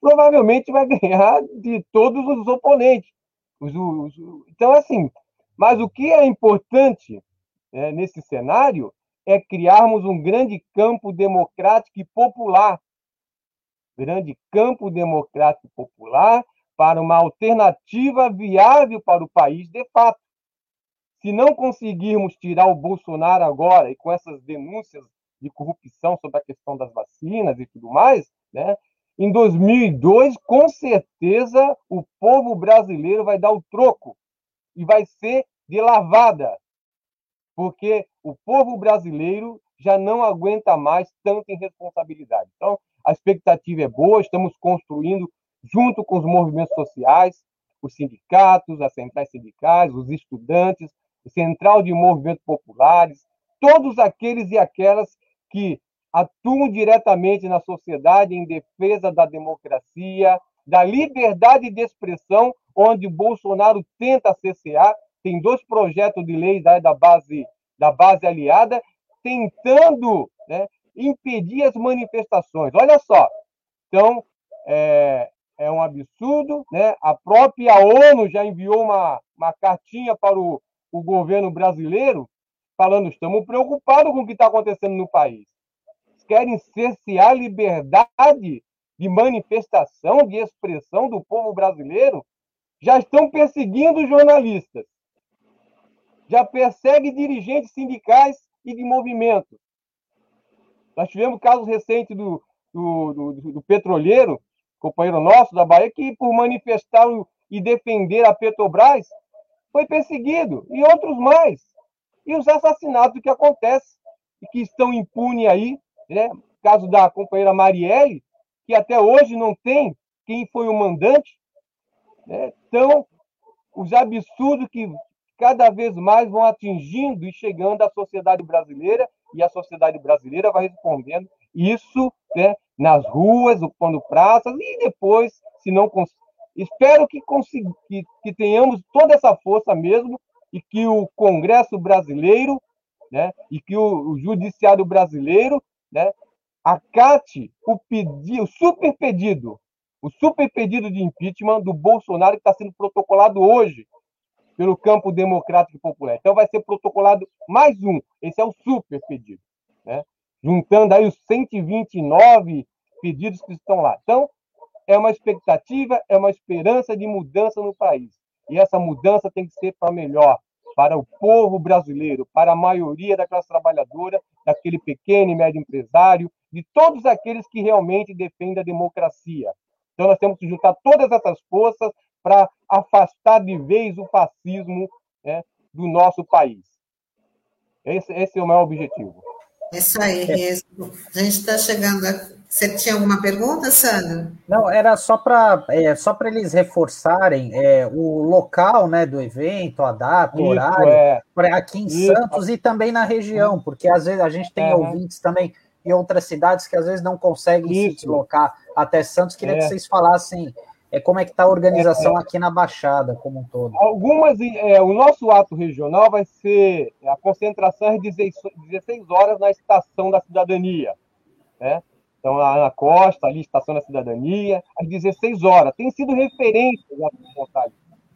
provavelmente 0.00 0.70
vai 0.70 0.86
ganhar 1.00 1.42
de 1.60 1.84
todos 1.90 2.24
os 2.26 2.46
oponentes. 2.46 3.10
Os, 3.58 3.74
os, 3.74 4.14
então, 4.48 4.72
assim, 4.72 5.10
mas 5.56 5.80
o 5.80 5.88
que 5.88 6.12
é 6.12 6.24
importante 6.24 7.22
né, 7.72 7.92
nesse 7.92 8.20
cenário 8.22 8.92
é 9.26 9.40
criarmos 9.40 10.04
um 10.04 10.20
grande 10.20 10.62
campo 10.74 11.12
democrático 11.12 12.00
e 12.00 12.04
popular. 12.04 12.80
Grande 14.00 14.34
campo 14.50 14.90
democrático 14.90 15.68
popular 15.76 16.42
para 16.74 17.02
uma 17.02 17.16
alternativa 17.16 18.32
viável 18.32 18.98
para 19.04 19.22
o 19.22 19.28
país 19.28 19.68
de 19.68 19.86
fato. 19.92 20.18
Se 21.20 21.30
não 21.30 21.54
conseguirmos 21.54 22.34
tirar 22.36 22.64
o 22.68 22.74
Bolsonaro 22.74 23.44
agora 23.44 23.90
e 23.90 23.96
com 23.96 24.10
essas 24.10 24.42
denúncias 24.42 25.04
de 25.38 25.50
corrupção 25.50 26.16
sobre 26.18 26.38
a 26.38 26.42
questão 26.42 26.78
das 26.78 26.90
vacinas 26.94 27.60
e 27.60 27.66
tudo 27.66 27.90
mais, 27.90 28.26
né, 28.50 28.74
em 29.18 29.30
2002, 29.30 30.34
com 30.46 30.66
certeza, 30.66 31.76
o 31.86 32.02
povo 32.18 32.56
brasileiro 32.56 33.22
vai 33.22 33.38
dar 33.38 33.52
o 33.52 33.62
troco 33.70 34.16
e 34.74 34.82
vai 34.82 35.04
ser 35.04 35.44
de 35.68 35.78
lavada, 35.78 36.58
porque 37.54 38.06
o 38.22 38.34
povo 38.46 38.78
brasileiro 38.78 39.60
já 39.78 39.98
não 39.98 40.22
aguenta 40.22 40.74
mais 40.74 41.12
tanta 41.22 41.52
irresponsabilidade. 41.52 42.48
Então, 42.56 42.78
a 43.10 43.12
expectativa 43.12 43.82
é 43.82 43.88
boa, 43.88 44.20
estamos 44.20 44.56
construindo 44.60 45.28
junto 45.64 46.04
com 46.04 46.18
os 46.18 46.24
movimentos 46.24 46.72
sociais, 46.76 47.42
os 47.82 47.94
sindicatos, 47.94 48.80
as 48.80 48.94
centrais 48.94 49.28
sindicais, 49.30 49.92
os 49.92 50.08
estudantes, 50.10 50.92
o 51.24 51.30
Central 51.30 51.82
de 51.82 51.92
Movimentos 51.92 52.42
Populares, 52.46 53.26
todos 53.60 53.98
aqueles 53.98 54.52
e 54.52 54.58
aquelas 54.58 55.18
que 55.50 55.80
atuam 56.12 56.70
diretamente 56.70 57.48
na 57.48 57.58
sociedade 57.58 58.32
em 58.32 58.46
defesa 58.46 59.10
da 59.10 59.26
democracia, 59.26 60.38
da 60.64 60.84
liberdade 60.84 61.68
de 61.68 61.82
expressão, 61.82 62.54
onde 62.76 63.08
Bolsonaro 63.08 63.84
tenta 63.98 64.32
cessear. 64.34 64.94
Tem 65.20 65.40
dois 65.40 65.60
projetos 65.64 66.24
de 66.24 66.36
lei 66.36 66.62
da, 66.62 66.94
base 66.94 67.44
da 67.76 67.90
base 67.90 68.24
aliada 68.24 68.80
tentando 69.20 70.30
né, 70.48 70.68
impedir 71.06 71.62
as 71.64 71.74
manifestações. 71.74 72.72
Olha 72.74 72.98
só, 72.98 73.28
então 73.88 74.24
é, 74.66 75.30
é 75.58 75.70
um 75.70 75.82
absurdo, 75.82 76.64
né? 76.72 76.94
A 77.02 77.14
própria 77.14 77.74
ONU 77.78 78.28
já 78.30 78.44
enviou 78.44 78.82
uma, 78.82 79.20
uma 79.36 79.52
cartinha 79.54 80.16
para 80.16 80.38
o, 80.38 80.60
o 80.92 81.02
governo 81.02 81.50
brasileiro 81.50 82.28
falando 82.76 83.08
estamos 83.08 83.44
preocupados 83.44 84.12
com 84.12 84.22
o 84.22 84.26
que 84.26 84.32
está 84.32 84.46
acontecendo 84.46 84.94
no 84.94 85.08
país 85.08 85.50
querem 86.30 86.56
cercear 86.58 87.30
a 87.30 87.34
liberdade 87.34 88.62
de 88.96 89.08
manifestação, 89.08 90.24
de 90.28 90.36
expressão 90.36 91.08
do 91.08 91.24
povo 91.24 91.52
brasileiro, 91.52 92.24
já 92.80 93.00
estão 93.00 93.28
perseguindo 93.28 94.06
jornalistas, 94.06 94.86
já 96.28 96.44
perseguem 96.44 97.12
dirigentes 97.12 97.72
sindicais 97.72 98.36
e 98.64 98.76
de 98.76 98.84
movimento. 98.84 99.58
Nós 100.96 101.08
tivemos 101.08 101.40
casos 101.40 101.66
recentes 101.66 102.16
do, 102.16 102.42
do, 102.72 103.12
do, 103.12 103.52
do 103.52 103.62
petroleiro, 103.62 104.40
companheiro 104.78 105.20
nosso 105.20 105.54
da 105.54 105.64
Bahia, 105.64 105.90
que 105.90 106.16
por 106.16 106.32
manifestar 106.32 107.06
e 107.50 107.60
defender 107.60 108.24
a 108.24 108.34
Petrobras 108.34 109.06
foi 109.72 109.86
perseguido, 109.86 110.66
e 110.70 110.82
outros 110.82 111.16
mais. 111.18 111.60
E 112.26 112.34
os 112.34 112.46
assassinatos 112.48 113.20
que 113.20 113.28
acontecem 113.28 113.98
e 114.42 114.46
que 114.48 114.60
estão 114.60 114.92
impunes 114.92 115.46
aí, 115.46 115.78
né? 116.08 116.30
caso 116.62 116.88
da 116.88 117.08
companheira 117.10 117.54
Marielle, 117.54 118.22
que 118.66 118.74
até 118.74 119.00
hoje 119.00 119.36
não 119.36 119.54
tem 119.62 119.96
quem 120.26 120.46
foi 120.52 120.68
o 120.68 120.74
mandante. 120.74 121.38
Né? 122.26 122.52
Então, 122.66 123.06
os 123.74 123.92
absurdos 123.92 124.68
que 124.70 124.90
cada 125.38 125.70
vez 125.70 125.94
mais 125.96 126.30
vão 126.30 126.44
atingindo 126.44 127.24
e 127.24 127.32
chegando 127.32 127.82
à 127.82 127.90
sociedade 127.90 128.42
brasileira, 128.42 129.08
e 129.34 129.42
a 129.42 129.48
sociedade 129.48 129.98
brasileira 129.98 130.50
vai 130.50 130.68
respondendo 130.68 131.28
isso 131.54 132.12
né, 132.34 132.54
nas 132.78 133.04
ruas, 133.06 133.60
ocupando 133.62 134.00
praças, 134.00 134.54
e 134.58 134.78
depois, 134.78 135.32
se 135.58 135.70
não 135.70 135.90
espero 136.56 137.06
que, 137.06 137.20
que, 137.88 138.04
que 138.22 138.34
tenhamos 138.34 138.80
toda 138.92 139.14
essa 139.14 139.36
força 139.36 139.74
mesmo, 139.74 140.20
e 140.52 140.60
que 140.60 140.86
o 140.86 141.08
Congresso 141.14 141.78
brasileiro 141.78 142.60
né, 143.10 143.32
e 143.50 143.60
que 143.60 143.76
o, 143.76 144.12
o 144.12 144.18
Judiciário 144.18 144.84
brasileiro 144.84 145.62
né, 145.90 146.12
acate 146.62 147.52
o 147.66 147.78
pedido, 147.78 148.44
o 148.44 148.46
super 148.46 148.96
pedido, 148.96 149.60
o 150.00 150.10
super 150.10 150.50
pedido 150.50 150.90
de 150.90 151.02
impeachment 151.02 151.60
do 151.62 151.72
Bolsonaro 151.72 152.32
que 152.32 152.40
está 152.40 152.54
sendo 152.54 152.72
protocolado 152.72 153.40
hoje 153.40 153.86
pelo 154.60 154.76
campo 154.76 155.10
democrático 155.10 155.78
e 155.78 155.80
popular. 155.80 156.16
Então 156.16 156.34
vai 156.34 156.46
ser 156.46 156.60
protocolado 156.60 157.26
mais 157.48 157.82
um. 157.82 157.98
Esse 158.20 158.42
é 158.42 158.44
o 158.44 158.52
super 158.62 159.00
pedido, 159.08 159.40
né? 159.86 160.04
Juntando 160.44 160.92
aí 160.92 161.06
os 161.06 161.14
129 161.26 162.66
pedidos 163.00 163.40
que 163.40 163.54
estão 163.54 163.80
lá. 163.80 163.98
Então 164.02 164.28
é 164.86 164.98
uma 164.98 165.10
expectativa, 165.10 165.98
é 166.10 166.18
uma 166.18 166.28
esperança 166.28 166.94
de 166.94 167.06
mudança 167.06 167.58
no 167.62 167.74
país. 167.74 168.12
E 168.50 168.58
essa 168.58 168.78
mudança 168.78 169.30
tem 169.30 169.46
que 169.46 169.54
ser 169.54 169.74
para 169.80 169.90
melhor, 169.90 170.38
para 170.76 170.94
o 170.94 171.06
povo 171.18 171.58
brasileiro, 171.58 172.28
para 172.30 172.52
a 172.52 172.56
maioria 172.56 173.16
da 173.16 173.26
classe 173.26 173.48
trabalhadora, 173.48 174.20
daquele 174.44 174.78
pequeno 174.78 175.30
e 175.32 175.34
médio 175.34 175.62
empresário, 175.62 176.30
de 176.52 176.66
todos 176.74 177.06
aqueles 177.06 177.48
que 177.48 177.62
realmente 177.62 178.12
defendem 178.12 178.60
a 178.60 178.62
democracia. 178.62 179.54
Então, 179.94 180.06
nós 180.06 180.18
temos 180.18 180.38
que 180.38 180.46
juntar 180.46 180.74
todas 180.82 181.10
essas 181.10 181.40
forças 181.48 181.90
para 182.22 182.48
afastar 182.68 183.40
de 183.40 183.56
vez 183.58 183.96
o 183.98 184.06
fascismo 184.06 184.88
né, 185.24 185.42
do 185.72 185.86
nosso 185.86 186.24
país. 186.24 186.64
Esse, 187.84 188.12
esse, 188.12 188.38
é 188.38 188.42
o 188.42 188.46
meu 188.46 188.58
objetivo. 188.58 189.22
Isso 189.72 190.00
aí, 190.00 190.24
Resco. 190.24 190.90
A 191.14 191.18
gente 191.18 191.38
está 191.38 191.56
chegando 191.56 192.06
a 192.06 192.40
você 192.50 192.74
tinha 192.74 192.96
alguma 192.96 193.22
pergunta, 193.22 193.70
Sandro? 193.70 194.32
Não, 194.48 194.68
era 194.68 194.96
só 194.96 195.16
para 195.16 195.64
é, 195.70 195.94
só 195.94 196.12
para 196.12 196.28
eles 196.28 196.52
reforçarem 196.52 197.52
é, 197.54 197.86
o 197.86 198.24
local 198.24 198.88
né, 198.88 199.06
do 199.06 199.22
evento, 199.22 199.84
a 199.84 199.92
data, 199.92 200.36
o 200.36 200.46
horário, 200.46 200.88
é. 200.88 201.22
aqui 201.52 201.78
em 201.78 201.86
Isso. 201.86 202.12
Santos 202.12 202.48
e 202.48 202.58
também 202.58 202.90
na 202.90 203.04
região, 203.04 203.60
porque 203.62 203.88
às 203.88 204.06
vezes 204.06 204.20
a 204.20 204.28
gente 204.28 204.52
tem 204.52 204.74
ouvintes 204.74 205.20
também 205.20 205.54
em 205.84 205.92
outras 205.92 206.24
cidades 206.24 206.66
que 206.66 206.76
às 206.76 206.86
vezes 206.86 207.02
não 207.02 207.16
conseguem 207.16 207.70
Isso. 207.70 207.90
se 207.90 207.96
deslocar 207.98 208.52
até 208.74 209.04
Santos. 209.04 209.36
Queria 209.36 209.56
que 209.56 209.64
é. 209.64 209.68
vocês 209.68 209.86
falassem 209.86 210.52
é, 210.92 211.00
como 211.00 211.20
é 211.20 211.24
que 211.24 211.30
está 211.30 211.44
a 211.44 211.48
organização 211.48 212.16
é, 212.18 212.20
aqui 212.20 212.38
na 212.38 212.50
Baixada 212.50 213.14
como 213.14 213.40
um 213.40 213.44
todo. 213.44 213.76
Algumas, 213.78 214.40
é, 214.40 214.80
o 214.80 214.92
nosso 214.92 215.30
ato 215.30 215.54
regional 215.54 216.10
vai 216.10 216.24
ser 216.24 216.92
a 217.06 217.16
concentração 217.16 217.88
às 217.88 218.00
16 218.00 219.08
horas 219.10 219.38
na 219.38 219.50
Estação 219.50 220.10
da 220.10 220.20
Cidadania, 220.20 220.94
né? 221.60 221.82
Então, 222.18 222.34
lá 222.34 222.60
na 222.60 222.70
costa, 222.70 223.26
ali, 223.26 223.40
Estação 223.40 223.74
da 223.74 223.80
Cidadania, 223.80 224.62
às 224.78 224.86
16 224.86 225.42
horas. 225.42 225.74
Tem 225.74 225.90
sido 225.90 226.14
referência 226.14 226.84
já 226.96 227.08
vontade. 227.34 227.72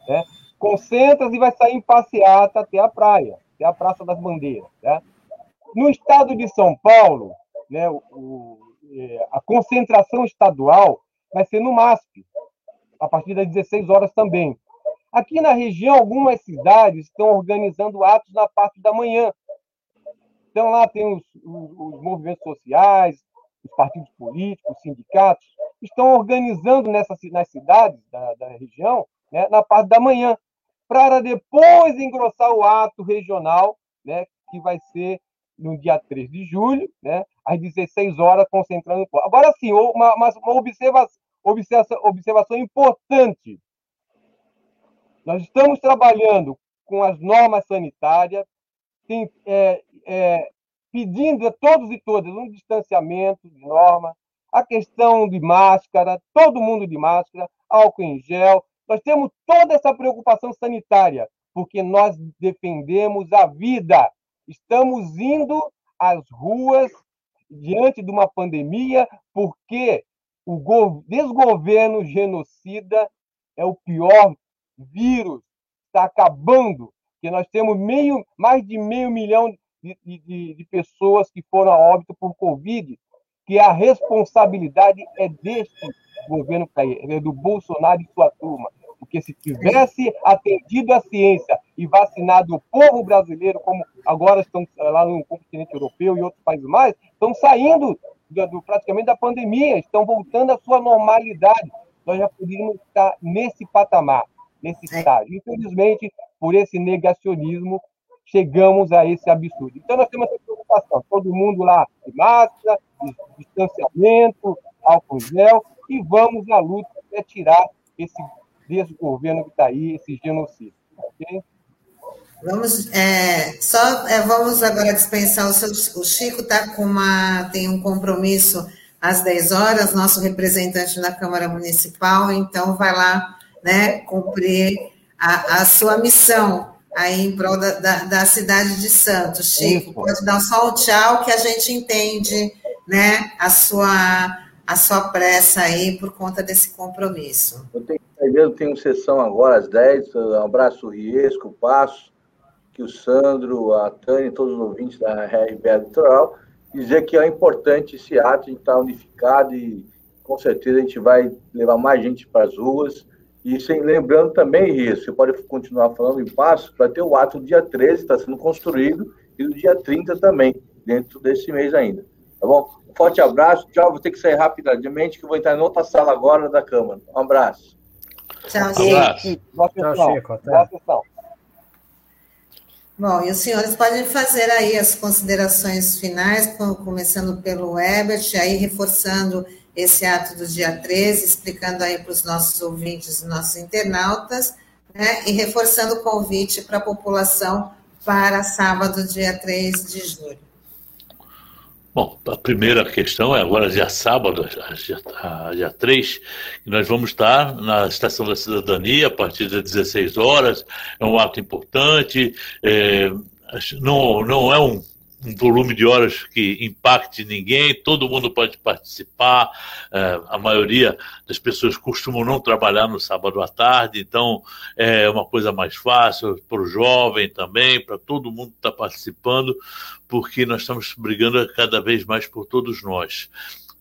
Né? 0.07 0.23
Concentra-se 0.59 1.35
e 1.35 1.39
vai 1.39 1.51
sair 1.53 1.73
em 1.73 1.81
passeata 1.81 2.61
até 2.61 2.79
a 2.79 2.89
praia, 2.89 3.39
até 3.55 3.65
a 3.65 3.73
Praça 3.73 4.05
das 4.05 4.21
Bandeiras. 4.21 4.69
Né? 4.83 5.03
No 5.75 5.89
estado 5.89 6.37
de 6.37 6.47
São 6.49 6.77
Paulo, 6.83 7.33
né, 7.71 7.89
o, 7.89 8.03
o, 8.13 8.59
é, 8.93 9.27
a 9.33 9.41
concentração 9.41 10.27
estadual 10.27 11.01
vai 11.33 11.47
ser 11.47 11.61
no 11.61 11.73
MASP, 11.73 12.27
a 13.05 13.09
partir 13.09 13.35
das 13.35 13.47
16 13.47 13.89
horas 13.91 14.11
também. 14.13 14.59
Aqui 15.13 15.41
na 15.41 15.53
região, 15.53 15.95
algumas 15.95 16.41
cidades 16.41 17.07
estão 17.07 17.37
organizando 17.37 18.03
atos 18.03 18.33
na 18.33 18.49
parte 18.49 18.81
da 18.81 18.93
manhã. 18.93 19.33
Então, 20.51 20.71
lá 20.71 20.89
tem 20.89 21.15
os, 21.15 21.23
os, 21.45 21.71
os 21.71 22.03
movimentos 22.03 22.43
sociais, 22.43 23.17
os 23.63 23.71
partidos 23.77 24.11
políticos, 24.19 24.75
os 24.75 24.83
sindicatos, 24.83 25.47
estão 25.83 26.15
organizando 26.15 26.91
nessas, 26.91 27.19
nas 27.31 27.49
cidades 27.51 28.01
da, 28.11 28.35
da 28.35 28.49
região, 28.49 29.07
né, 29.31 29.47
na 29.51 29.63
parte 29.63 29.89
da 29.89 30.01
manhã, 30.01 30.37
para 30.89 31.21
depois 31.21 31.99
engrossar 31.99 32.53
o 32.53 32.63
ato 32.63 33.03
regional, 33.03 33.77
né, 34.05 34.25
que 34.51 34.61
vai 34.61 34.79
ser 34.93 35.21
no 35.59 35.79
dia 35.79 35.99
3 36.09 36.31
de 36.31 36.45
julho, 36.47 36.89
né, 37.03 37.25
às 37.45 37.61
16 37.61 38.19
horas, 38.19 38.47
concentrando. 38.51 39.07
Agora 39.23 39.53
sim, 39.59 39.73
uma, 39.73 40.15
uma 40.15 40.59
observação, 40.59 41.24
observação, 41.45 41.99
observação 42.03 42.57
importante. 42.57 43.61
Nós 45.25 45.43
estamos 45.43 45.79
trabalhando 45.79 46.59
com 46.85 47.03
as 47.03 47.21
normas 47.21 47.67
sanitárias, 47.67 48.45
tem, 49.07 49.31
é, 49.47 49.83
é, 50.07 50.51
pedindo 50.91 51.47
a 51.47 51.53
todos 51.53 51.91
e 51.91 52.01
todas 52.01 52.33
um 52.33 52.51
distanciamento 52.51 53.49
de 53.49 53.61
norma, 53.61 54.17
a 54.53 54.65
questão 54.65 55.29
de 55.29 55.41
máscara, 55.41 56.21
todo 56.33 56.61
mundo 56.61 56.87
de 56.87 56.97
máscara, 56.97 57.49
álcool 57.69 58.03
em 58.03 58.21
gel. 58.21 58.65
Nós 58.89 59.01
temos 59.01 59.31
toda 59.47 59.75
essa 59.75 59.93
preocupação 59.95 60.53
sanitária, 60.53 61.29
porque 61.53 61.83
nós 61.83 62.17
defendemos 62.39 63.33
a 63.33 63.47
vida. 63.47 64.11
Estamos 64.47 65.19
indo 65.19 65.61
às 65.99 66.23
ruas 66.31 66.93
diante 67.51 68.03
de 68.03 68.11
uma 68.11 68.29
pandemia, 68.29 69.09
porque 69.33 70.05
o 70.47 71.05
desgoverno 71.09 72.05
genocida 72.05 73.09
é 73.57 73.65
o 73.65 73.75
pior 73.75 74.35
vírus, 74.77 75.43
está 75.87 76.05
acabando, 76.05 76.93
que 77.21 77.31
nós 77.31 77.47
temos 77.49 77.79
meio, 77.79 78.25
mais 78.37 78.67
de 78.67 78.77
meio 78.79 79.11
milhão 79.11 79.51
de, 79.83 79.99
de, 80.05 80.55
de 80.55 80.65
pessoas 80.71 81.31
que 81.31 81.43
foram 81.51 81.73
a 81.73 81.79
óbito 81.79 82.15
por 82.15 82.35
Covid, 82.35 82.99
que 83.47 83.59
a 83.59 83.73
responsabilidade 83.73 85.03
é 85.19 85.29
deste 85.29 85.87
governo 86.29 86.69
é 86.77 87.21
do 87.21 87.33
Bolsonaro 87.33 88.01
e 88.01 88.09
sua 88.15 88.31
turma. 88.31 88.71
Porque 88.99 89.21
se 89.21 89.35
tivesse 89.35 90.13
atendido 90.25 90.93
a 90.95 91.01
ciência 91.01 91.59
e 91.77 91.87
vacinado 91.87 92.55
o 92.55 92.61
povo 92.61 93.05
brasileiro, 93.05 93.61
como 93.61 93.85
agora 94.07 94.41
estão 94.41 94.67
lá 94.77 95.05
no 95.05 95.23
continente 95.25 95.75
europeu 95.75 96.17
e 96.17 96.23
outros 96.23 96.43
países 96.43 96.67
mais, 96.67 96.95
estão 97.13 97.35
saindo 97.35 97.99
do, 98.31 98.47
do, 98.47 98.63
praticamente 98.63 99.07
da 99.07 99.17
pandemia, 99.17 99.79
estão 99.79 100.05
voltando 100.05 100.53
à 100.53 100.59
sua 100.59 100.81
normalidade. 100.81 101.71
Nós 102.05 102.19
já 102.19 102.29
poderíamos 102.29 102.77
estar 102.87 103.17
nesse 103.21 103.67
patamar, 103.67 104.25
nesse 104.63 104.95
é. 104.95 104.99
estágio. 104.99 105.35
Infelizmente, 105.35 106.13
por 106.39 106.55
esse 106.55 106.79
negacionismo, 106.79 107.81
chegamos 108.25 108.93
a 108.93 109.07
esse 109.07 109.29
absurdo. 109.31 109.77
Então, 109.77 109.97
nós 109.97 110.09
temos 110.09 110.29
essa 110.29 110.39
preocupação. 110.45 111.05
Todo 111.09 111.35
mundo 111.35 111.63
lá 111.63 111.87
de 112.07 112.15
máscara, 112.15 112.79
de 113.03 113.15
distanciamento, 113.39 114.59
álcool 114.83 115.21
gel, 115.21 115.65
e 115.89 116.03
vamos 116.03 116.49
à 116.51 116.59
luta 116.59 116.89
para 117.11 117.23
tirar 117.23 117.69
esse 117.99 118.23
desgoverno 118.69 119.45
que 119.45 119.51
está 119.51 119.67
aí, 119.67 119.95
esse 119.95 120.19
genocídio. 120.23 120.75
Vamos, 122.45 122.93
é, 122.93 123.57
só 123.61 124.07
é, 124.07 124.21
vamos 124.21 124.63
agora 124.63 124.93
dispensar 124.93 125.49
o, 125.49 125.53
seu, 125.53 125.71
o 126.01 126.05
Chico 126.05 126.43
está 126.43 126.69
com 126.75 126.85
uma 126.85 127.49
tem 127.51 127.69
um 127.69 127.81
compromisso 127.81 128.67
às 129.01 129.23
10 129.23 129.53
horas, 129.53 129.95
nosso 129.95 130.21
representante 130.21 131.01
na 131.01 131.11
Câmara 131.11 131.49
Municipal, 131.49 132.31
então 132.31 132.77
vai 132.77 132.95
lá, 132.95 133.37
né, 133.63 134.01
cumprir 134.01 134.77
a, 135.19 135.61
a 135.61 135.65
sua 135.65 135.97
missão 135.99 136.75
aí 136.95 137.23
em 137.23 137.35
prol 137.35 137.59
da, 137.59 137.73
da, 137.81 138.05
da 138.05 138.27
cidade 138.27 138.81
de 138.81 138.91
Santos. 138.91 139.57
Chico, 139.57 139.91
Isso. 139.91 139.95
pode 139.95 140.25
dar 140.25 140.41
só 140.41 140.69
o 140.69 140.73
tchau 140.73 141.25
que 141.25 141.31
a 141.31 141.39
gente 141.39 141.73
entende, 141.73 142.53
né, 142.87 143.33
a 143.39 143.49
sua 143.49 144.45
a 144.67 144.77
sua 144.77 145.09
pressa 145.09 145.61
aí 145.61 145.99
por 145.99 146.13
conta 146.13 146.43
desse 146.43 146.71
compromisso. 146.71 147.67
Eu 147.75 147.83
tenho, 147.83 148.01
eu 148.35 148.51
tenho 148.51 148.77
sessão 148.77 149.21
agora 149.21 149.59
às 149.59 149.69
10, 149.69 150.15
um 150.15 150.43
abraço 150.43 150.89
Riesco, 150.89 151.55
Passo, 151.61 152.14
que 152.75 152.83
o 152.83 152.89
Sandro, 152.89 153.73
a 153.73 153.89
Tânia, 153.89 154.33
todos 154.33 154.55
os 154.55 154.61
ouvintes 154.61 154.99
da 154.99 155.25
RBA 155.25 155.77
Litoral, 155.77 156.37
dizer 156.75 157.03
que 157.03 157.17
é 157.17 157.25
importante 157.25 157.95
esse 157.95 158.19
ato, 158.19 158.49
a 158.49 158.51
gente 158.51 158.59
está 158.59 158.77
unificado 158.77 159.55
e 159.55 159.87
com 160.25 160.37
certeza 160.37 160.79
a 160.79 160.81
gente 160.81 160.99
vai 160.99 161.31
levar 161.55 161.79
mais 161.79 162.03
gente 162.03 162.27
para 162.27 162.47
as 162.47 162.59
ruas. 162.59 163.07
E 163.45 163.61
sem, 163.61 163.81
lembrando 163.81 164.33
também, 164.33 164.75
isso, 164.77 165.05
você 165.05 165.13
pode 165.13 165.41
continuar 165.45 165.95
falando 165.95 166.21
em 166.21 166.25
passo, 166.25 166.75
vai 166.77 166.89
ter 166.89 167.03
o 167.03 167.15
ato 167.15 167.39
do 167.39 167.47
dia 167.47 167.63
13, 167.63 168.03
está 168.03 168.19
sendo 168.19 168.37
construído, 168.37 169.15
e 169.39 169.45
do 169.45 169.55
dia 169.55 169.77
30 169.77 170.17
também, 170.19 170.55
dentro 170.85 171.21
desse 171.21 171.53
mês 171.53 171.75
ainda. 171.75 172.05
Tá 172.41 172.47
bom? 172.47 172.71
Um 172.89 172.95
forte 172.97 173.21
abraço, 173.21 173.69
tchau, 173.71 173.91
vou 173.91 174.01
ter 174.01 174.11
que 174.11 174.19
sair 174.19 174.35
rapidamente, 174.35 175.21
que 175.21 175.27
vou 175.27 175.37
entrar 175.37 175.57
em 175.57 175.61
outra 175.61 175.85
sala 175.85 176.11
agora 176.11 176.49
da 176.49 176.63
Câmara. 176.63 177.01
Um 177.15 177.19
abraço. 177.21 177.77
Tchau, 178.49 178.75
Chico. 179.19 179.45
Boa 179.53 179.69
Chico. 179.69 180.41
Boa 180.45 180.67
sessão. 180.67 181.03
Bom, 182.97 183.25
e 183.25 183.31
os 183.33 183.39
senhores 183.39 183.75
podem 183.75 184.05
fazer 184.05 184.49
aí 184.53 184.79
as 184.79 184.95
considerações 184.95 185.99
finais, 185.99 186.57
começando 186.85 187.43
pelo 187.43 187.77
Ebert, 187.77 188.37
aí 188.37 188.55
reforçando 188.55 189.45
esse 189.75 190.07
ato 190.07 190.37
do 190.37 190.47
dia 190.47 190.81
13, 190.81 191.25
explicando 191.25 191.83
aí 191.83 191.99
para 191.99 192.13
os 192.13 192.23
nossos 192.23 192.63
ouvintes, 192.63 193.25
nossos 193.25 193.57
internautas, 193.57 194.55
né, 194.95 195.25
e 195.27 195.33
reforçando 195.33 195.95
o 195.95 196.03
convite 196.05 196.63
para 196.63 196.79
a 196.79 196.81
população 196.81 197.73
para 198.05 198.45
sábado, 198.45 199.03
dia 199.09 199.37
3 199.37 199.87
de 199.87 200.07
julho. 200.07 200.39
Bom, 201.95 202.21
a 202.27 202.37
primeira 202.37 202.85
questão 202.85 203.37
é 203.37 203.41
agora, 203.41 203.71
dia 203.71 203.89
sábado, 203.89 204.49
dia, 204.85 205.01
dia 205.55 205.71
3, 205.71 206.19
que 206.65 206.69
nós 206.69 206.89
vamos 206.89 207.11
estar 207.11 207.55
na 207.55 207.87
Estação 207.87 208.27
da 208.27 208.35
Cidadania 208.35 209.07
a 209.07 209.11
partir 209.11 209.49
das 209.49 209.63
16 209.63 210.17
horas. 210.17 210.67
É 210.99 211.05
um 211.05 211.17
ato 211.17 211.39
importante, 211.39 212.35
é, 212.65 213.13
não, 213.81 214.23
não 214.23 214.53
é 214.53 214.59
um 214.59 214.83
um 215.25 215.35
volume 215.35 215.75
de 215.75 215.87
horas 215.87 216.25
que 216.25 216.59
impacte 216.61 217.25
ninguém, 217.25 217.75
todo 217.75 218.09
mundo 218.09 218.31
pode 218.31 218.59
participar, 218.59 219.51
é, 219.91 220.21
a 220.29 220.39
maioria 220.39 220.97
das 221.27 221.39
pessoas 221.39 221.77
costumam 221.77 222.25
não 222.25 222.39
trabalhar 222.41 222.87
no 222.87 223.01
sábado 223.01 223.41
à 223.41 223.49
tarde, 223.49 224.01
então 224.01 224.43
é 224.77 225.09
uma 225.09 225.25
coisa 225.25 225.51
mais 225.53 225.75
fácil 225.75 226.41
para 226.49 226.61
o 226.61 226.67
jovem 226.67 227.29
também, 227.29 227.85
para 227.85 227.99
todo 227.99 228.31
mundo 228.31 228.53
estar 228.55 228.71
tá 228.71 228.77
participando, 228.77 229.57
porque 230.07 230.45
nós 230.45 230.61
estamos 230.61 230.95
brigando 230.97 231.47
cada 231.55 231.81
vez 231.81 232.05
mais 232.05 232.27
por 232.27 232.45
todos 232.47 232.83
nós. 232.83 233.29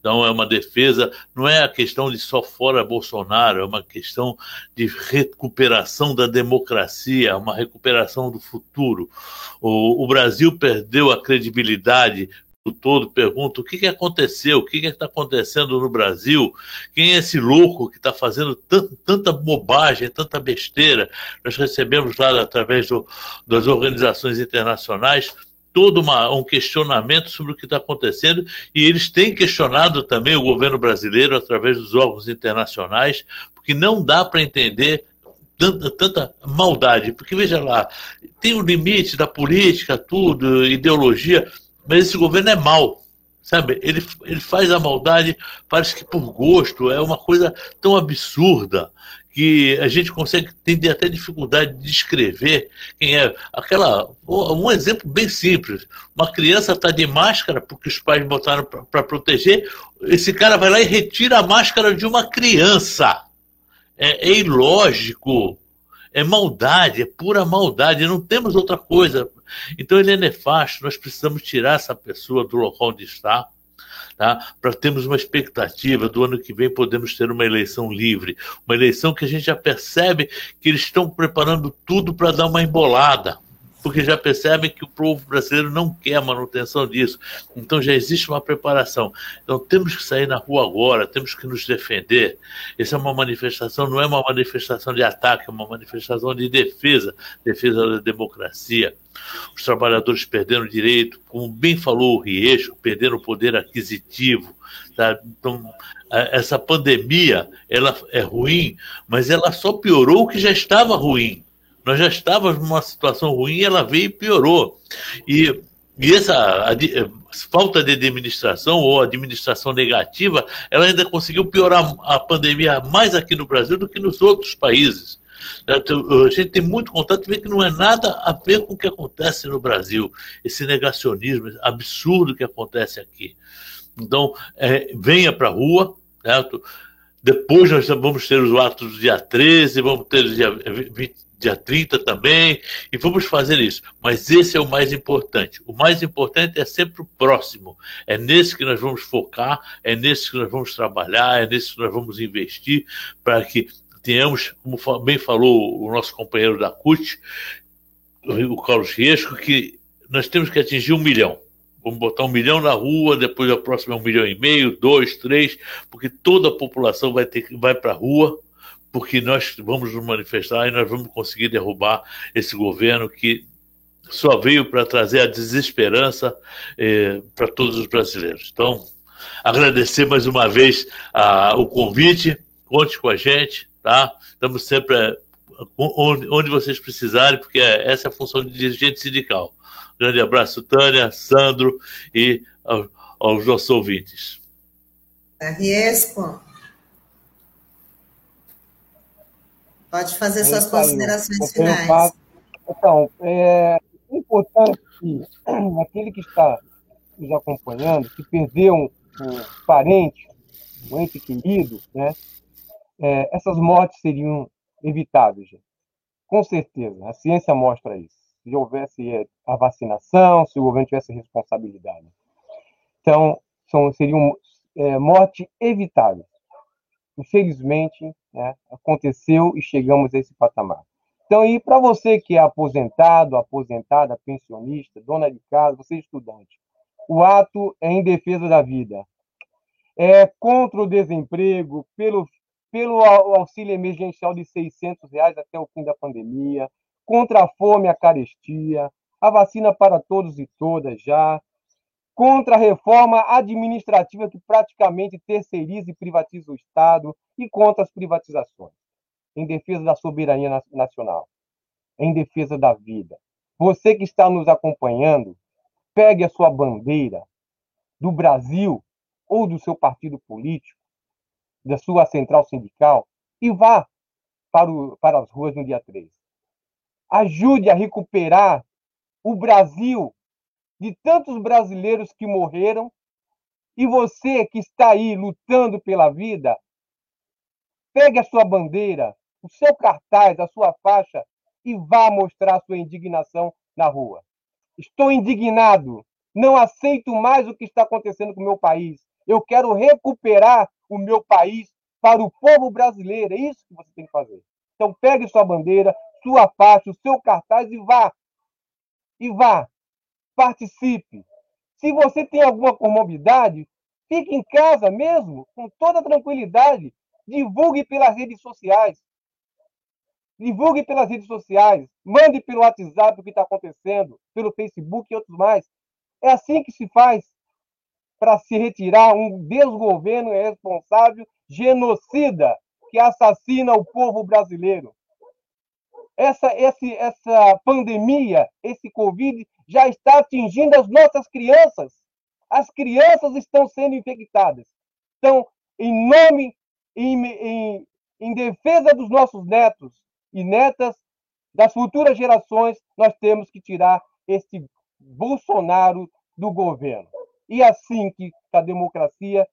Então 0.04 0.26
é 0.26 0.30
uma 0.30 0.46
defesa, 0.46 1.10
não 1.34 1.48
é 1.48 1.64
a 1.64 1.70
questão 1.70 2.12
de 2.12 2.20
só 2.20 2.44
fora 2.44 2.84
Bolsonaro, 2.84 3.62
é 3.62 3.66
uma 3.66 3.82
questão 3.82 4.38
de 4.76 4.86
recuperação 4.86 6.14
da 6.14 6.28
democracia, 6.28 7.38
uma 7.38 7.56
recuperação 7.56 8.30
do 8.30 8.38
futuro. 8.38 9.10
O, 9.62 10.04
o 10.04 10.06
Brasil 10.06 10.58
perdeu 10.60 11.10
a 11.10 11.24
credibilidade 11.24 12.30
o 12.66 12.72
todo 12.72 13.12
pergunta 13.12 13.60
o 13.60 13.64
que, 13.64 13.78
que 13.78 13.88
aconteceu, 13.88 14.60
o 14.60 14.66
que 14.66 14.78
está 14.78 15.06
acontecendo 15.06 15.80
no 15.80 15.90
Brasil, 15.90 16.54
quem 16.94 17.14
é 17.14 17.18
esse 17.18 17.38
louco 17.40 17.90
que 17.90 17.98
está 17.98 18.14
fazendo 18.14 18.56
tanta 19.06 19.34
bobagem, 19.34 20.10
tanta 20.10 20.40
besteira. 20.40 21.10
Nós 21.44 21.58
recebemos 21.58 22.16
lá, 22.16 22.42
através 22.42 22.88
do, 22.88 23.06
das 23.46 23.68
organizações 23.68 24.40
internacionais, 24.40 25.34
todo 25.74 26.00
uma, 26.00 26.30
um 26.34 26.44
questionamento 26.44 27.30
sobre 27.30 27.52
o 27.52 27.56
que 27.56 27.66
está 27.66 27.78
acontecendo 27.78 28.46
e 28.74 28.86
eles 28.86 29.10
têm 29.10 29.34
questionado 29.34 30.04
também 30.04 30.36
o 30.36 30.44
governo 30.44 30.78
brasileiro 30.78 31.36
através 31.36 31.78
dos 31.78 31.96
órgãos 31.96 32.30
internacionais, 32.30 33.26
porque 33.56 33.74
não 33.74 34.04
dá 34.04 34.24
para 34.24 34.42
entender 34.44 35.04
tanta, 35.58 35.90
tanta 35.90 36.36
maldade. 36.46 37.12
Porque 37.12 37.36
veja 37.36 37.62
lá, 37.62 37.90
tem 38.40 38.54
o 38.54 38.60
um 38.60 38.62
limite 38.62 39.18
da 39.18 39.26
política, 39.26 39.98
tudo, 39.98 40.66
ideologia, 40.66 41.52
mas 41.88 42.08
esse 42.08 42.18
governo 42.18 42.50
é 42.50 42.56
mau. 42.56 43.02
Sabe, 43.42 43.78
ele, 43.84 44.02
ele 44.24 44.40
faz 44.40 44.72
a 44.72 44.80
maldade, 44.80 45.36
parece 45.68 45.94
que 45.94 46.06
por 46.06 46.32
gosto, 46.32 46.90
é 46.90 47.02
uma 47.02 47.18
coisa 47.18 47.54
tão 47.82 47.98
absurda 47.98 48.90
que 49.34 49.80
a 49.80 49.88
gente 49.88 50.12
consegue 50.12 50.54
ter 50.64 50.90
até 50.90 51.10
dificuldade 51.10 51.74
de 51.74 51.84
descrever 51.84 52.70
quem 53.00 53.18
é. 53.18 53.34
Aquela, 53.52 54.08
um 54.28 54.72
exemplo 54.72 55.10
bem 55.10 55.28
simples: 55.28 55.88
uma 56.16 56.32
criança 56.32 56.74
está 56.74 56.92
de 56.92 57.08
máscara 57.08 57.60
porque 57.60 57.90
os 57.90 58.00
pais 58.00 58.26
botaram 58.26 58.64
para 58.64 59.02
proteger, 59.02 59.68
esse 60.04 60.32
cara 60.32 60.56
vai 60.56 60.70
lá 60.70 60.80
e 60.80 60.86
retira 60.86 61.40
a 61.40 61.48
máscara 61.48 61.96
de 61.96 62.06
uma 62.06 62.30
criança. 62.30 63.24
É, 63.98 64.30
é 64.30 64.38
ilógico, 64.38 65.58
é 66.14 66.24
maldade, 66.24 67.02
é 67.02 67.06
pura 67.06 67.44
maldade, 67.44 68.06
não 68.06 68.22
temos 68.22 68.56
outra 68.56 68.78
coisa. 68.78 69.28
Então 69.80 70.00
ele 70.00 70.12
é 70.12 70.18
nefasto, 70.18 70.84
nós 70.84 70.96
precisamos 70.96 71.42
tirar 71.42 71.74
essa 71.74 71.96
pessoa 71.96 72.48
do 72.48 72.58
local 72.58 72.90
onde 72.90 73.04
está 73.04 73.48
tá? 74.18 74.54
para 74.62 74.74
termos 74.74 75.06
uma 75.06 75.16
expectativa 75.16 76.08
do 76.10 76.24
ano 76.24 76.40
que 76.40 76.54
vem 76.54 76.70
podemos 76.70 77.16
ter 77.16 77.32
uma 77.32 77.46
eleição 77.46 77.92
livre, 77.92 78.38
uma 78.68 78.76
eleição 78.76 79.14
que 79.14 79.26
a 79.26 79.28
gente 79.28 79.46
já 79.46 79.56
percebe 79.56 80.30
que 80.62 80.70
eles 80.70 80.82
estão 80.82 81.10
preparando 81.10 81.74
tudo 81.86 82.14
para 82.14 82.32
dar 82.32 82.48
uma 82.48 82.62
embolada 82.62 83.38
porque 83.84 84.04
já 84.04 84.18
percebem 84.18 84.72
que 84.72 84.86
o 84.86 84.88
povo 84.88 85.24
brasileiro 85.28 85.70
não 85.70 85.94
quer 85.94 86.16
a 86.16 86.22
manutenção 86.22 86.88
disso. 86.88 87.20
Então 87.56 87.82
já 87.82 87.94
existe 87.94 88.30
uma 88.30 88.40
preparação. 88.40 89.12
Então 89.44 89.60
temos 89.60 89.96
que 89.96 90.04
sair 90.04 90.26
na 90.26 90.38
rua 90.38 90.66
agora, 90.66 91.06
temos 91.06 91.36
que 91.36 91.46
nos 91.46 91.68
defender. 91.68 92.38
Essa 92.80 92.96
é 92.96 93.00
uma 93.00 93.14
manifestação, 93.14 93.90
não 93.90 94.02
é 94.02 94.06
uma 94.06 94.24
manifestação 94.24 94.94
de 94.94 95.04
ataque, 95.04 95.46
é 95.48 95.52
uma 95.52 95.68
manifestação 95.68 96.34
de 96.34 96.48
defesa, 96.48 97.14
defesa 97.44 97.86
da 97.86 98.00
democracia. 98.00 98.96
Os 99.56 99.64
trabalhadores 99.64 100.26
perderam 100.26 100.66
direito, 100.66 101.20
como 101.28 101.48
bem 101.48 101.78
falou 101.78 102.16
o 102.16 102.22
Rieixo, 102.22 102.76
perderam 102.82 103.18
o 103.18 103.22
poder 103.22 103.56
aquisitivo. 103.56 104.56
Tá? 104.96 105.20
Então, 105.26 105.64
essa 106.10 106.58
pandemia 106.58 107.50
ela 107.70 107.96
é 108.12 108.22
ruim, 108.22 108.78
mas 109.08 109.30
ela 109.30 109.52
só 109.52 109.74
piorou 109.74 110.24
o 110.24 110.28
que 110.28 110.40
já 110.40 110.52
estava 110.52 110.96
ruim. 110.96 111.43
Nós 111.86 112.00
já 112.00 112.08
estávamos 112.08 112.60
numa 112.60 112.82
situação 112.82 113.32
ruim, 113.32 113.62
ela 113.62 113.84
veio 113.84 114.06
e 114.06 114.10
piorou. 114.10 114.80
E, 115.28 115.62
e 115.98 116.14
essa 116.14 116.34
a, 116.34 116.72
a, 116.72 116.76
falta 117.52 117.84
de 117.84 117.92
administração 117.92 118.78
ou 118.78 119.02
administração 119.02 119.74
negativa, 119.74 120.46
ela 120.72 120.86
ainda 120.86 121.06
conseguiu 121.06 121.46
piorar 121.46 121.94
a 122.04 122.20
pandemia 122.20 122.80
mais 122.80 123.16
aqui 123.16 123.36
no 123.36 123.46
Brasil 123.46 123.78
do 123.78 123.90
que 123.90 124.00
nos 124.00 124.22
outros 124.22 124.56
países. 124.56 125.22
A 125.68 126.30
gente 126.30 126.46
tem 126.46 126.62
muito 126.62 126.92
contato 126.92 127.26
e 127.26 127.30
vê 127.30 127.38
que 127.38 127.50
não 127.50 127.64
é 127.64 127.70
nada 127.70 128.12
a 128.24 128.32
ver 128.32 128.66
com 128.66 128.74
o 128.74 128.78
que 128.78 128.88
acontece 128.88 129.48
no 129.48 129.60
Brasil, 129.60 130.12
esse 130.44 130.66
negacionismo 130.66 131.50
absurdo 131.62 132.36
que 132.36 132.44
acontece 132.44 133.00
aqui. 133.00 133.36
Então, 134.00 134.34
é, 134.56 134.92
venha 134.96 135.32
para 135.34 135.50
a 135.50 135.52
rua, 135.52 135.96
certo? 136.24 136.64
Depois 137.22 137.72
nós 137.72 137.88
vamos 137.88 138.28
ter 138.28 138.42
os 138.42 138.58
atos 138.60 138.94
do 138.94 139.00
dia 139.00 139.20
13, 139.20 139.82
vamos 139.82 140.08
ter 140.08 140.26
o 140.26 140.36
dia 140.36 140.52
20, 140.92 141.16
dia 141.44 141.56
30 141.56 142.00
também, 142.00 142.62
e 142.92 142.98
vamos 142.98 143.26
fazer 143.26 143.60
isso. 143.60 143.82
Mas 144.02 144.30
esse 144.30 144.58
é 144.58 144.60
o 144.60 144.68
mais 144.68 144.92
importante. 144.92 145.62
O 145.66 145.74
mais 145.74 146.02
importante 146.02 146.60
é 146.60 146.66
sempre 146.66 147.02
o 147.02 147.06
próximo. 147.06 147.78
É 148.08 148.18
nesse 148.18 148.58
que 148.58 148.66
nós 148.66 148.80
vamos 148.80 149.02
focar, 149.02 149.60
é 149.84 149.96
nesse 149.96 150.32
que 150.32 150.38
nós 150.38 150.50
vamos 150.50 150.76
trabalhar, 150.76 151.44
é 151.44 151.48
nesse 151.48 151.76
que 151.76 151.80
nós 151.80 151.94
vamos 151.94 152.20
investir 152.20 152.86
para 153.24 153.44
que 153.44 153.68
tenhamos, 154.02 154.54
como 154.62 155.00
bem 155.00 155.18
falou 155.18 155.82
o 155.82 155.92
nosso 155.92 156.14
companheiro 156.14 156.60
da 156.60 156.70
CUT, 156.70 157.20
o 158.26 158.62
Carlos 158.62 158.92
Riesco, 158.92 159.36
que 159.36 159.80
nós 160.10 160.28
temos 160.28 160.50
que 160.50 160.60
atingir 160.60 160.94
um 160.94 160.98
milhão. 160.98 161.38
Vamos 161.84 162.00
botar 162.00 162.24
um 162.24 162.30
milhão 162.30 162.62
na 162.62 162.72
rua, 162.72 163.18
depois 163.18 163.52
a 163.52 163.58
próxima 163.58 163.94
é 163.94 163.98
um 163.98 164.02
milhão 164.02 164.26
e 164.26 164.40
meio, 164.40 164.78
dois, 164.80 165.18
três, 165.18 165.58
porque 165.92 166.10
toda 166.10 166.48
a 166.48 166.52
população 166.52 167.12
vai 167.12 167.26
ter 167.26 167.46
vai 167.52 167.76
para 167.76 167.92
a 167.92 167.96
rua 167.96 168.40
porque 168.94 169.20
nós 169.20 169.56
vamos 169.58 169.92
nos 169.92 170.06
manifestar 170.06 170.68
e 170.68 170.72
nós 170.72 170.88
vamos 170.88 171.08
conseguir 171.08 171.50
derrubar 171.50 172.04
esse 172.36 172.56
governo 172.56 173.10
que 173.10 173.44
só 174.08 174.38
veio 174.38 174.70
para 174.70 174.86
trazer 174.86 175.22
a 175.22 175.26
desesperança 175.26 176.38
eh, 176.78 177.20
para 177.36 177.48
todos 177.48 177.76
os 177.76 177.88
brasileiros. 177.88 178.52
Então, 178.54 178.86
agradecer 179.44 180.06
mais 180.06 180.28
uma 180.28 180.48
vez 180.48 180.86
o 181.58 181.66
convite, 181.66 182.38
conte 182.66 183.00
com 183.00 183.10
a 183.10 183.16
gente, 183.16 183.68
tá? 183.82 184.14
Estamos 184.32 184.64
sempre 184.64 184.96
eh, 184.96 185.18
onde, 185.76 186.28
onde 186.30 186.52
vocês 186.52 186.80
precisarem, 186.80 187.40
porque 187.40 187.60
é, 187.60 187.92
essa 187.92 188.08
é 188.08 188.10
a 188.10 188.14
função 188.14 188.46
de 188.46 188.52
dirigente 188.52 189.00
sindical. 189.00 189.56
Grande 190.00 190.22
abraço, 190.22 190.62
Tânia, 190.62 191.10
Sandro 191.12 191.80
e 192.14 192.44
aos, 192.64 192.88
aos 193.20 193.44
nossos 193.44 193.70
ouvintes. 193.72 194.40
Riesco. 195.58 196.43
Pode 199.94 200.18
fazer 200.18 200.40
é 200.40 200.44
suas 200.46 200.66
considerações 200.66 201.54
finais. 201.54 202.14
Então, 202.68 203.12
é 203.20 203.78
importante 204.10 204.82
que 205.00 205.22
aquele 205.84 206.12
que 206.12 206.22
está 206.22 206.58
nos 207.16 207.32
acompanhando, 207.32 208.10
que 208.10 208.24
perdeu 208.24 208.74
um, 208.74 208.86
um 208.86 209.66
parente, 209.68 210.28
um 210.92 211.00
ente 211.00 211.20
querido, 211.20 211.80
né, 211.94 212.12
é, 213.00 213.38
essas 213.38 213.56
mortes 213.56 214.02
seriam 214.02 214.50
evitáveis. 214.84 215.48
Gente. 215.48 215.64
Com 216.26 216.44
certeza, 216.44 217.08
a 217.08 217.14
ciência 217.14 217.54
mostra 217.54 217.96
isso. 217.96 218.18
Se 218.44 218.56
houvesse 218.56 219.08
é, 219.08 219.28
a 219.46 219.56
vacinação, 219.56 220.48
se 220.48 220.60
o 220.60 220.64
governo 220.64 220.88
tivesse 220.88 221.14
responsabilidade. 221.14 222.08
Então, 223.02 223.40
são, 223.70 223.94
seriam 223.94 224.36
é, 224.76 224.98
mortes 224.98 225.46
evitáveis. 225.62 226.33
Infelizmente, 227.18 228.14
né, 228.34 228.56
aconteceu 228.72 229.54
e 229.56 229.62
chegamos 229.62 230.14
a 230.14 230.20
esse 230.20 230.34
patamar. 230.34 230.82
Então, 231.26 231.46
e 231.46 231.60
para 231.60 231.80
você 231.80 232.20
que 232.20 232.38
é 232.38 232.40
aposentado, 232.40 233.36
aposentada, 233.36 234.20
pensionista, 234.26 235.02
dona 235.02 235.32
de 235.32 235.40
casa, 235.50 235.78
você 235.78 235.96
é 235.96 236.00
estudante, 236.00 236.60
o 237.08 237.24
ato 237.24 237.76
é 237.82 237.92
em 237.92 238.04
defesa 238.04 238.48
da 238.48 238.62
vida. 238.62 239.06
É 239.98 240.32
contra 240.40 240.82
o 240.82 240.88
desemprego, 240.88 241.86
pelo, 241.96 242.28
pelo 242.72 243.04
auxílio 243.04 243.74
emergencial 243.74 244.34
de 244.34 244.44
600 244.46 245.12
reais 245.12 245.38
até 245.38 245.60
o 245.60 245.70
fim 245.74 245.84
da 245.84 245.94
pandemia, 245.94 246.70
contra 247.06 247.44
a 247.44 247.48
fome 247.48 247.86
e 247.86 247.90
a 247.90 247.96
carestia, 247.96 248.92
a 249.22 249.30
vacina 249.30 249.74
para 249.74 250.00
todos 250.00 250.40
e 250.40 250.50
todas 250.58 251.02
já, 251.02 251.42
contra 252.16 252.56
a 252.56 252.60
reforma 252.60 253.24
administrativa 253.28 254.30
que 254.30 254.40
praticamente 254.40 255.20
terceiriza 255.26 255.90
e 255.90 255.96
privatiza 255.96 256.52
o 256.52 256.56
Estado 256.56 257.16
e 257.38 257.50
contra 257.50 257.84
as 257.84 257.92
privatizações, 257.92 258.74
em 259.36 259.46
defesa 259.46 259.84
da 259.84 259.96
soberania 259.96 260.64
nacional, 260.72 261.28
em 261.98 262.14
defesa 262.14 262.58
da 262.58 262.74
vida. 262.74 263.18
Você 263.58 263.96
que 263.96 264.04
está 264.04 264.30
nos 264.30 264.48
acompanhando, 264.48 265.38
pegue 265.94 266.24
a 266.24 266.30
sua 266.30 266.50
bandeira 266.50 267.24
do 268.00 268.12
Brasil 268.12 268.84
ou 269.28 269.48
do 269.48 269.58
seu 269.58 269.76
partido 269.76 270.20
político, 270.28 270.80
da 271.66 271.78
sua 271.78 272.06
central 272.06 272.44
sindical 272.46 273.08
e 273.42 273.52
vá 273.52 273.88
para, 274.52 274.72
o, 274.72 274.98
para 274.98 275.20
as 275.20 275.30
ruas 275.32 275.56
no 275.56 275.66
dia 275.66 275.80
3. 275.80 276.10
Ajude 277.10 277.70
a 277.70 277.74
recuperar 277.74 278.66
o 279.24 279.36
Brasil 279.36 280.14
de 280.84 280.94
tantos 281.02 281.42
brasileiros 281.42 282.12
que 282.12 282.28
morreram, 282.28 282.92
e 283.78 283.88
você 283.88 284.46
que 284.46 284.60
está 284.60 284.90
aí 284.90 285.16
lutando 285.16 285.80
pela 285.80 286.10
vida, 286.10 286.58
pegue 287.94 288.20
a 288.20 288.24
sua 288.26 288.44
bandeira, 288.44 289.16
o 289.42 289.48
seu 289.48 289.74
cartaz, 289.74 290.38
a 290.42 290.48
sua 290.50 290.76
faixa 290.84 291.24
e 291.64 291.74
vá 291.78 292.12
mostrar 292.12 292.62
sua 292.66 292.78
indignação 292.78 293.54
na 293.78 293.88
rua. 293.88 294.22
Estou 294.78 295.10
indignado, 295.10 296.06
não 296.36 296.58
aceito 296.58 297.16
mais 297.16 297.48
o 297.48 297.56
que 297.56 297.64
está 297.64 297.84
acontecendo 297.84 298.34
com 298.34 298.42
o 298.42 298.46
meu 298.46 298.58
país. 298.58 299.00
Eu 299.26 299.42
quero 299.42 299.72
recuperar 299.72 300.70
o 300.90 300.98
meu 300.98 301.24
país 301.24 301.72
para 302.02 302.22
o 302.22 302.30
povo 302.30 302.70
brasileiro. 302.70 303.34
É 303.34 303.38
isso 303.38 303.66
que 303.70 303.74
você 303.74 303.90
tem 303.96 304.06
que 304.06 304.12
fazer. 304.12 304.44
Então 304.76 304.94
pegue 305.00 305.30
sua 305.30 305.46
bandeira, 305.46 305.96
sua 306.22 306.52
faixa, 306.58 306.90
o 306.92 306.96
seu 306.96 307.22
cartaz 307.22 307.72
e 307.72 307.78
vá. 307.78 308.12
E 309.18 309.30
vá 309.32 309.70
participe. 310.36 311.26
Se 311.78 311.92
você 311.92 312.26
tem 312.26 312.42
alguma 312.42 312.76
comorbidade, 312.76 313.68
fique 314.08 314.34
em 314.34 314.44
casa 314.44 314.90
mesmo, 314.90 315.48
com 315.56 315.70
toda 315.80 316.04
tranquilidade. 316.04 316.94
Divulgue 317.28 317.84
pelas 317.86 318.16
redes 318.16 318.42
sociais. 318.42 319.02
Divulgue 320.40 320.84
pelas 320.84 321.10
redes 321.10 321.28
sociais. 321.28 321.90
Mande 322.04 322.42
pelo 322.42 322.62
WhatsApp 322.62 323.20
o 323.20 323.24
que 323.24 323.30
está 323.30 323.44
acontecendo, 323.44 324.20
pelo 324.34 324.52
Facebook 324.54 325.08
e 325.10 325.16
outros 325.16 325.38
mais. 325.38 325.66
É 326.22 326.32
assim 326.32 326.64
que 326.64 326.72
se 326.72 326.88
faz 326.90 327.26
para 328.20 328.40
se 328.40 328.58
retirar 328.58 329.14
um 329.14 329.44
desgoverno 329.46 330.32
responsável, 330.32 331.28
genocida, 331.50 332.58
que 332.90 332.98
assassina 332.98 333.74
o 333.74 333.84
povo 333.84 334.24
brasileiro. 334.24 334.96
Essa, 336.16 336.56
esse, 336.56 336.94
essa 336.94 337.60
pandemia, 337.66 338.48
esse 338.64 338.90
Covid, 338.92 339.46
já 339.68 339.88
está 339.88 340.20
atingindo 340.20 340.80
as 340.80 340.88
nossas 340.88 341.28
crianças. 341.28 341.94
As 342.50 342.70
crianças 342.70 343.36
estão 343.36 343.68
sendo 343.68 343.96
infectadas. 343.96 344.68
Então, 345.18 345.46
em 345.80 346.08
nome, 346.08 346.56
em, 346.96 347.26
em, 347.26 347.88
em 348.20 348.34
defesa 348.34 348.94
dos 348.94 349.10
nossos 349.10 349.46
netos 349.46 349.94
e 350.32 350.44
netas, 350.44 350.96
das 351.54 351.72
futuras 351.74 352.18
gerações, 352.18 352.78
nós 352.98 353.14
temos 353.20 353.50
que 353.50 353.62
tirar 353.62 354.02
esse 354.28 354.66
Bolsonaro 355.00 356.10
do 356.36 356.52
governo. 356.52 357.10
E 357.48 357.62
assim 357.62 358.12
que 358.12 358.32
a 358.52 358.62
democracia, 358.62 359.48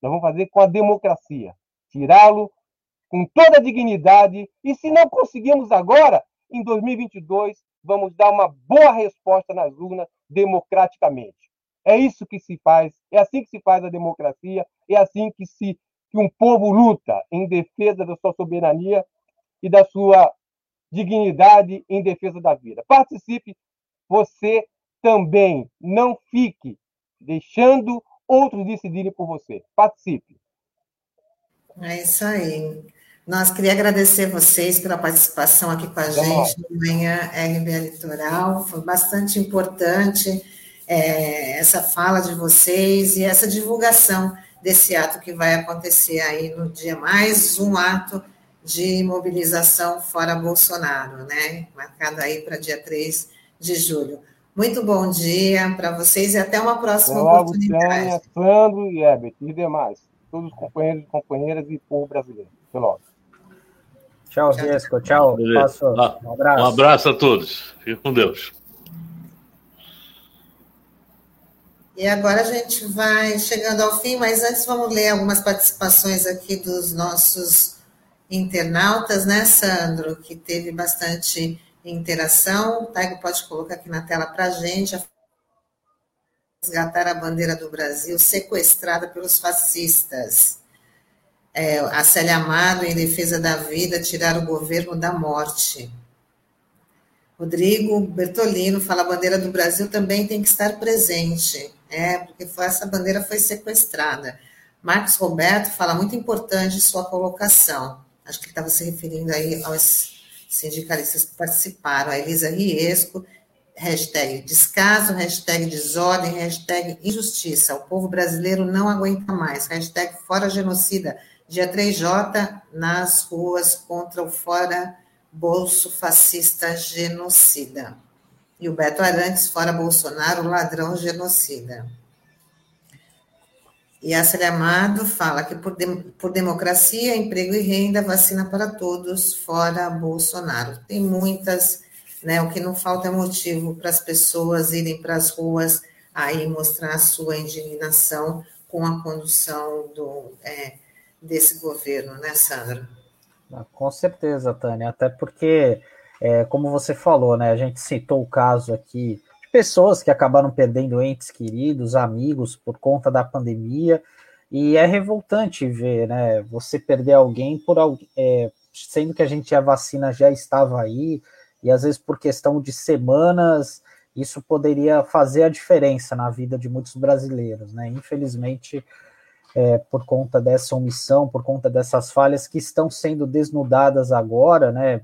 nós 0.00 0.10
vamos 0.10 0.22
fazer 0.22 0.46
com 0.48 0.60
a 0.60 0.66
democracia. 0.66 1.54
Tirá-lo 1.90 2.50
com 3.08 3.26
toda 3.26 3.58
a 3.58 3.62
dignidade. 3.62 4.48
E 4.64 4.74
se 4.74 4.90
não 4.90 5.08
conseguimos 5.08 5.70
agora, 5.70 6.24
em 6.50 6.62
2022, 6.62 7.58
vamos 7.82 8.14
dar 8.14 8.30
uma 8.30 8.48
boa 8.48 8.92
resposta 8.92 9.52
nas 9.54 9.72
urnas 9.76 10.08
democraticamente. 10.28 11.50
É 11.84 11.96
isso 11.96 12.26
que 12.26 12.38
se 12.38 12.58
faz, 12.62 12.92
é 13.10 13.18
assim 13.18 13.42
que 13.42 13.50
se 13.50 13.60
faz 13.60 13.84
a 13.84 13.88
democracia, 13.88 14.64
é 14.88 14.96
assim 14.96 15.30
que 15.32 15.46
se 15.46 15.78
que 16.10 16.18
um 16.18 16.28
povo 16.28 16.70
luta 16.70 17.24
em 17.32 17.48
defesa 17.48 18.04
da 18.04 18.14
sua 18.16 18.34
soberania 18.34 19.04
e 19.62 19.70
da 19.70 19.82
sua 19.82 20.30
dignidade 20.90 21.84
em 21.88 22.02
defesa 22.02 22.38
da 22.38 22.54
vida. 22.54 22.84
Participe 22.86 23.56
você 24.06 24.68
também, 25.00 25.70
não 25.80 26.18
fique 26.30 26.78
deixando 27.18 28.04
outros 28.28 28.66
decidirem 28.66 29.10
por 29.10 29.26
você. 29.26 29.64
Participe. 29.74 30.38
É 31.80 32.02
isso 32.02 32.24
aí. 32.26 32.84
Nós 33.26 33.52
queria 33.52 33.70
agradecer 33.70 34.26
vocês 34.26 34.80
pela 34.80 34.98
participação 34.98 35.70
aqui 35.70 35.86
com 35.86 36.00
a 36.00 36.10
gente 36.10 36.56
no 36.68 36.76
Manhã 36.76 37.30
RBA 37.32 37.78
Litoral. 37.78 38.66
Foi 38.66 38.80
bastante 38.80 39.38
importante 39.38 40.44
é, 40.88 41.56
essa 41.60 41.80
fala 41.80 42.18
de 42.18 42.34
vocês 42.34 43.16
e 43.16 43.22
essa 43.22 43.46
divulgação 43.46 44.36
desse 44.60 44.96
ato 44.96 45.20
que 45.20 45.32
vai 45.32 45.54
acontecer 45.54 46.20
aí 46.20 46.52
no 46.56 46.68
dia 46.68 46.96
mais 46.96 47.60
um 47.60 47.76
ato 47.76 48.20
de 48.64 49.04
mobilização 49.04 50.00
fora 50.00 50.34
Bolsonaro, 50.34 51.18
né? 51.24 51.68
Marcado 51.76 52.20
aí 52.20 52.40
para 52.40 52.58
dia 52.58 52.82
3 52.82 53.30
de 53.60 53.76
julho. 53.76 54.18
Muito 54.54 54.84
bom 54.84 55.08
dia 55.08 55.72
para 55.76 55.96
vocês 55.96 56.34
e 56.34 56.38
até 56.38 56.60
uma 56.60 56.80
próxima 56.80 57.20
até 57.20 57.22
logo, 57.22 57.40
oportunidade. 57.42 57.88
Tânia, 57.88 58.22
Sandro 58.34 58.90
e 58.90 59.00
Herbert 59.00 59.34
e 59.40 59.52
demais, 59.52 60.00
todos 60.28 60.50
os 60.50 60.58
companheiros 60.58 61.04
e 61.04 61.06
companheiras 61.06 61.64
e 61.70 61.78
povo 61.88 62.08
brasileiro. 62.08 62.50
Até 62.68 62.80
logo. 62.80 63.11
Tchau, 64.32 64.50
Vesco. 64.54 64.98
Tchau. 65.02 65.36
Tchau. 65.36 66.18
Um 66.24 66.32
abraço. 66.32 66.62
Um 66.62 66.66
abraço 66.66 67.08
a 67.10 67.14
todos. 67.14 67.74
Fique 67.84 67.96
com 67.96 68.14
Deus. 68.14 68.50
E 71.94 72.08
agora 72.08 72.40
a 72.40 72.44
gente 72.44 72.86
vai 72.86 73.38
chegando 73.38 73.82
ao 73.82 74.00
fim, 74.00 74.16
mas 74.16 74.42
antes 74.42 74.64
vamos 74.64 74.92
ler 74.94 75.10
algumas 75.10 75.40
participações 75.40 76.26
aqui 76.26 76.56
dos 76.56 76.94
nossos 76.94 77.76
internautas, 78.30 79.26
né, 79.26 79.44
Sandro? 79.44 80.16
Que 80.16 80.34
teve 80.34 80.72
bastante 80.72 81.60
interação. 81.84 82.84
O 82.84 82.86
Taigo 82.86 83.20
pode 83.20 83.46
colocar 83.46 83.74
aqui 83.74 83.90
na 83.90 84.00
tela 84.00 84.24
para 84.24 84.46
a 84.46 84.50
gente. 84.50 84.98
Resgatar 86.64 87.06
a 87.06 87.14
bandeira 87.14 87.54
do 87.54 87.70
Brasil 87.70 88.18
sequestrada 88.18 89.08
pelos 89.08 89.38
fascistas. 89.38 90.61
É, 91.54 91.80
a 91.80 92.02
Célia 92.02 92.36
Amado, 92.36 92.84
em 92.86 92.94
defesa 92.94 93.38
da 93.38 93.56
vida, 93.56 94.00
tirar 94.00 94.38
o 94.38 94.46
governo 94.46 94.96
da 94.96 95.12
morte. 95.12 95.90
Rodrigo 97.38 98.00
Bertolino 98.00 98.80
fala: 98.80 99.02
a 99.02 99.06
bandeira 99.06 99.38
do 99.38 99.50
Brasil 99.50 99.88
também 99.88 100.26
tem 100.26 100.42
que 100.42 100.48
estar 100.48 100.78
presente. 100.78 101.72
É, 101.90 102.18
porque 102.18 102.46
foi, 102.46 102.64
essa 102.64 102.86
bandeira 102.86 103.22
foi 103.22 103.38
sequestrada. 103.38 104.38
Marcos 104.82 105.16
Roberto 105.16 105.70
fala 105.70 105.94
muito 105.94 106.16
importante 106.16 106.80
sua 106.80 107.04
colocação. 107.04 108.00
Acho 108.24 108.38
que 108.38 108.46
ele 108.46 108.52
estava 108.52 108.70
se 108.70 108.84
referindo 108.84 109.32
aí 109.32 109.62
aos 109.64 110.24
sindicalistas 110.48 111.24
que 111.24 111.34
participaram. 111.34 112.10
A 112.12 112.18
Elisa 112.18 112.48
Riesco, 112.48 113.24
hashtag 113.76 114.42
descaso, 114.42 115.12
hashtag 115.12 115.66
desordem, 115.66 116.32
hashtag 116.32 116.98
injustiça. 117.02 117.74
O 117.74 117.80
povo 117.80 118.08
brasileiro 118.08 118.64
não 118.64 118.88
aguenta 118.88 119.32
mais. 119.32 119.66
Hashtag 119.66 120.16
fora 120.26 120.48
genocida. 120.48 121.18
Dia 121.52 121.70
3J 121.70 122.62
nas 122.72 123.24
ruas 123.24 123.74
contra 123.74 124.22
o 124.22 124.30
fora 124.30 124.96
bolso 125.30 125.90
fascista 125.90 126.74
genocida. 126.74 127.94
E 128.58 128.70
o 128.70 128.72
Beto 128.72 129.02
Arantes, 129.02 129.48
fora 129.48 129.70
Bolsonaro, 129.70 130.48
ladrão 130.48 130.96
genocida. 130.96 131.86
E 134.00 134.14
a 134.14 134.22
Amado 134.48 135.04
fala 135.04 135.44
que 135.44 135.54
por, 135.54 135.76
por 136.16 136.32
democracia, 136.32 137.14
emprego 137.14 137.54
e 137.54 137.60
renda, 137.60 138.00
vacina 138.00 138.46
para 138.46 138.70
todos, 138.70 139.34
fora 139.34 139.90
Bolsonaro. 139.90 140.78
Tem 140.88 141.02
muitas, 141.02 141.82
né? 142.22 142.40
O 142.40 142.48
que 142.48 142.60
não 142.60 142.74
falta 142.74 143.08
é 143.08 143.10
motivo 143.10 143.74
para 143.74 143.90
as 143.90 144.00
pessoas 144.00 144.72
irem 144.72 145.02
para 145.02 145.16
as 145.16 145.28
ruas 145.28 145.82
aí 146.14 146.48
mostrar 146.48 146.94
a 146.94 146.98
sua 146.98 147.36
indignação 147.36 148.42
com 148.66 148.86
a 148.86 149.02
condução 149.02 149.92
do, 149.94 150.32
é, 150.42 150.76
desse 151.22 151.60
governo, 151.60 152.14
né, 152.18 152.34
Sandra? 152.34 152.88
Ah, 153.52 153.64
com 153.72 153.90
certeza, 153.90 154.52
Tânia, 154.52 154.88
até 154.88 155.08
porque 155.08 155.80
é, 156.20 156.44
como 156.44 156.70
você 156.70 156.94
falou, 156.94 157.36
né? 157.36 157.50
A 157.50 157.56
gente 157.56 157.80
citou 157.80 158.22
o 158.22 158.26
caso 158.26 158.72
aqui 158.72 159.20
de 159.42 159.50
pessoas 159.50 160.02
que 160.02 160.10
acabaram 160.10 160.50
perdendo 160.50 161.02
entes 161.02 161.30
queridos, 161.30 161.94
amigos 161.96 162.54
por 162.56 162.78
conta 162.78 163.10
da 163.10 163.24
pandemia, 163.24 164.02
e 164.50 164.76
é 164.76 164.86
revoltante 164.86 165.66
ver, 165.66 166.06
né? 166.06 166.42
Você 166.42 166.78
perder 166.78 167.14
alguém 167.14 167.58
por 167.58 167.98
é, 168.16 168.52
sendo 168.72 169.12
que 169.12 169.22
a 169.22 169.26
gente 169.26 169.54
a 169.54 169.60
vacina 169.60 170.12
já 170.12 170.30
estava 170.30 170.80
aí, 170.80 171.20
e 171.62 171.70
às 171.70 171.82
vezes 171.82 171.98
por 171.98 172.18
questão 172.18 172.60
de 172.60 172.72
semanas 172.72 173.82
isso 174.14 174.42
poderia 174.42 175.02
fazer 175.02 175.42
a 175.42 175.48
diferença 175.48 176.14
na 176.14 176.30
vida 176.30 176.58
de 176.58 176.68
muitos 176.68 176.94
brasileiros, 176.94 177.72
né? 177.72 177.88
Infelizmente, 177.88 178.84
é, 179.54 179.78
por 179.78 180.04
conta 180.04 180.40
dessa 180.40 180.74
omissão, 180.74 181.28
por 181.28 181.42
conta 181.42 181.68
dessas 181.68 182.10
falhas 182.10 182.46
que 182.48 182.58
estão 182.58 182.88
sendo 182.90 183.26
desnudadas 183.26 184.12
agora, 184.12 184.72
né? 184.72 185.02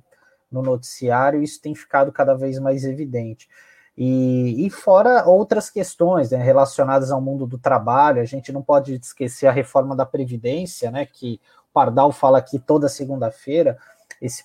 no 0.50 0.62
noticiário, 0.62 1.42
isso 1.42 1.60
tem 1.60 1.74
ficado 1.74 2.10
cada 2.10 2.34
vez 2.34 2.58
mais 2.58 2.84
evidente. 2.84 3.48
E, 3.96 4.64
e 4.66 4.70
fora 4.70 5.26
outras 5.26 5.68
questões 5.68 6.30
né, 6.30 6.38
relacionadas 6.38 7.10
ao 7.10 7.20
mundo 7.20 7.46
do 7.46 7.58
trabalho, 7.58 8.22
a 8.22 8.24
gente 8.24 8.52
não 8.52 8.62
pode 8.62 8.94
esquecer 8.94 9.46
a 9.46 9.52
reforma 9.52 9.94
da 9.94 10.06
Previdência, 10.06 10.90
né, 10.90 11.04
que 11.04 11.40
o 11.68 11.72
Pardal 11.72 12.12
fala 12.12 12.38
aqui 12.38 12.58
toda 12.58 12.88
segunda-feira, 12.88 13.76
esse 14.22 14.44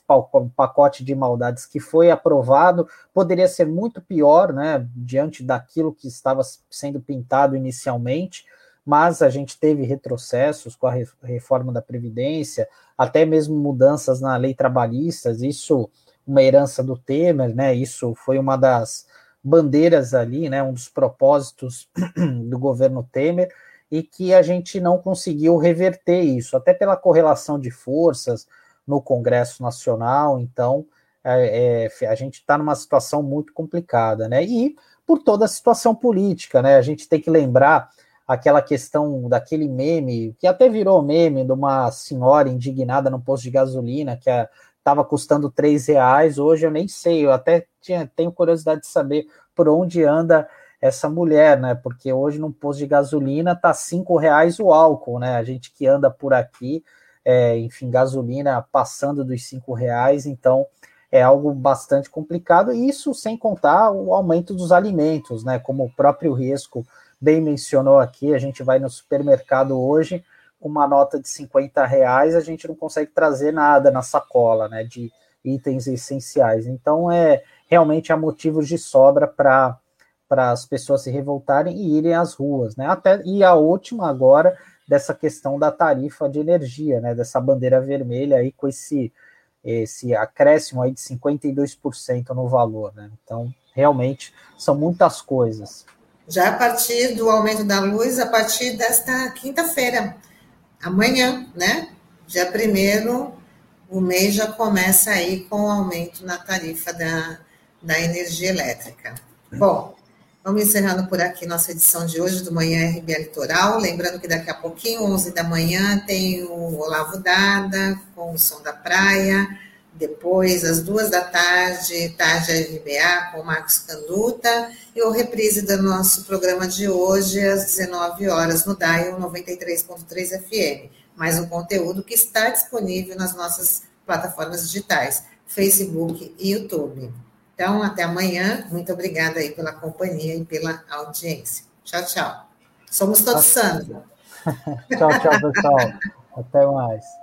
pacote 0.56 1.04
de 1.04 1.16
maldades 1.16 1.66
que 1.66 1.80
foi 1.80 2.12
aprovado 2.12 2.88
poderia 3.14 3.48
ser 3.48 3.66
muito 3.66 4.02
pior, 4.02 4.52
né, 4.52 4.88
diante 4.96 5.44
daquilo 5.44 5.94
que 5.94 6.08
estava 6.08 6.42
sendo 6.70 7.00
pintado 7.00 7.56
inicialmente, 7.56 8.46
mas 8.86 9.22
a 9.22 9.30
gente 9.30 9.58
teve 9.58 9.84
retrocessos 9.84 10.76
com 10.76 10.88
a 10.88 10.94
reforma 11.24 11.72
da 11.72 11.82
Previdência, 11.82 12.68
até 12.98 13.26
mesmo 13.26 13.56
mudanças 13.56 14.20
na 14.20 14.36
lei 14.36 14.54
trabalhista, 14.54 15.32
isso 15.32 15.90
uma 16.26 16.42
herança 16.42 16.84
do 16.84 16.98
Temer, 16.98 17.54
né? 17.54 17.74
Isso 17.74 18.14
foi 18.16 18.40
uma 18.40 18.56
das 18.56 19.06
bandeiras 19.44 20.14
ali, 20.14 20.50
né? 20.50 20.64
Um 20.64 20.74
dos 20.74 20.88
propósitos 20.88 21.90
do 22.50 22.58
governo 22.58 23.08
Temer 23.12 23.50
e 23.92 24.02
que 24.02 24.34
a 24.34 24.42
gente 24.42 24.80
não 24.80 24.98
conseguiu 24.98 25.58
reverter 25.58 26.22
isso, 26.22 26.58
até 26.58 26.74
pela 26.74 26.98
correlação 26.98 27.60
de 27.60 27.70
forças 27.70 28.48
no 28.88 29.02
Congresso 29.02 29.62
Nacional. 29.62 30.40
Então, 30.40 30.86
é, 31.24 31.90
é, 32.02 32.08
a 32.08 32.16
gente 32.16 32.36
está 32.36 32.58
numa 32.58 32.76
situação 32.76 33.22
muito 33.22 33.54
complicada, 33.54 34.28
né? 34.28 34.44
E 34.44 34.76
por 35.06 35.20
toda 35.20 35.46
a 35.46 35.50
situação 35.50 35.94
política, 35.94 36.62
né? 36.62 36.78
A 36.78 36.82
gente 36.82 37.08
tem 37.08 37.20
que 37.20 37.30
lembrar 37.30 37.90
aquela 38.28 38.62
questão 38.62 39.28
daquele 39.28 39.68
meme, 39.68 40.36
que 40.40 40.48
até 40.48 40.70
virou 40.70 41.02
meme 41.02 41.44
de 41.44 41.52
uma 41.52 41.92
senhora 41.92 42.50
indignada 42.50 43.10
no 43.10 43.22
posto 43.22 43.44
de 43.44 43.52
gasolina, 43.52 44.18
que 44.18 44.30
estava 44.78 45.04
custando 45.04 45.50
três 45.50 45.88
reais, 45.88 46.38
hoje 46.38 46.66
eu 46.66 46.72
nem 46.72 46.88
sei, 46.88 47.26
eu 47.26 47.32
até 47.32 47.66
tinha, 47.82 48.10
tenho 48.16 48.32
curiosidade 48.32 48.82
de 48.82 48.88
saber 48.88 49.26
por 49.56 49.70
onde 49.70 50.04
anda 50.04 50.48
essa 50.82 51.10
mulher, 51.10 51.58
né? 51.60 51.76
Porque 51.76 52.12
hoje 52.12 52.40
num 52.40 52.52
posto 52.52 52.80
de 52.80 52.88
gasolina 52.88 53.56
tá 53.56 53.74
cinco 53.74 54.18
reais 54.18 54.60
o 54.60 54.74
álcool, 54.74 55.20
né? 55.20 55.36
A 55.38 55.44
gente 55.44 55.72
que 55.74 55.88
anda 55.88 56.12
por 56.12 56.34
aqui, 56.34 56.84
é, 57.24 57.58
enfim, 57.58 57.90
gasolina 57.90 58.62
passando 58.70 59.24
dos 59.24 59.48
cinco 59.48 59.74
reais, 59.74 60.26
então 60.26 60.66
é 61.10 61.22
algo 61.22 61.54
bastante 61.54 62.10
complicado, 62.10 62.74
e 62.74 62.90
isso 62.90 63.14
sem 63.14 63.38
contar 63.38 63.92
o 63.92 64.14
aumento 64.14 64.54
dos 64.54 64.72
alimentos, 64.72 65.44
né? 65.46 65.60
Como 65.60 65.86
o 65.86 65.94
próprio 65.96 66.34
risco 66.34 66.86
bem 67.24 67.40
mencionou 67.40 68.00
aqui, 68.00 68.34
a 68.34 68.38
gente 68.38 68.62
vai 68.62 68.80
no 68.80 68.90
supermercado 68.90 69.80
hoje, 69.80 70.22
uma 70.60 70.86
nota 70.86 71.18
de 71.18 71.30
50 71.30 71.86
reais, 71.86 72.36
a 72.36 72.42
gente 72.42 72.68
não 72.68 72.76
consegue 72.76 73.12
trazer 73.12 73.54
nada 73.54 73.90
na 73.90 74.02
sacola, 74.02 74.68
né, 74.68 74.84
de 74.84 75.10
itens 75.44 75.88
essenciais. 75.88 76.68
Então, 76.68 77.10
é 77.10 77.42
realmente 77.68 78.12
há 78.12 78.18
motivos 78.18 78.68
de 78.68 78.78
sobra 78.78 79.26
para 79.26 79.80
para 80.28 80.50
as 80.50 80.66
pessoas 80.66 81.04
se 81.04 81.12
revoltarem 81.12 81.76
e 81.78 81.98
irem 81.98 82.16
às 82.16 82.34
ruas, 82.34 82.76
né? 82.76 82.88
Até 82.88 83.22
e 83.24 83.44
a 83.44 83.54
última 83.54 84.10
agora 84.10 84.58
dessa 84.88 85.14
questão 85.14 85.60
da 85.60 85.72
tarifa 85.72 86.28
de 86.28 86.40
energia, 86.40 87.00
né? 87.00 87.14
Dessa 87.14 87.40
bandeira 87.40 87.80
vermelha 87.80 88.38
aí 88.38 88.52
com 88.52 88.68
esse 88.68 89.14
esse 89.64 90.16
acréscimo 90.16 90.82
aí 90.82 90.92
de 90.92 91.00
52% 91.00 92.30
no 92.30 92.48
valor, 92.48 92.94
né? 92.96 93.12
Então, 93.24 93.54
realmente 93.76 94.34
são 94.58 94.76
muitas 94.76 95.22
coisas 95.22 95.86
já 96.28 96.50
a 96.50 96.54
partir 96.54 97.16
do 97.16 97.30
aumento 97.30 97.64
da 97.64 97.80
luz, 97.80 98.20
a 98.20 98.26
partir 98.26 98.78
desta 98.78 99.30
quinta-feira, 99.32 100.16
amanhã, 100.82 101.48
né? 101.56 101.90
Dia 102.28 102.46
primeiro, 102.46 103.34
o 103.90 104.00
mês 104.00 104.34
já 104.34 104.48
começa 104.48 105.12
aí 105.12 105.42
com 105.50 105.64
o 105.64 105.70
aumento 105.70 106.26
na 106.26 106.38
tarifa 106.38 106.94
da, 106.94 107.40
da 107.82 108.00
energia 108.00 108.50
elétrica. 108.50 109.16
Bom, 109.52 109.96
Vamos 110.44 110.64
encerrando 110.64 111.08
por 111.08 111.22
aqui 111.22 111.46
nossa 111.46 111.72
edição 111.72 112.06
de 112.06 112.20
hoje 112.20 112.44
do 112.44 112.52
Manhã 112.52 112.90
RBA 112.90 113.18
Litoral. 113.18 113.80
Lembrando 113.80 114.20
que 114.20 114.28
daqui 114.28 114.52
a 114.52 114.54
pouquinho, 114.54 115.02
11 115.04 115.32
da 115.32 115.42
manhã, 115.42 116.04
tem 116.06 116.44
o 116.44 116.80
Olavo 116.82 117.18
Dada 117.18 117.98
com 118.14 118.34
o 118.34 118.38
Som 118.38 118.62
da 118.62 118.74
Praia. 118.74 119.48
Depois, 119.96 120.64
às 120.66 120.82
duas 120.82 121.12
da 121.12 121.22
tarde, 121.22 122.10
tarde 122.18 122.52
RBA 122.52 123.32
com 123.32 123.42
o 123.42 123.46
Marcos 123.46 123.78
Canduta. 123.80 124.72
E 124.96 125.02
o 125.04 125.12
reprise 125.12 125.62
do 125.62 125.82
nosso 125.82 126.26
programa 126.26 126.68
de 126.68 126.90
hoje, 126.90 127.40
às 127.40 127.66
19 127.66 128.28
horas, 128.28 128.66
no 128.66 128.76
DAIO 128.76 129.18
93.3 129.20 130.42
FM. 130.42 130.92
Mais 131.16 131.38
um 131.40 131.48
conteúdo 131.48 132.04
que 132.04 132.16
está 132.16 132.50
disponível 132.50 133.16
nas 133.16 133.36
nossas 133.36 133.84
plataformas 134.06 134.64
digitais, 134.64 135.26
Facebook 135.46 136.36
e 136.40 136.54
YouTube. 136.54 137.14
Então, 137.54 137.84
até 137.84 138.04
amanhã. 138.04 138.68
Muito 138.72 138.92
obrigada 138.92 139.40
aí 139.40 139.52
pela 139.52 139.74
companhia 139.74 140.36
e 140.36 140.44
pela 140.44 140.84
audiência. 140.90 141.66
Tchau, 141.84 142.04
tchau. 142.04 142.50
Somos 142.90 143.22
todos 143.22 143.46
Sandra. 143.46 144.04
tchau, 144.98 145.10
tchau, 145.20 145.52
pessoal. 145.52 145.94
Até 146.36 146.66
mais. 146.66 147.23